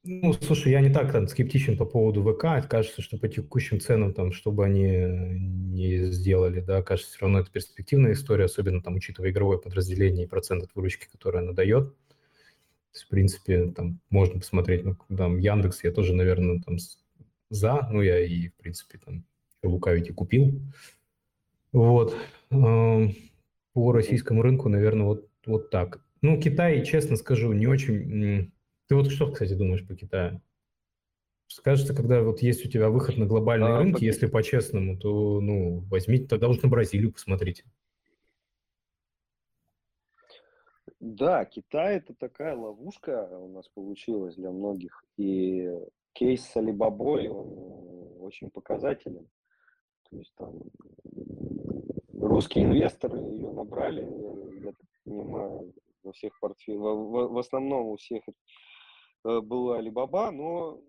Ну, 0.04 0.32
слушай, 0.32 0.72
я 0.72 0.80
не 0.80 0.90
так 0.90 1.12
там, 1.12 1.28
скептичен 1.28 1.76
по 1.76 1.84
поводу 1.84 2.24
ВК. 2.24 2.68
Кажется, 2.68 3.02
что 3.02 3.18
по 3.18 3.28
текущим 3.28 3.78
ценам, 3.78 4.12
там, 4.12 4.32
что 4.32 4.50
бы 4.50 4.64
они 4.64 4.88
не 4.88 6.06
сделали, 6.10 6.60
да, 6.60 6.82
кажется, 6.82 7.12
все 7.12 7.20
равно 7.20 7.38
это 7.38 7.52
перспективная 7.52 8.14
история, 8.14 8.46
особенно 8.46 8.82
там, 8.82 8.96
учитывая 8.96 9.30
игровое 9.30 9.60
подразделение 9.60 10.24
и 10.24 10.28
процент 10.28 10.64
от 10.64 10.74
выручки, 10.74 11.06
который 11.12 11.40
она 11.40 11.52
дает. 11.52 11.94
То 11.94 12.94
есть, 12.94 13.04
в 13.04 13.08
принципе, 13.10 13.70
там 13.70 14.00
можно 14.10 14.40
посмотреть, 14.40 14.84
ну, 14.84 14.96
там 15.16 15.38
Яндекс, 15.38 15.84
я 15.84 15.92
тоже, 15.92 16.14
наверное, 16.14 16.60
там 16.60 16.78
за, 17.50 17.88
ну, 17.92 18.02
я 18.02 18.18
и, 18.18 18.48
в 18.48 18.54
принципе, 18.54 18.98
там 18.98 19.24
лукавить 19.62 20.08
и 20.08 20.12
купил. 20.12 20.60
Вот. 21.70 22.16
По 22.48 23.92
российскому 23.92 24.42
рынку, 24.42 24.68
наверное, 24.68 25.06
вот, 25.06 25.28
вот 25.46 25.70
так. 25.70 26.04
Ну, 26.22 26.40
Китай, 26.40 26.84
честно 26.84 27.14
скажу, 27.14 27.52
не 27.52 27.68
очень... 27.68 28.50
Ты 28.92 28.96
вот 28.96 29.10
что, 29.10 29.32
кстати, 29.32 29.54
думаешь 29.54 29.86
по 29.88 29.94
Китаю? 29.94 30.42
Кажется, 31.64 31.96
когда 31.96 32.20
вот 32.20 32.42
есть 32.42 32.66
у 32.66 32.68
тебя 32.68 32.90
выход 32.90 33.16
на 33.16 33.24
глобальные 33.24 33.72
а, 33.72 33.78
рынки, 33.78 34.00
по... 34.00 34.04
если 34.04 34.26
по-честному, 34.26 34.98
то, 34.98 35.40
ну, 35.40 35.80
возьмите, 35.90 36.26
тогда 36.26 36.46
уж 36.48 36.60
на 36.60 36.68
Бразилию 36.68 37.10
посмотрите. 37.10 37.64
Да, 41.00 41.46
Китай 41.46 41.96
это 41.96 42.12
такая 42.12 42.54
ловушка 42.54 43.30
у 43.30 43.48
нас 43.48 43.66
получилась 43.70 44.34
для 44.34 44.50
многих. 44.50 45.02
И 45.16 45.70
кейс 46.12 46.44
с 46.44 46.54
Алибабой 46.58 47.30
очень 47.30 48.50
показателен. 48.50 49.26
То 50.10 50.18
есть 50.18 50.34
там 50.36 50.64
русские 52.12 52.66
инвесторы 52.66 53.16
ее 53.16 53.52
набрали, 53.52 54.02
я 54.62 54.72
так 54.72 54.86
понимаю, 55.04 55.72
во 56.02 56.12
всех 56.12 56.38
портфелях, 56.40 56.82
в, 56.82 57.32
в 57.32 57.38
основном 57.38 57.86
у 57.86 57.96
всех 57.96 58.22
была 59.24 59.78
Алибаба, 59.78 60.30
но 60.30 60.80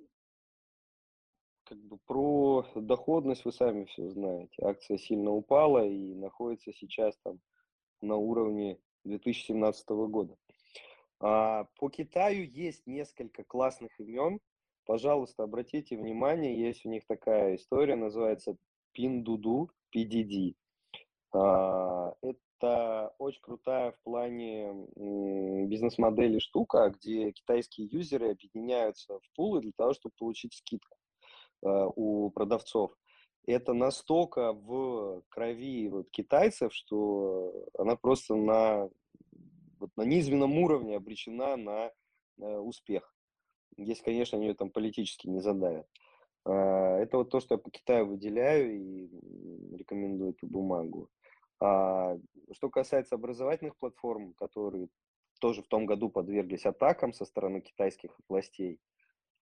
как 1.65 1.77
бы 1.79 1.97
про 2.05 2.65
доходность 2.75 3.45
вы 3.45 3.51
сами 3.51 3.85
все 3.85 4.09
знаете. 4.09 4.63
Акция 4.63 4.97
сильно 4.97 5.31
упала 5.31 5.85
и 5.85 6.13
находится 6.13 6.71
сейчас 6.73 7.17
там 7.23 7.39
на 8.01 8.15
уровне 8.15 8.79
2017 9.05 9.89
года. 9.89 10.35
А, 11.19 11.65
по 11.79 11.89
Китаю 11.89 12.45
есть 12.45 12.85
несколько 12.85 13.43
классных 13.43 13.97
имен. 13.99 14.39
Пожалуйста, 14.85 15.43
обратите 15.43 15.95
внимание, 15.95 16.59
есть 16.59 16.85
у 16.85 16.89
них 16.89 17.05
такая 17.07 17.55
история, 17.55 17.95
называется 17.95 18.57
Pindudu 18.97 19.69
PDD. 19.95 20.55
А, 21.31 22.13
это 22.21 22.39
очень 23.17 23.41
крутая 23.41 23.91
в 23.91 23.99
плане 24.03 24.87
бизнес-модели 25.67 26.39
штука, 26.39 26.93
где 26.97 27.31
китайские 27.31 27.87
юзеры 27.87 28.31
объединяются 28.31 29.19
в 29.19 29.35
пулы 29.35 29.61
для 29.61 29.71
того, 29.75 29.93
чтобы 29.93 30.13
получить 30.17 30.53
скидку 30.53 30.97
а, 31.63 31.87
у 31.87 32.29
продавцов 32.31 32.93
это 33.45 33.73
настолько 33.73 34.53
в 34.53 35.23
крови 35.29 35.89
вот 35.89 36.09
китайцев, 36.11 36.73
что 36.73 37.67
она 37.77 37.95
просто 37.95 38.35
на, 38.35 38.89
вот 39.79 39.89
на 39.97 40.03
низменном 40.03 40.57
уровне 40.57 40.95
обречена 40.95 41.57
на 41.57 41.91
э, 42.39 42.57
успех. 42.57 43.13
Если, 43.75 44.03
конечно, 44.03 44.37
они 44.37 44.47
ее 44.47 44.53
там 44.53 44.69
политически 44.69 45.27
не 45.27 45.41
задавят. 45.41 45.87
А, 46.45 46.97
это 46.99 47.17
вот 47.17 47.31
то, 47.31 47.39
что 47.39 47.55
я 47.55 47.57
по 47.57 47.69
Китаю 47.69 48.05
выделяю 48.05 48.75
и 48.75 49.75
рекомендую 49.75 50.31
эту 50.31 50.47
бумагу. 50.47 51.09
А, 51.59 52.17
что 52.51 52.69
касается 52.69 53.15
образовательных 53.15 53.75
платформ, 53.77 54.33
которые 54.33 54.89
тоже 55.39 55.61
в 55.61 55.67
том 55.67 55.85
году 55.85 56.09
подверглись 56.09 56.65
атакам 56.65 57.13
со 57.13 57.25
стороны 57.25 57.61
китайских 57.61 58.11
властей, 58.29 58.79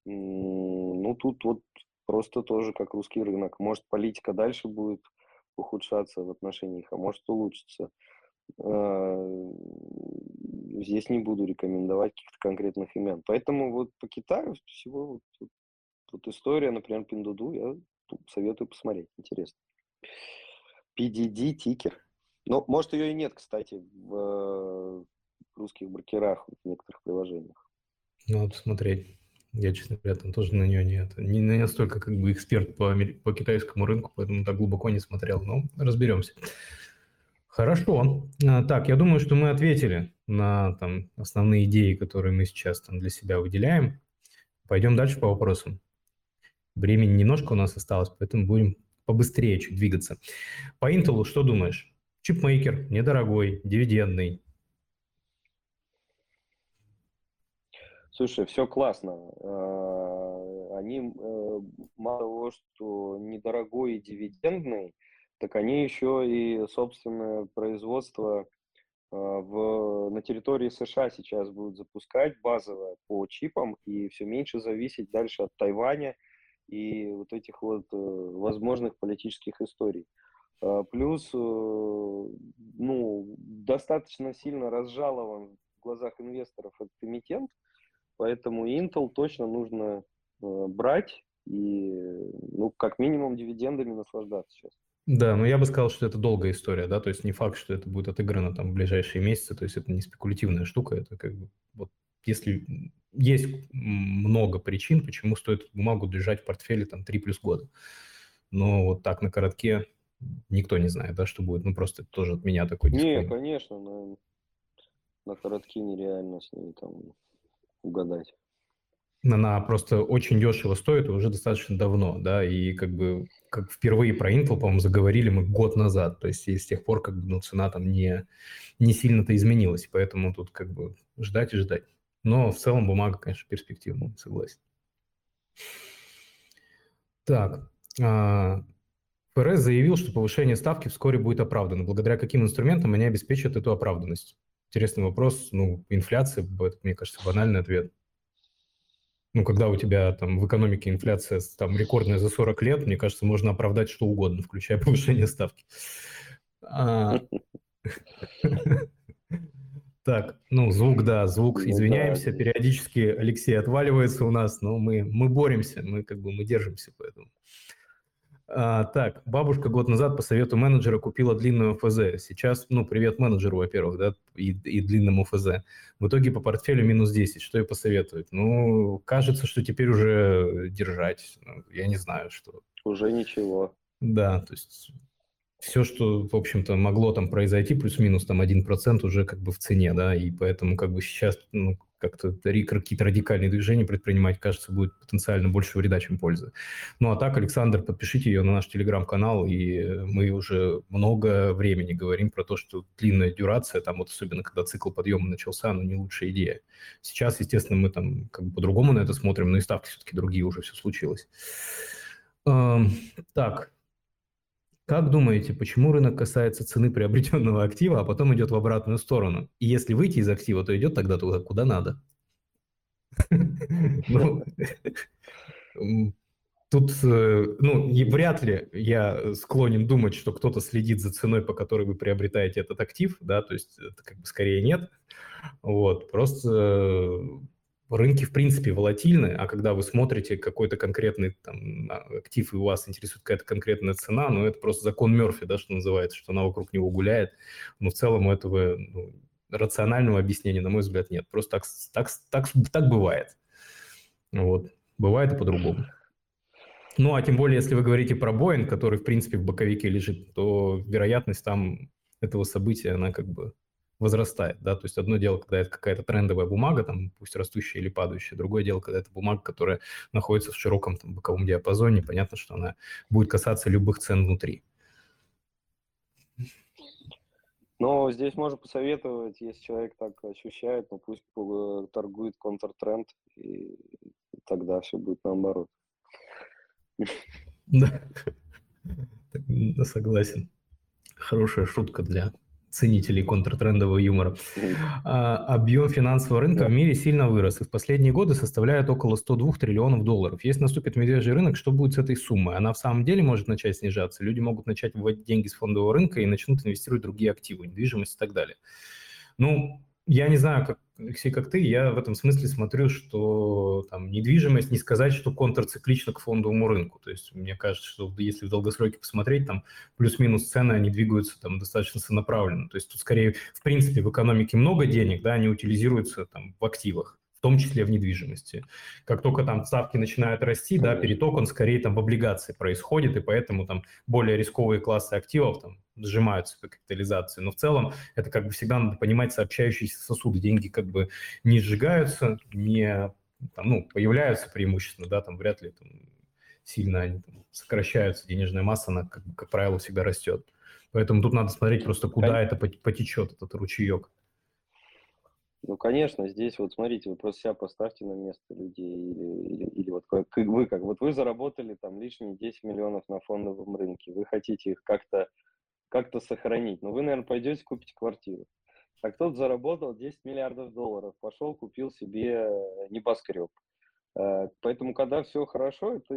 ну, 0.06 1.16
тут 1.20 1.44
вот 1.44 1.62
просто 2.06 2.42
тоже 2.42 2.74
как 2.74 2.94
русский 2.94 3.22
рынок. 3.22 3.60
Может, 3.60 3.88
политика 3.88 4.34
дальше 4.34 4.68
будет 4.68 5.02
ухудшаться 5.56 6.24
в 6.24 6.32
отношениях, 6.32 6.88
а 6.92 6.98
может 6.98 7.22
улучшиться. 7.28 7.90
А, 8.64 9.52
здесь 10.82 11.10
не 11.10 11.20
буду 11.20 11.46
рекомендовать 11.46 12.14
каких-то 12.14 12.38
конкретных 12.40 12.96
имен. 12.96 13.22
Поэтому 13.26 13.72
вот 13.72 13.92
по 14.00 14.08
Китаю 14.08 14.56
всего 14.66 15.06
вот, 15.06 15.22
вот, 15.40 15.50
вот 16.14 16.28
история, 16.28 16.72
например, 16.72 17.06
Пиндуду, 17.06 17.52
я 17.54 17.76
советую 18.28 18.68
посмотреть, 18.68 19.10
интересно. 19.18 19.60
PDD 21.00 21.54
тикер. 21.54 21.98
Ну, 22.46 22.64
может, 22.68 22.94
ее 22.94 23.12
и 23.12 23.14
нет, 23.14 23.34
кстати, 23.36 23.84
в 23.94 25.06
русских 25.56 25.90
брокерах 25.90 26.48
в 26.64 26.68
некоторых 26.68 27.02
приложениях. 27.04 27.70
Надо 28.28 28.50
посмотреть. 28.50 29.18
Я, 29.54 29.74
честно 29.74 29.98
говоря, 30.02 30.20
там 30.20 30.32
тоже 30.32 30.56
на 30.56 30.64
нее 30.64 30.86
нет. 30.86 31.18
Не, 31.18 31.40
не 31.40 31.58
настолько 31.58 32.00
как 32.00 32.18
бы 32.18 32.32
эксперт 32.32 32.78
по, 32.78 32.96
по 33.24 33.34
китайскому 33.34 33.86
рынку, 33.86 34.12
поэтому 34.16 34.46
так 34.46 34.58
глубоко 34.58 34.90
не 34.90 35.00
смотрел, 35.00 35.42
но 35.44 35.64
разберемся. 35.78 36.34
Хорошо. 37.48 38.30
А, 38.48 38.64
так, 38.64 38.88
я 38.88 38.96
думаю, 38.96 39.20
что 39.20 39.36
мы 39.36 39.50
ответили 39.50 40.14
на 40.26 40.76
там, 40.76 41.12
основные 41.18 41.66
идеи, 41.66 41.96
которые 41.96 42.32
мы 42.32 42.46
сейчас 42.46 42.80
там 42.82 43.00
для 43.00 43.10
себя 43.10 43.40
выделяем. 43.40 44.00
Пойдем 44.70 44.96
дальше 44.96 45.20
по 45.20 45.28
вопросам. 45.28 45.82
Времени 46.76 47.12
немножко 47.12 47.52
у 47.52 47.56
нас 47.56 47.76
осталось, 47.76 48.10
поэтому 48.10 48.48
будем 48.48 48.78
побыстрее 49.04 49.60
чуть 49.60 49.76
двигаться. 49.76 50.18
По 50.80 50.94
Intel 50.94 51.26
что 51.26 51.44
думаешь? 51.44 51.91
Чипмейкер, 52.22 52.92
недорогой, 52.92 53.62
дивидендный, 53.64 54.42
Слушай, 58.14 58.46
все 58.46 58.68
классно. 58.68 59.14
А, 59.42 60.78
они 60.78 61.00
э, 61.00 61.60
мало 61.98 62.20
того, 62.20 62.52
что 62.52 63.18
недорогой 63.18 63.96
и 63.96 64.02
дивидендный, 64.02 64.94
так 65.40 65.56
они 65.56 65.84
еще 65.84 66.28
и 66.28 66.68
собственное 66.68 67.48
производство 67.56 68.46
а, 69.12 69.16
в, 69.16 70.10
на 70.10 70.22
территории 70.22 70.70
США 70.70 71.10
сейчас 71.10 71.50
будут 71.50 71.78
запускать 71.78 72.40
базовое 72.42 72.98
по 73.08 73.26
чипам 73.28 73.78
и 73.86 74.10
все 74.10 74.26
меньше 74.26 74.60
зависеть 74.60 75.10
дальше 75.10 75.44
от 75.44 75.50
Тайваня 75.58 76.16
и 76.68 77.08
вот 77.12 77.32
этих 77.32 77.62
вот 77.62 77.86
э, 77.94 77.96
возможных 77.96 78.98
политических 79.00 79.62
историй. 79.62 80.06
А, 80.62 80.84
плюс, 80.84 81.30
э, 81.34 81.38
ну, 81.38 83.36
достаточно 83.38 84.34
сильно 84.34 84.70
разжалован 84.70 85.50
в 85.80 85.84
глазах 85.84 86.14
инвесторов 86.20 86.74
этот 86.80 86.94
эмитент, 87.02 87.50
Поэтому 88.22 88.68
Intel 88.68 89.10
точно 89.10 89.48
нужно 89.48 90.04
э, 90.44 90.66
брать 90.68 91.24
и, 91.48 91.92
ну, 92.52 92.70
как 92.70 93.00
минимум, 93.00 93.36
дивидендами 93.36 93.94
наслаждаться 93.94 94.56
сейчас. 94.56 94.74
Да, 95.08 95.36
но 95.36 95.48
я 95.48 95.58
бы 95.58 95.66
сказал, 95.66 95.90
что 95.90 96.06
это 96.06 96.20
долгая 96.20 96.52
история, 96.52 96.86
да, 96.86 97.00
то 97.00 97.10
есть 97.10 97.24
не 97.24 97.32
факт, 97.32 97.58
что 97.58 97.74
это 97.74 97.90
будет 97.90 98.10
отыграно 98.10 98.54
там 98.54 98.70
в 98.70 98.74
ближайшие 98.76 99.26
месяцы, 99.26 99.56
то 99.56 99.64
есть 99.64 99.76
это 99.76 99.92
не 99.92 100.02
спекулятивная 100.02 100.66
штука, 100.66 100.98
это 100.98 101.18
как 101.18 101.34
бы 101.34 101.50
вот 101.74 101.90
если 102.24 102.94
есть 103.12 103.48
много 103.72 104.60
причин, 104.60 105.04
почему 105.04 105.36
стоит 105.36 105.68
бумагу 105.74 106.08
держать 106.08 106.42
в 106.42 106.46
портфеле 106.46 106.86
там 106.86 107.04
3 107.04 107.18
плюс 107.18 107.40
года, 107.42 107.68
но 108.52 108.86
вот 108.86 109.02
так 109.02 109.24
на 109.24 109.32
коротке 109.32 109.88
никто 110.50 110.78
не 110.78 110.90
знает, 110.90 111.16
да, 111.16 111.26
что 111.26 111.44
будет, 111.44 111.66
ну 111.66 111.74
просто 111.74 112.04
тоже 112.06 112.34
от 112.34 112.44
меня 112.44 112.68
такой 112.68 112.92
Не, 112.92 113.28
конечно, 113.28 113.80
на, 113.80 114.16
на 115.26 115.36
коротке 115.36 115.80
нереально 115.80 116.42
с 116.42 116.52
ней 116.54 116.74
там 116.80 117.14
угадать. 117.84 118.34
Она 119.24 119.60
просто 119.62 120.02
очень 120.02 120.40
дешево 120.40 120.74
стоит 120.74 121.08
уже 121.08 121.30
достаточно 121.30 121.78
давно, 121.78 122.18
да, 122.18 122.44
и 122.44 122.74
как 122.74 122.92
бы 122.92 123.28
как 123.50 123.72
впервые 123.72 124.16
про 124.16 124.34
Intel, 124.34 124.60
по-моему, 124.60 124.80
заговорили 124.80 125.30
мы 125.30 125.46
год 125.46 125.76
назад, 125.76 126.20
то 126.20 126.28
есть 126.28 126.48
и 126.48 126.58
с 126.58 126.66
тех 126.66 126.84
пор 126.84 127.04
как 127.04 127.22
бы 127.22 127.30
ну, 127.30 127.40
цена 127.40 127.70
там 127.70 127.92
не, 127.92 128.26
не 128.80 128.94
сильно-то 128.94 129.36
изменилась, 129.36 129.88
поэтому 129.92 130.34
тут 130.34 130.50
как 130.50 130.72
бы 130.72 130.96
ждать 131.20 131.54
и 131.54 131.58
ждать. 131.58 131.84
Но 132.24 132.52
в 132.52 132.58
целом 132.58 132.88
бумага, 132.88 133.20
конечно, 133.20 133.48
перспективная, 133.48 134.14
согласен. 134.18 134.58
Так, 137.24 137.72
а, 138.02 138.64
ФРС 139.42 139.62
заявил, 139.62 139.98
что 139.98 140.12
повышение 140.12 140.56
ставки 140.56 140.88
вскоре 140.88 141.18
будет 141.18 141.40
оправдано. 141.40 141.84
Благодаря 141.84 142.18
каким 142.18 142.44
инструментам 142.44 142.94
они 142.94 143.06
обеспечат 143.06 143.56
эту 143.56 143.72
оправданность? 143.72 144.38
Интересный 144.70 145.04
вопрос. 145.04 145.50
Ну, 145.52 145.84
инфляция, 145.90 146.44
это, 146.44 146.78
мне 146.84 146.94
кажется, 146.94 147.22
банальный 147.26 147.60
ответ. 147.60 147.92
Ну, 149.34 149.44
когда 149.44 149.68
у 149.70 149.76
тебя 149.76 150.12
там 150.12 150.40
в 150.40 150.46
экономике 150.46 150.92
инфляция 150.92 151.42
там 151.58 151.76
рекордная 151.76 152.20
за 152.20 152.30
40 152.30 152.62
лет, 152.62 152.86
мне 152.86 152.98
кажется, 152.98 153.26
можно 153.26 153.52
оправдать 153.52 153.90
что 153.90 154.06
угодно, 154.06 154.44
включая 154.44 154.78
повышение 154.84 155.26
ставки. 155.26 155.66
А, 156.62 157.20
так, 160.04 160.40
ну, 160.52 160.70
звук, 160.72 161.04
да, 161.04 161.26
звук, 161.26 161.64
ну 161.64 161.72
извиняемся, 161.72 162.32
периодически 162.32 163.00
Алексей 163.00 163.58
отваливается 163.58 164.24
у 164.26 164.32
нас, 164.32 164.62
но 164.62 164.78
мы, 164.78 165.04
мы 165.04 165.30
боремся, 165.30 165.82
мы 165.82 166.04
как 166.04 166.22
бы 166.22 166.32
мы 166.32 166.44
держимся, 166.44 166.94
поэтому. 166.96 167.28
А, 168.54 168.84
так, 168.84 169.22
бабушка 169.26 169.70
год 169.70 169.88
назад 169.88 170.18
по 170.18 170.22
совету 170.22 170.58
менеджера 170.58 171.00
купила 171.00 171.34
длинную 171.34 171.76
ФЗ. 171.76 172.22
Сейчас, 172.22 172.66
ну, 172.68 172.86
привет 172.86 173.18
менеджеру, 173.18 173.58
во-первых, 173.58 173.98
да, 173.98 174.14
и, 174.36 174.52
и 174.52 174.82
длинному 174.82 175.24
ФЗ. 175.24 175.64
В 176.00 176.08
итоге 176.08 176.32
по 176.32 176.42
портфелю 176.42 176.86
минус 176.86 177.12
10. 177.12 177.42
Что 177.42 177.60
и 177.60 177.64
посоветует? 177.64 178.28
Ну, 178.32 179.02
кажется, 179.06 179.48
что 179.48 179.64
теперь 179.64 179.88
уже 179.88 180.68
держать. 180.70 181.40
Ну, 181.46 181.64
я 181.72 181.88
не 181.88 181.96
знаю, 181.96 182.30
что. 182.30 182.60
Уже 182.84 183.12
ничего. 183.14 183.74
Да, 184.02 184.42
то 184.42 184.54
есть 184.54 184.92
все, 185.60 185.86
что, 185.86 186.28
в 186.28 186.36
общем-то, 186.36 186.76
могло 186.76 187.14
там 187.14 187.30
произойти, 187.30 187.74
плюс-минус 187.74 188.26
там 188.26 188.42
1% 188.42 189.06
уже 189.06 189.24
как 189.26 189.40
бы 189.40 189.54
в 189.54 189.60
цене, 189.60 189.94
да, 189.94 190.14
и 190.14 190.30
поэтому 190.30 190.76
как 190.76 190.92
бы 190.92 191.02
сейчас, 191.02 191.38
ну, 191.54 191.78
как-то 192.02 192.34
какие-то 192.34 193.06
радикальные 193.06 193.50
движения 193.50 193.86
предпринимать, 193.86 194.40
кажется, 194.40 194.72
будет 194.72 195.00
потенциально 195.00 195.48
больше 195.48 195.78
вреда, 195.78 196.00
чем 196.00 196.18
пользы. 196.18 196.52
Ну 197.00 197.12
а 197.12 197.16
так, 197.16 197.38
Александр, 197.38 197.82
подпишите 197.84 198.32
ее 198.32 198.42
на 198.42 198.54
наш 198.54 198.68
телеграм-канал, 198.68 199.46
и 199.46 200.00
мы 200.06 200.32
уже 200.32 200.82
много 200.90 201.54
времени 201.54 201.94
говорим 201.94 202.32
про 202.32 202.44
то, 202.44 202.58
что 202.58 202.86
длинная 202.98 203.32
дюрация, 203.32 203.80
там 203.82 204.00
вот 204.00 204.10
особенно 204.10 204.44
когда 204.44 204.64
цикл 204.64 204.90
подъема 204.90 205.30
начался, 205.30 205.72
ну 205.72 205.84
не 205.84 205.96
лучшая 205.96 206.32
идея. 206.32 206.62
Сейчас, 207.02 207.40
естественно, 207.40 207.80
мы 207.80 207.90
там 207.90 208.28
как 208.30 208.46
бы 208.46 208.56
по-другому 208.56 208.92
на 208.94 209.00
это 209.00 209.14
смотрим, 209.14 209.52
но 209.52 209.58
и 209.58 209.62
ставки 209.62 209.90
все-таки 209.90 210.16
другие 210.16 210.44
уже 210.44 210.62
все 210.62 210.74
случилось. 210.74 211.28
Так, 212.44 213.72
как 214.92 215.10
думаете, 215.10 215.54
почему 215.54 215.94
рынок 215.94 216.18
касается 216.18 216.66
цены 216.66 216.92
приобретенного 216.92 217.64
актива, 217.64 218.02
а 218.02 218.04
потом 218.04 218.36
идет 218.36 218.52
в 218.52 218.56
обратную 218.56 218.98
сторону? 218.98 219.50
И 219.58 219.66
если 219.66 219.94
выйти 219.94 220.20
из 220.20 220.28
актива, 220.28 220.66
то 220.66 220.76
идет 220.76 220.96
тогда 220.96 221.18
туда, 221.18 221.40
куда 221.40 221.64
надо. 221.64 222.02
Ну, 225.74 226.14
тут, 226.70 226.92
э, 227.04 227.46
ну, 227.60 227.90
вряд 228.12 228.44
ли 228.44 228.68
я 228.74 229.34
склонен 229.34 229.88
думать, 229.88 230.14
что 230.14 230.34
кто-то 230.34 230.60
следит 230.60 231.00
за 231.00 231.14
ценой, 231.14 231.42
по 231.42 231.54
которой 231.54 231.88
вы 231.88 231.96
приобретаете 231.96 232.60
этот 232.60 232.82
актив, 232.82 233.16
да, 233.22 233.42
то 233.42 233.54
есть 233.54 233.80
это 233.80 234.04
как 234.04 234.18
бы 234.20 234.26
скорее 234.26 234.62
нет. 234.62 234.90
Вот, 235.62 236.12
просто 236.12 237.22
рынки, 237.98 238.26
в 238.26 238.32
принципе, 238.32 238.72
волатильны, 238.72 239.28
а 239.28 239.48
когда 239.48 239.74
вы 239.74 239.84
смотрите 239.84 240.38
какой-то 240.38 240.78
конкретный 240.78 241.38
там, 241.44 241.92
актив, 241.92 242.54
и 242.54 242.58
у 242.58 242.64
вас 242.64 242.88
интересует 242.88 243.24
какая-то 243.24 243.46
конкретная 243.46 243.94
цена, 243.94 244.30
ну, 244.30 244.46
это 244.46 244.60
просто 244.60 244.84
закон 244.84 245.16
Мерфи, 245.16 245.46
да, 245.46 245.58
что 245.58 245.74
называется, 245.74 246.18
что 246.18 246.32
она 246.32 246.44
вокруг 246.44 246.74
него 246.74 246.90
гуляет. 246.90 247.32
Но 247.80 247.90
в 247.90 247.94
целом 247.94 248.28
у 248.28 248.32
этого 248.32 248.78
ну, 248.78 249.14
рационального 249.50 250.20
объяснения, 250.20 250.62
на 250.62 250.70
мой 250.70 250.82
взгляд, 250.82 251.10
нет. 251.10 251.26
Просто 251.30 251.52
так, 251.52 251.64
так, 251.94 252.10
так, 252.30 252.50
так 252.72 252.90
бывает. 252.90 253.38
Вот. 254.32 254.72
Бывает 254.98 255.34
и 255.34 255.38
по-другому. 255.38 255.86
Ну, 256.98 257.16
а 257.16 257.22
тем 257.22 257.38
более, 257.38 257.58
если 257.58 257.76
вы 257.76 257.84
говорите 257.84 258.16
про 258.16 258.32
Боинг, 258.32 258.70
который, 258.70 259.00
в 259.00 259.04
принципе, 259.04 259.38
в 259.38 259.44
боковике 259.44 259.90
лежит, 259.90 260.34
то 260.34 260.82
вероятность 260.86 261.44
там 261.44 261.90
этого 262.22 262.44
события, 262.44 262.92
она 262.92 263.12
как 263.12 263.28
бы 263.28 263.54
возрастает, 264.02 264.58
да, 264.62 264.76
то 264.76 264.86
есть 264.86 264.98
одно 264.98 265.18
дело, 265.18 265.38
когда 265.38 265.60
это 265.60 265.70
какая-то 265.70 266.02
трендовая 266.02 266.48
бумага, 266.48 266.84
там, 266.84 267.12
пусть 267.20 267.36
растущая 267.36 267.80
или 267.80 267.88
падающая, 267.88 268.36
другое 268.36 268.64
дело, 268.64 268.80
когда 268.80 269.00
это 269.00 269.12
бумага, 269.12 269.42
которая 269.42 269.80
находится 270.12 270.52
в 270.52 270.56
широком 270.56 270.98
там, 270.98 271.14
боковом 271.14 271.46
диапазоне, 271.46 272.02
понятно, 272.02 272.36
что 272.36 272.56
она 272.56 272.76
будет 273.12 273.30
касаться 273.30 273.70
любых 273.70 274.00
цен 274.00 274.26
внутри. 274.26 274.64
Но 277.78 278.12
здесь 278.12 278.34
можно 278.34 278.58
посоветовать, 278.58 279.40
если 279.40 279.62
человек 279.62 279.94
так 279.98 280.14
ощущает, 280.24 280.88
ну 280.90 280.98
пусть 280.98 281.22
торгует 281.92 282.36
контртренд, 282.38 283.08
и 283.36 283.76
тогда 284.46 284.82
все 284.82 284.98
будет 284.98 285.20
наоборот. 285.24 285.68
Да, 287.68 288.02
согласен. 289.84 290.50
Хорошая 291.16 291.68
шутка 291.68 292.02
для 292.02 292.34
ценителей 292.72 293.24
контртрендового 293.24 293.98
юмора. 293.98 294.36
А, 295.04 295.38
объем 295.38 295.90
финансового 295.90 296.42
рынка 296.42 296.66
в 296.66 296.72
мире 296.72 296.96
сильно 296.96 297.30
вырос 297.30 297.62
и 297.62 297.64
в 297.64 297.70
последние 297.70 298.14
годы 298.14 298.34
составляет 298.34 298.90
около 298.90 299.16
102 299.16 299.54
триллионов 299.54 300.04
долларов. 300.04 300.44
Если 300.44 300.62
наступит 300.62 300.96
медвежий 300.96 301.34
рынок, 301.34 301.58
что 301.58 301.72
будет 301.72 301.94
с 301.94 301.98
этой 301.98 302.16
суммой? 302.16 302.56
Она 302.56 302.74
в 302.74 302.78
самом 302.78 303.06
деле 303.06 303.24
может 303.24 303.48
начать 303.48 303.78
снижаться. 303.78 304.24
Люди 304.24 304.40
могут 304.40 304.66
начать 304.66 304.96
выводить 304.96 305.26
деньги 305.26 305.48
с 305.48 305.54
фондового 305.54 305.94
рынка 305.94 306.22
и 306.22 306.26
начнут 306.26 306.66
инвестировать 306.66 307.04
в 307.04 307.04
другие 307.04 307.32
активы, 307.32 307.68
недвижимость 307.68 308.16
и 308.16 308.18
так 308.18 308.34
далее. 308.34 308.58
Ну, 309.38 309.84
я 310.08 310.28
не 310.28 310.38
знаю, 310.38 310.66
как, 310.66 310.80
Алексей, 311.02 311.32
как 311.32 311.50
ты, 311.50 311.60
я 311.60 311.92
в 311.92 311.98
этом 311.98 312.16
смысле 312.16 312.48
смотрю, 312.48 312.90
что 312.90 313.86
там 313.90 314.12
недвижимость, 314.12 314.72
не 314.72 314.78
сказать, 314.78 315.14
что 315.14 315.32
контрциклично 315.32 316.14
к 316.14 316.20
фондовому 316.20 316.68
рынку. 316.68 317.00
То 317.04 317.10
есть 317.10 317.34
мне 317.34 317.56
кажется, 317.56 317.88
что 317.90 318.14
если 318.18 318.46
в 318.46 318.50
долгосроке 318.50 319.00
посмотреть, 319.00 319.48
там 319.48 319.64
плюс-минус 319.98 320.50
цены, 320.50 320.74
они 320.74 320.90
двигаются 320.90 321.40
там 321.40 321.60
достаточно 321.60 322.00
сонаправленно. 322.00 322.70
То 322.70 322.78
есть 322.78 322.92
тут 322.92 323.02
скорее, 323.02 323.36
в 323.54 323.62
принципе, 323.64 324.02
в 324.02 324.10
экономике 324.10 324.58
много 324.58 324.86
денег, 324.86 325.22
да, 325.22 325.34
они 325.34 325.48
утилизируются 325.48 326.26
там 326.26 326.56
в 326.60 326.66
активах 326.66 327.21
в 327.42 327.44
том 327.44 327.58
числе 327.58 327.84
в 327.86 327.90
недвижимости. 327.90 328.64
Как 329.04 329.24
только 329.24 329.44
там 329.44 329.66
ставки 329.66 329.98
начинают 329.98 330.44
расти, 330.44 330.78
да, 330.78 330.96
переток, 330.96 331.34
он 331.34 331.48
скорее 331.48 331.80
там 331.80 331.96
в 331.96 332.00
облигации 332.00 332.54
происходит, 332.54 333.18
и 333.18 333.20
поэтому 333.20 333.66
там 333.66 333.82
более 334.06 334.38
рисковые 334.38 334.80
классы 334.80 335.16
активов 335.16 335.60
там 335.60 335.80
сжимаются 335.96 336.60
по 336.62 336.68
капитализации. 336.68 337.42
Но 337.42 337.50
в 337.50 337.56
целом 337.56 337.94
это 338.14 338.30
как 338.30 338.46
бы 338.46 338.52
всегда 338.52 338.78
надо 338.78 338.98
понимать 338.98 339.34
сообщающиеся 339.34 339.98
сосуды. 339.98 340.38
Деньги 340.40 340.68
как 340.68 340.86
бы 340.86 341.10
не 341.44 341.60
сжигаются, 341.60 342.38
не 342.54 343.12
там, 343.56 343.70
ну, 343.70 343.90
появляются 343.92 344.48
преимущественно, 344.48 345.08
да, 345.08 345.22
там 345.22 345.36
вряд 345.36 345.64
ли 345.64 345.72
там, 345.72 345.90
сильно 346.64 347.02
они 347.02 347.22
там, 347.22 347.44
сокращаются, 347.50 348.28
денежная 348.28 348.62
масса, 348.62 348.92
она, 348.92 349.08
как, 349.08 349.24
как 349.36 349.50
правило, 349.50 349.80
всегда 349.80 350.04
растет. 350.04 350.46
Поэтому 350.92 351.24
тут 351.24 351.34
надо 351.34 351.50
смотреть 351.50 351.86
просто, 351.86 352.08
куда 352.08 352.40
это 352.40 352.56
потечет, 352.56 353.32
этот 353.32 353.56
ручеек. 353.56 354.12
Ну, 355.64 355.78
конечно, 355.78 356.28
здесь 356.28 356.58
вот 356.58 356.74
смотрите, 356.74 357.10
вы 357.10 357.16
просто 357.16 357.42
себя 357.42 357.54
поставьте 357.54 358.06
на 358.06 358.14
место 358.14 358.54
людей, 358.54 358.96
или, 358.96 359.44
или, 359.48 359.70
или 359.70 359.92
вот 359.92 360.06
как 360.08 360.26
вы, 360.36 360.66
как 360.66 360.82
вот 360.82 361.00
вы 361.02 361.14
заработали 361.14 361.76
там 361.80 362.02
лишние 362.02 362.36
10 362.36 362.64
миллионов 362.64 363.04
на 363.08 363.20
фондовом 363.20 363.76
рынке, 363.76 364.12
вы 364.12 364.26
хотите 364.26 364.72
их 364.72 364.84
как-то 364.84 365.28
как-то 365.90 366.20
сохранить, 366.22 366.82
но 366.82 366.92
вы, 366.92 367.02
наверное, 367.02 367.26
пойдете 367.26 367.64
купить 367.64 367.94
квартиру. 367.94 368.46
А 369.02 369.12
кто-то 369.12 369.36
заработал 369.36 369.94
10 369.94 370.20
миллиардов 370.24 370.74
долларов, 370.74 371.16
пошел, 371.20 371.54
купил 371.54 371.92
себе 371.92 372.50
небоскреб. 372.90 373.50
Э, 374.18 374.48
поэтому, 374.62 374.94
когда 374.94 375.24
все 375.24 375.46
хорошо, 375.46 375.96
это 375.96 376.16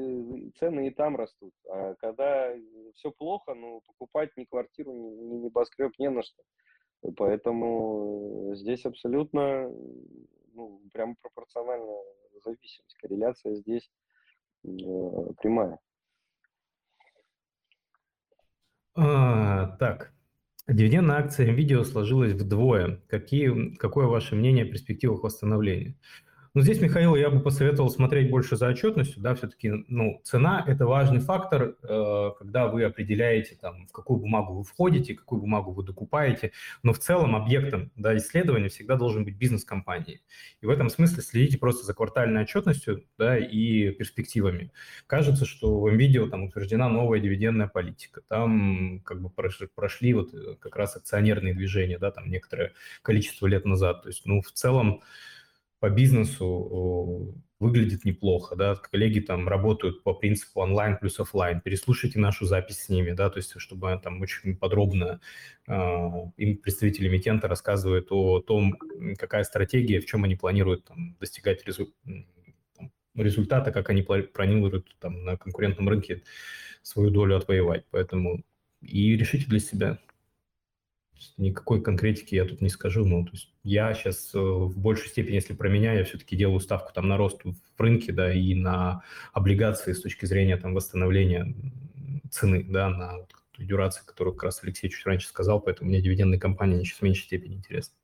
цены 0.58 0.88
и 0.88 0.90
там 0.90 1.16
растут. 1.16 1.52
А 1.68 1.94
когда 1.96 2.52
все 2.94 3.10
плохо, 3.10 3.54
ну, 3.54 3.82
покупать 3.86 4.30
ни 4.36 4.44
квартиру, 4.44 4.92
ни 4.92 5.36
небоскреб 5.44 5.92
не 5.98 6.10
на 6.10 6.22
что. 6.22 6.42
Поэтому 7.16 8.52
здесь 8.54 8.84
абсолютно, 8.86 9.70
ну, 10.54 10.80
прямо 10.92 11.14
пропорциональная 11.20 12.02
зависимость. 12.42 12.96
Корреляция 13.00 13.54
здесь 13.56 13.90
э, 14.64 14.68
прямая. 15.40 15.78
А, 18.96 19.76
так, 19.78 20.12
дивидендная 20.68 21.16
акция 21.16 21.52
NVIDIA 21.52 21.84
сложилась 21.84 22.32
вдвое. 22.32 23.02
Какие, 23.08 23.74
какое 23.76 24.06
ваше 24.06 24.34
мнение 24.36 24.64
о 24.64 24.68
перспективах 24.68 25.24
восстановления? 25.24 25.96
Но 26.54 26.60
здесь, 26.60 26.80
Михаил, 26.80 27.16
я 27.16 27.30
бы 27.30 27.40
посоветовал 27.40 27.90
смотреть 27.90 28.30
больше 28.30 28.56
за 28.56 28.68
отчетностью, 28.68 29.20
да, 29.20 29.34
все-таки, 29.34 29.72
ну, 29.88 30.20
цена– 30.22 30.62
это 30.68 30.86
важный 30.86 31.18
фактор, 31.18 31.76
э, 31.82 32.30
когда 32.38 32.68
вы 32.68 32.84
определяете, 32.84 33.58
там, 33.60 33.88
в 33.88 33.92
какую 33.92 34.20
бумагу 34.20 34.54
вы 34.54 34.62
входите, 34.62 35.14
какую 35.14 35.40
бумагу 35.40 35.72
вы 35.72 35.82
докупаете, 35.82 36.52
но 36.84 36.92
в 36.92 37.00
целом 37.00 37.34
объектом, 37.34 37.90
да, 37.96 38.16
исследования 38.16 38.68
всегда 38.68 38.94
должен 38.94 39.24
быть 39.24 39.34
бизнес 39.36 39.64
компании. 39.64 40.20
И 40.60 40.66
в 40.66 40.70
этом 40.70 40.90
смысле 40.90 41.24
следите 41.24 41.58
просто 41.58 41.84
за 41.84 41.92
квартальной 41.92 42.42
отчетностью, 42.42 43.04
да, 43.18 43.36
и 43.36 43.90
перспективами. 43.90 44.70
Кажется, 45.08 45.46
что 45.46 45.80
в 45.80 45.88
NVIDIA 45.88 46.28
там 46.28 46.44
утверждена 46.44 46.88
новая 46.88 47.18
дивидендная 47.18 47.66
политика, 47.66 48.20
там 48.28 49.00
как 49.00 49.20
бы 49.20 49.28
прошли, 49.28 49.66
прошли 49.74 50.14
вот 50.14 50.32
э, 50.32 50.54
как 50.60 50.76
раз 50.76 50.94
акционерные 50.94 51.52
движения, 51.52 51.98
да, 51.98 52.12
там 52.12 52.30
некоторое 52.30 52.74
количество 53.02 53.48
лет 53.48 53.64
назад, 53.64 54.04
то 54.04 54.08
есть, 54.08 54.24
ну, 54.24 54.40
в 54.40 54.52
целом, 54.52 55.02
по 55.84 55.90
бизнесу 55.90 57.34
выглядит 57.60 58.06
неплохо, 58.06 58.56
да, 58.56 58.74
коллеги 58.74 59.20
там 59.20 59.46
работают 59.46 60.02
по 60.02 60.14
принципу 60.14 60.60
онлайн 60.60 60.96
плюс 60.96 61.20
офлайн, 61.20 61.60
переслушайте 61.60 62.18
нашу 62.18 62.46
запись 62.46 62.84
с 62.84 62.88
ними, 62.88 63.10
да, 63.10 63.28
то 63.28 63.36
есть 63.36 63.52
чтобы 63.58 64.00
там 64.02 64.22
очень 64.22 64.56
подробно 64.56 65.20
э, 65.68 65.72
им 66.38 66.56
представители 66.56 67.08
эмитента 67.08 67.48
рассказывают 67.48 68.06
о 68.12 68.40
том, 68.40 68.78
какая 69.18 69.44
стратегия, 69.44 70.00
в 70.00 70.06
чем 70.06 70.24
они 70.24 70.36
планируют 70.36 70.86
там, 70.86 71.18
достигать 71.20 71.66
резу... 71.66 71.92
результата, 73.14 73.70
как 73.70 73.90
они 73.90 74.00
планируют 74.00 74.96
там 75.00 75.22
на 75.22 75.36
конкурентном 75.36 75.90
рынке 75.90 76.22
свою 76.80 77.10
долю 77.10 77.36
отвоевать, 77.36 77.84
поэтому 77.90 78.42
и 78.80 79.18
решите 79.18 79.44
для 79.48 79.60
себя. 79.60 79.98
Никакой 81.36 81.82
конкретики 81.82 82.34
я 82.34 82.44
тут 82.44 82.60
не 82.60 82.68
скажу, 82.68 83.04
но 83.04 83.24
то 83.24 83.32
есть 83.32 83.52
я 83.62 83.92
сейчас 83.94 84.34
э, 84.34 84.38
в 84.38 84.78
большей 84.78 85.08
степени, 85.08 85.34
если 85.34 85.54
про 85.54 85.68
меня, 85.68 85.92
я 85.92 86.04
все-таки 86.04 86.36
делаю 86.36 86.60
ставку 86.60 86.92
там 86.92 87.08
на 87.08 87.16
рост 87.16 87.42
в 87.44 87.80
рынке, 87.80 88.12
да, 88.12 88.32
и 88.32 88.54
на 88.54 89.02
облигации 89.32 89.92
с 89.92 90.02
точки 90.02 90.26
зрения 90.26 90.56
там 90.56 90.74
восстановления 90.74 91.54
цены, 92.30 92.64
да, 92.68 92.88
на 92.90 93.18
вот, 93.18 93.30
дюрации, 93.58 94.04
которую 94.04 94.34
как 94.34 94.44
раз 94.44 94.62
Алексей 94.62 94.90
чуть 94.90 95.06
раньше 95.06 95.28
сказал, 95.28 95.60
поэтому 95.60 95.90
мне 95.90 96.00
дивидендные 96.00 96.40
компании 96.40 96.84
сейчас 96.84 96.98
в 96.98 97.02
меньшей 97.02 97.24
степени 97.24 97.56
интересны. 97.56 97.94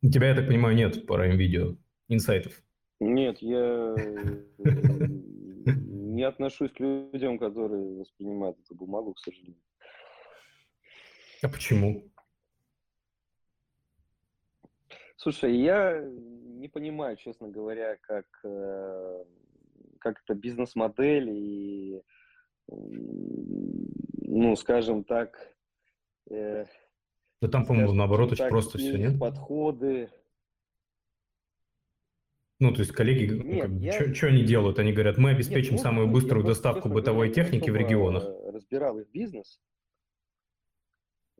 У 0.00 0.10
тебя, 0.10 0.28
я 0.28 0.34
так 0.34 0.46
понимаю, 0.46 0.76
нет 0.76 1.06
по 1.06 1.26
видео 1.26 1.74
инсайтов? 2.08 2.52
Нет, 3.00 3.38
я 3.40 3.94
не 6.18 6.24
отношусь 6.24 6.72
к 6.72 6.80
людям, 6.80 7.38
которые 7.38 8.00
воспринимают 8.00 8.58
эту 8.58 8.74
бумагу, 8.74 9.14
к 9.14 9.20
сожалению. 9.20 9.62
А 11.42 11.48
почему? 11.48 12.10
Слушай, 15.16 15.56
я 15.56 16.02
не 16.02 16.68
понимаю, 16.68 17.16
честно 17.16 17.48
говоря, 17.48 17.96
как, 18.00 18.26
э, 18.42 19.24
как 20.00 20.20
это 20.24 20.34
бизнес-модель 20.34 21.30
и, 21.30 22.02
ну, 22.66 24.56
скажем 24.56 25.04
так... 25.04 25.54
Э, 26.30 26.64
да 27.40 27.48
там, 27.48 27.64
по-моему, 27.64 27.92
наоборот, 27.92 28.32
очень 28.32 28.48
просто 28.48 28.78
все, 28.78 28.98
нет? 28.98 29.20
Подходы. 29.20 30.10
Ну, 32.60 32.72
то 32.72 32.80
есть 32.80 32.92
коллеги, 32.92 33.32
нет, 33.32 33.62
как, 33.62 33.70
я... 33.80 34.14
что 34.14 34.26
они 34.26 34.42
делают? 34.42 34.78
Они 34.78 34.92
говорят, 34.92 35.16
мы 35.16 35.30
обеспечим 35.30 35.74
нет, 35.74 35.80
ну, 35.80 35.84
самую 35.84 36.08
быструю 36.08 36.44
доставку 36.44 36.88
бытовой 36.88 37.30
техники 37.30 37.70
в 37.70 37.76
регионах. 37.76 38.24
разбирал 38.52 38.98
их 38.98 39.08
бизнес, 39.10 39.60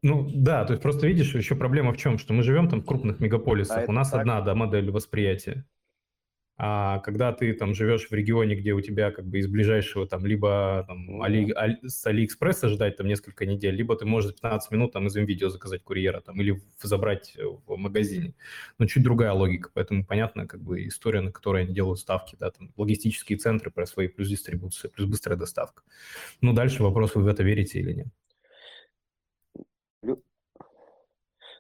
ну 0.03 0.29
да, 0.33 0.65
то 0.65 0.73
есть 0.73 0.83
просто 0.83 1.07
видишь, 1.07 1.35
еще 1.35 1.57
проблема 1.57 1.93
в 1.93 1.97
чем, 1.97 2.19
что 2.19 2.33
мы 2.33 2.43
живем 2.43 2.69
там 2.69 2.83
в 2.83 2.85
крупных 2.85 3.19
мегаполисах, 3.21 3.89
а 3.89 3.91
у 3.91 3.93
нас 3.93 4.11
так? 4.11 4.21
одна 4.21 4.41
да, 4.41 4.55
модель 4.55 4.91
восприятия. 4.91 5.67
А 6.61 6.99
когда 6.99 7.33
ты 7.33 7.53
там 7.55 7.73
живешь 7.73 8.09
в 8.09 8.13
регионе, 8.13 8.57
где 8.57 8.73
у 8.73 8.81
тебя 8.81 9.13
как 9.13 9.25
бы 9.27 9.39
из 9.39 9.47
ближайшего 9.47 10.09
там 10.09 10.27
либо 10.27 10.85
там, 10.89 11.23
Али, 11.23 11.53
Али, 11.53 11.79
с 11.87 12.05
Алиэкспресса 12.05 12.69
ждать 12.69 12.97
там 12.97 13.07
несколько 13.07 13.47
недель, 13.47 13.77
либо 13.77 13.95
ты 13.95 14.07
можешь 14.07 14.35
15 14.35 14.73
минут 14.73 14.93
там 14.93 15.07
из 15.07 15.15
видео 15.15 15.51
заказать 15.51 15.85
курьера 15.85 16.21
там 16.21 16.41
или 16.41 16.61
забрать 16.83 17.37
в 17.67 17.77
магазине. 17.77 18.35
Но 18.79 18.87
чуть 18.87 19.05
другая 19.05 19.33
логика, 19.33 19.71
поэтому 19.73 20.05
понятно 20.05 20.49
как 20.49 20.61
бы 20.61 20.85
история, 20.89 21.21
на 21.21 21.31
которой 21.31 21.63
они 21.63 21.73
делают 21.73 22.01
ставки, 22.01 22.37
да, 22.41 22.51
там 22.51 22.73
логистические 22.77 23.39
центры 23.39 23.71
про 23.71 23.87
свои 23.87 24.09
плюс 24.09 24.29
дистрибуция, 24.29 24.91
плюс 24.91 25.09
быстрая 25.09 25.39
доставка. 25.39 25.85
Ну 26.41 26.53
дальше 26.53 26.83
вопрос, 26.83 27.15
вы 27.15 27.23
в 27.23 27.29
это 27.29 27.45
верите 27.45 27.79
или 27.79 27.93
нет. 27.93 28.09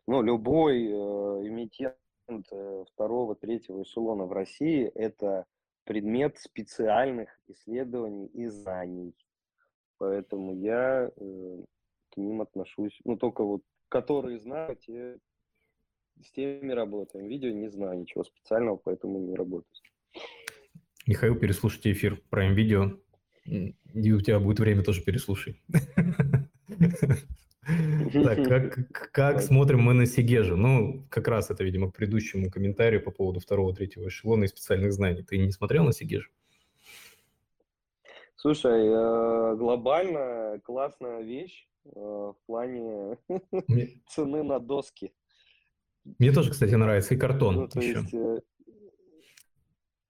Ну, 0.08 0.22
любой 0.22 0.86
э, 0.86 0.88
эмитент 1.48 1.94
э, 1.94 2.07
второго, 2.92 3.34
третьего 3.34 3.82
эшелона 3.82 4.24
в 4.24 4.32
России– 4.32 4.90
это 4.94 5.46
предмет 5.84 6.38
специальных 6.38 7.28
исследований 7.48 8.26
и 8.26 8.46
знаний. 8.46 9.14
Поэтому 9.98 10.54
я 10.54 11.10
э, 11.16 11.64
к 12.10 12.16
ним 12.16 12.42
отношусь, 12.42 13.00
ну, 13.04 13.16
только 13.16 13.42
вот, 13.42 13.62
которые 13.88 14.38
знают, 14.38 14.80
те, 14.80 15.18
с 16.22 16.30
теми 16.32 16.72
работаем. 16.72 17.26
Видео 17.26 17.50
не 17.50 17.68
знаю 17.68 18.00
ничего 18.00 18.24
специального, 18.24 18.76
поэтому 18.76 19.18
не 19.18 19.34
работаю. 19.34 19.66
Михаил, 21.06 21.36
переслушайте 21.36 21.92
эфир 21.92 22.20
Prime 22.30 22.54
Video, 22.54 23.00
и 23.46 24.12
у 24.12 24.20
тебя 24.20 24.38
будет 24.40 24.60
время 24.60 24.82
тоже 24.82 25.02
переслушай. 25.02 25.62
Так, 28.12 28.44
как, 28.48 28.92
как 29.12 29.40
смотрим 29.40 29.80
мы 29.80 29.94
на 29.94 30.06
Сигежу? 30.06 30.56
Ну, 30.56 31.04
как 31.10 31.28
раз 31.28 31.50
это, 31.50 31.64
видимо, 31.64 31.90
к 31.90 31.94
предыдущему 31.94 32.50
комментарию 32.50 33.02
по 33.02 33.10
поводу 33.10 33.40
второго, 33.40 33.74
третьего 33.74 34.08
эшелона 34.08 34.44
и 34.44 34.48
специальных 34.48 34.92
знаний. 34.92 35.22
Ты 35.22 35.38
не 35.38 35.50
смотрел 35.50 35.84
на 35.84 35.92
Сигежу? 35.92 36.30
Слушай, 38.36 38.86
э, 38.86 39.56
глобально 39.56 40.60
классная 40.64 41.22
вещь 41.22 41.68
э, 41.84 41.90
в 41.90 42.36
плане 42.46 43.18
цены 44.08 44.42
на 44.42 44.60
доски. 44.60 45.12
Мне 46.18 46.32
тоже, 46.32 46.52
кстати, 46.52 46.74
нравится. 46.74 47.14
И 47.14 47.18
картон 47.18 47.54
ну, 47.56 47.68
то 47.68 47.80
еще. 47.80 47.98
Есть, 47.98 48.14
э, 48.14 48.40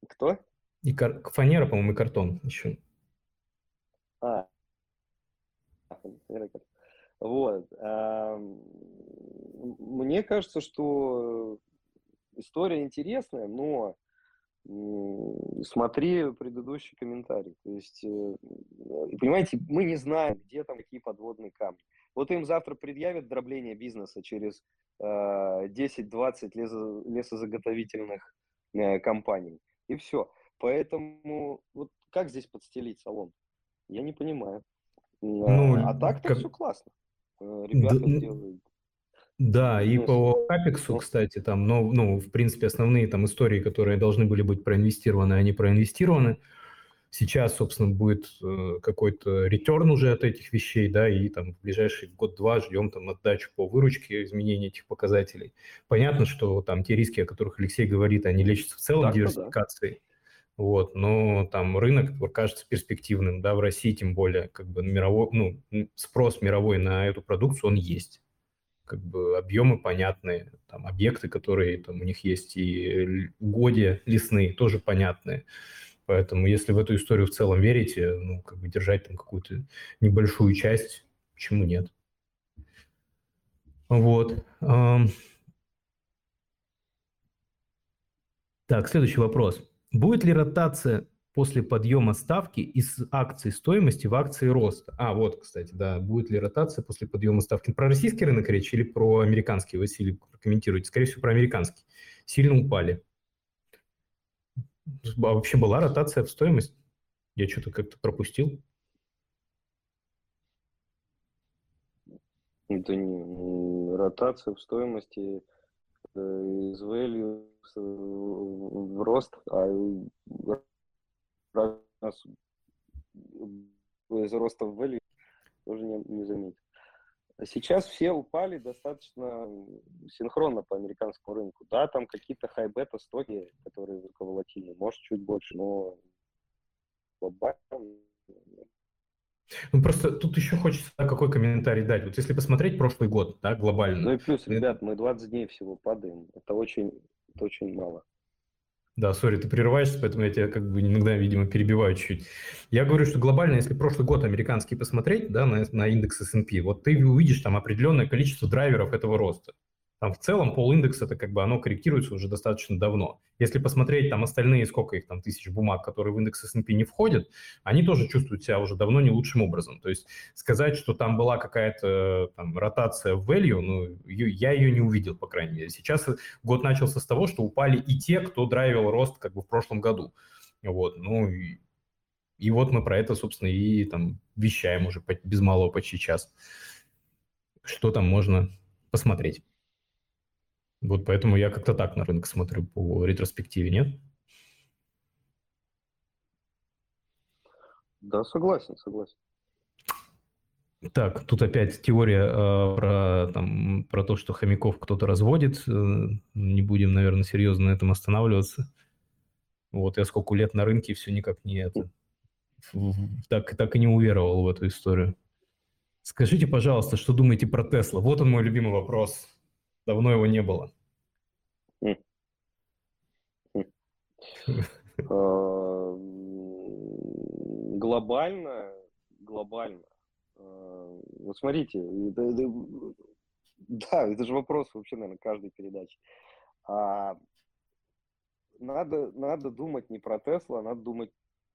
кто? 0.09 0.39
И 0.83 0.93
кар... 0.95 1.23
фанера, 1.31 1.67
по-моему, 1.67 1.93
и 1.93 1.95
картон 1.95 2.41
еще. 2.45 2.79
А, 4.21 4.47
вот. 7.21 7.67
Мне 9.79 10.23
кажется, 10.23 10.61
что 10.61 11.59
история 12.37 12.83
интересная, 12.83 13.49
но 13.49 13.97
смотри 15.65 16.31
предыдущий 16.33 16.97
комментарий. 16.97 17.55
То 17.65 17.71
есть, 17.71 18.05
э, 18.05 18.37
понимаете, 19.19 19.59
мы 19.69 19.85
не 19.85 19.97
знаем, 19.97 20.41
где 20.45 20.63
там 20.63 20.77
какие 20.77 21.01
подводные 21.01 21.51
камни. 21.51 21.81
Вот 22.15 22.31
им 22.31 22.45
завтра 22.45 22.75
предъявят 22.75 23.29
дробление 23.29 23.75
бизнеса 23.75 24.23
через 24.23 24.63
10-20 25.01 25.71
э, 25.71 26.49
лесо, 26.55 27.03
лесозаготовительных 27.07 28.35
э, 28.75 28.99
компаний. 28.99 29.59
И 29.89 29.97
все. 29.97 30.31
Поэтому 30.59 31.61
вот 31.73 31.91
как 32.11 32.29
здесь 32.29 32.47
подстелить 32.47 33.01
салон? 33.01 33.33
Я 33.89 34.03
не 34.03 34.13
понимаю. 34.13 34.63
Ну, 35.23 35.77
а 35.87 35.95
так-то 35.95 36.29
как... 36.29 36.39
все 36.39 36.51
классно. 36.51 36.93
Э, 37.41 37.67
ребята 37.69 38.01
да, 38.01 38.07
делают. 38.07 38.61
Да, 39.39 39.83
и 39.83 39.99
по 39.99 40.47
Капексу, 40.49 40.97
кстати, 40.97 41.41
там, 41.41 41.67
ну, 41.67 41.93
ну, 41.93 42.19
в 42.19 42.31
принципе, 42.31 42.67
основные 42.67 43.07
там 43.07 43.25
истории, 43.25 43.61
которые 43.61 43.97
должны 43.97 44.25
были 44.25 44.43
быть 44.43 44.65
проинвестированы, 44.65 45.35
они 45.35 45.53
проинвестированы. 45.53 46.39
Сейчас, 47.11 47.57
собственно, 47.57 47.89
будет 47.89 48.27
э, 48.43 48.81
какой-то 48.83 49.47
ретерн 49.47 49.91
уже 49.91 50.13
от 50.13 50.25
этих 50.25 50.53
вещей, 50.53 50.89
да, 50.89 51.09
и 51.09 51.29
там 51.29 51.55
в 51.55 51.61
ближайший 51.63 52.09
год-два 52.09 52.61
ждем 52.61 52.91
там 52.91 53.09
отдачу 53.09 53.51
по 53.55 53.67
выручке, 53.67 54.25
изменения 54.25 54.67
этих 54.67 54.87
показателей. 54.87 55.55
Понятно, 55.87 56.27
что 56.27 56.61
там 56.61 56.83
те 56.83 56.97
риски, 56.97 57.21
о 57.21 57.27
которых 57.27 57.61
Алексей 57.61 57.87
говорит, 57.87 58.27
они 58.27 58.45
лечатся 58.45 58.77
в 58.77 58.81
целом 58.81 59.05
так, 59.05 59.15
диверсификацией. 59.15 59.95
Да. 59.95 60.08
Вот, 60.59 60.97
но 60.97 61.47
там 61.47 61.79
рынок 61.79 62.11
кажется 62.33 62.67
перспективным, 62.69 63.41
да, 63.41 63.55
в 63.55 63.61
России 63.61 63.93
тем 63.93 64.15
более, 64.15 64.49
как 64.49 64.67
бы 64.67 64.83
мировой, 64.83 65.29
ну, 65.33 65.89
спрос 65.95 66.43
мировой 66.43 66.79
на 66.79 67.07
эту 67.07 67.23
продукцию, 67.23 67.71
он 67.71 67.77
есть. 67.77 68.21
Как 68.85 69.01
бы 69.01 69.39
объемы 69.39 69.79
понятные, 69.79 70.51
там 70.67 70.85
объекты, 70.85 71.29
которые 71.29 71.79
там 71.79 72.01
у 72.01 72.05
них 72.05 72.25
есть, 72.25 72.57
и 72.57 73.31
угодья 73.39 74.03
лесные 74.05 74.53
тоже 74.53 74.81
понятные. 74.81 75.45
Поэтому 76.07 76.49
если 76.49 76.73
в 76.73 76.79
эту 76.79 76.97
историю 76.97 77.29
в 77.29 77.31
целом 77.31 77.61
верите, 77.61 78.15
ну, 78.15 78.43
как 78.43 78.59
бы 78.59 78.67
держать 78.67 79.07
там 79.07 79.17
какую-то 79.17 79.63
небольшую 80.01 80.55
часть, 80.55 81.05
почему 81.35 81.63
нет? 81.63 81.93
Вот. 83.89 84.45
Так, 88.67 88.89
следующий 88.89 89.21
вопрос. 89.21 89.63
Будет 89.93 90.25
ли 90.25 90.33
ротация 90.33 91.09
после 91.33 91.63
подъема 91.63 92.13
ставки 92.13 92.61
из 92.61 92.99
акций 93.11 93.53
стоимости 93.53 94.07
в 94.07 94.15
акции 94.15 94.49
роста? 94.49 94.95
А, 94.99 95.15
вот, 95.15 95.41
кстати, 95.41 95.73
да, 95.73 95.99
будет 95.99 96.31
ли 96.31 96.39
ротация 96.39 96.83
после 96.83 97.07
подъема 97.07 97.41
ставки? 97.41 97.73
Про 97.73 97.89
российский 97.89 98.25
рынок 98.25 98.49
речь 98.51 98.73
или 98.75 98.83
про 98.83 99.21
американский? 99.21 99.79
Василий, 99.79 100.21
прокомментируйте. 100.31 100.89
Скорее 100.89 101.07
всего, 101.07 101.23
про 101.23 101.31
американский. 101.31 101.85
Сильно 102.27 102.59
упали. 102.59 103.03
А 105.17 105.35
вообще 105.35 105.57
была 105.57 105.81
ротация 105.81 106.25
в 106.25 106.31
стоимость? 106.31 106.75
Я 107.35 107.49
что-то 107.49 107.71
как-то 107.71 107.99
пропустил. 108.01 108.61
Это 112.69 112.95
не 112.95 113.97
ротация 113.97 114.55
в 114.55 114.61
стоимости 114.61 115.43
э, 116.15 116.21
из 116.73 116.83
value 116.83 117.47
в 117.75 119.03
рост, 119.03 119.39
а 119.51 119.67
из 124.11 124.33
роста 124.33 124.65
в 124.67 124.81
value 124.81 124.99
тоже 125.65 125.85
не, 125.85 126.03
не 126.05 126.25
заметил. 126.25 126.61
Сейчас 127.45 127.87
все 127.87 128.11
упали 128.11 128.59
достаточно 128.59 129.49
синхронно 130.09 130.63
по 130.63 130.77
американскому 130.77 131.37
рынку. 131.37 131.67
Да, 131.71 131.87
там 131.87 132.07
какие-то 132.07 132.49
хай-бета 132.49 132.99
стоки, 132.99 133.53
которые 133.65 134.03
волатильны, 134.19 134.75
может 134.77 135.01
чуть 135.03 135.23
больше, 135.23 135.57
но 135.57 135.97
глобально 137.21 137.99
ну, 139.73 139.83
просто 139.83 140.13
тут 140.13 140.37
еще 140.37 140.57
хочется 140.57 140.91
какой 140.97 141.31
комментарий 141.31 141.85
дать. 141.85 142.05
Вот 142.05 142.17
если 142.17 142.35
посмотреть 142.35 142.79
прошлый 142.79 143.09
год, 143.09 143.39
да, 143.43 143.55
глобально. 143.55 144.03
Ну 144.03 144.13
и 144.13 144.19
плюс, 144.19 144.47
ребят, 144.47 144.83
мы 144.83 144.95
20 144.95 145.31
дней 145.31 145.47
всего 145.47 145.77
падаем. 145.77 146.29
Это 146.35 146.55
очень 146.55 146.93
это 147.39 147.45
очень 147.45 147.75
мало. 147.75 148.03
Да, 148.97 149.15
сори, 149.15 149.37
ты 149.37 149.49
прерываешься, 149.49 150.01
поэтому 150.01 150.25
я 150.25 150.31
тебя 150.31 150.49
как 150.49 150.73
бы 150.73 150.81
иногда, 150.81 151.17
видимо, 151.17 151.47
перебиваю 151.47 151.95
чуть-чуть. 151.95 152.27
Я 152.73 152.85
говорю, 152.85 153.07
что 153.07 153.21
глобально, 153.21 153.55
если 153.55 153.73
прошлый 153.73 154.05
год 154.05 154.25
американский 154.25 154.75
посмотреть, 154.75 155.31
да, 155.31 155.47
на, 155.47 155.65
на 155.71 155.87
индекс 155.87 156.21
S&P, 156.21 156.61
вот 156.63 156.83
ты 156.83 157.07
увидишь 157.07 157.41
там 157.41 157.57
определенное 157.57 158.09
количество 158.09 158.49
драйверов 158.49 158.93
этого 158.93 159.17
роста. 159.17 159.53
Там 160.01 160.15
в 160.15 160.19
целом 160.19 160.55
пол 160.55 160.73
индекса 160.73 161.07
это 161.07 161.17
как 161.17 161.33
бы 161.33 161.43
оно 161.43 161.59
корректируется 161.59 162.15
уже 162.15 162.29
достаточно 162.29 162.79
давно. 162.79 163.21
Если 163.41 163.59
посмотреть 163.59 164.11
там 164.11 164.23
остальные, 164.23 164.67
сколько 164.67 164.97
их 164.97 165.07
там 165.07 165.21
тысяч 165.21 165.49
бумаг, 165.49 165.85
которые 165.85 166.15
в 166.15 166.19
индекс 166.19 166.45
S&P 166.45 166.73
не 166.75 166.85
входят, 166.85 167.29
они 167.65 167.83
тоже 167.83 168.07
чувствуют 168.07 168.45
себя 168.45 168.61
уже 168.61 168.77
давно 168.77 169.01
не 169.01 169.11
лучшим 169.11 169.43
образом. 169.43 169.81
То 169.81 169.89
есть 169.89 170.07
сказать, 170.35 170.77
что 170.77 170.95
там 170.95 171.17
была 171.17 171.37
какая-то 171.37 172.31
там 172.37 172.57
ротация 172.57 173.15
в 173.15 173.29
value, 173.29 173.61
ну, 173.61 173.99
я 174.07 174.53
ее 174.53 174.71
не 174.71 174.81
увидел, 174.81 175.17
по 175.17 175.27
крайней 175.27 175.55
мере. 175.55 175.71
Сейчас 175.71 176.07
год 176.45 176.63
начался 176.63 177.01
с 177.01 177.07
того, 177.07 177.27
что 177.27 177.43
упали 177.43 177.81
и 177.81 177.99
те, 177.99 178.21
кто 178.21 178.47
драйвил 178.47 178.91
рост 178.91 179.19
как 179.19 179.33
бы 179.33 179.43
в 179.43 179.49
прошлом 179.49 179.81
году. 179.81 180.15
Вот, 180.63 180.97
ну, 180.97 181.29
и, 181.29 181.59
и 182.39 182.51
вот 182.53 182.71
мы 182.71 182.85
про 182.85 182.99
это, 182.99 183.17
собственно, 183.17 183.49
и 183.49 183.85
там 183.85 184.21
вещаем 184.37 184.87
уже 184.87 185.03
без 185.25 185.41
малого 185.41 185.71
почти 185.71 185.99
час. 185.99 186.33
что 187.65 187.91
там 187.91 188.09
можно 188.09 188.49
посмотреть. 188.91 189.43
Вот 190.81 191.05
поэтому 191.05 191.37
я 191.37 191.51
как-то 191.51 191.75
так 191.75 191.97
на 191.97 192.05
рынок 192.05 192.27
смотрю 192.27 192.67
по 192.67 193.05
ретроспективе, 193.05 193.71
нет? 193.71 194.01
Да, 198.01 198.25
согласен, 198.25 198.77
согласен. 198.77 199.17
Так, 200.93 201.25
тут 201.27 201.43
опять 201.43 201.83
теория 201.83 202.23
э, 202.23 202.77
про, 202.77 203.31
там, 203.35 203.85
про 203.91 204.05
то, 204.05 204.15
что 204.15 204.33
хомяков 204.33 204.79
кто-то 204.79 205.07
разводит. 205.07 205.65
Э, 205.67 206.09
не 206.35 206.63
будем, 206.63 206.95
наверное, 206.95 207.25
серьезно 207.25 207.67
на 207.67 207.71
этом 207.71 207.91
останавливаться. 207.91 208.73
Вот 209.73 209.97
я 209.97 210.05
сколько 210.05 210.37
лет 210.37 210.55
на 210.55 210.65
рынке 210.65 210.95
все 210.95 211.13
никак 211.13 211.45
не 211.45 211.59
это. 211.59 211.91
Так, 213.29 213.57
так 213.57 213.75
и 213.75 213.79
не 213.81 213.89
уверовал 213.89 214.45
в 214.45 214.49
эту 214.49 214.69
историю. 214.69 215.17
Скажите, 216.03 216.47
пожалуйста, 216.47 216.97
что 216.97 217.13
думаете 217.13 217.47
про 217.49 217.65
Тесла? 217.65 218.01
Вот 218.01 218.21
он 218.21 218.31
мой 218.31 218.45
любимый 218.45 218.73
вопрос. 218.73 219.27
Давно 219.89 220.13
его 220.13 220.27
не 220.27 220.43
было. 220.43 220.71
А, 225.09 225.95
глобально, 227.79 228.75
глобально. 229.21 229.85
А, 230.37 231.01
вот 231.21 231.39
смотрите, 231.39 231.81
да, 233.57 234.07
это 234.07 234.25
же 234.25 234.35
вопрос 234.35 234.69
вообще, 234.75 234.97
наверное, 234.97 235.17
каждой 235.23 235.49
передачи. 235.53 235.99
А, 236.67 237.17
надо, 238.61 239.11
надо 239.13 239.51
думать 239.51 239.89
не 239.89 239.99
про 239.99 240.19
Тесла, 240.19 240.59
а 240.59 240.63
надо 240.63 240.83
думать 240.83 241.11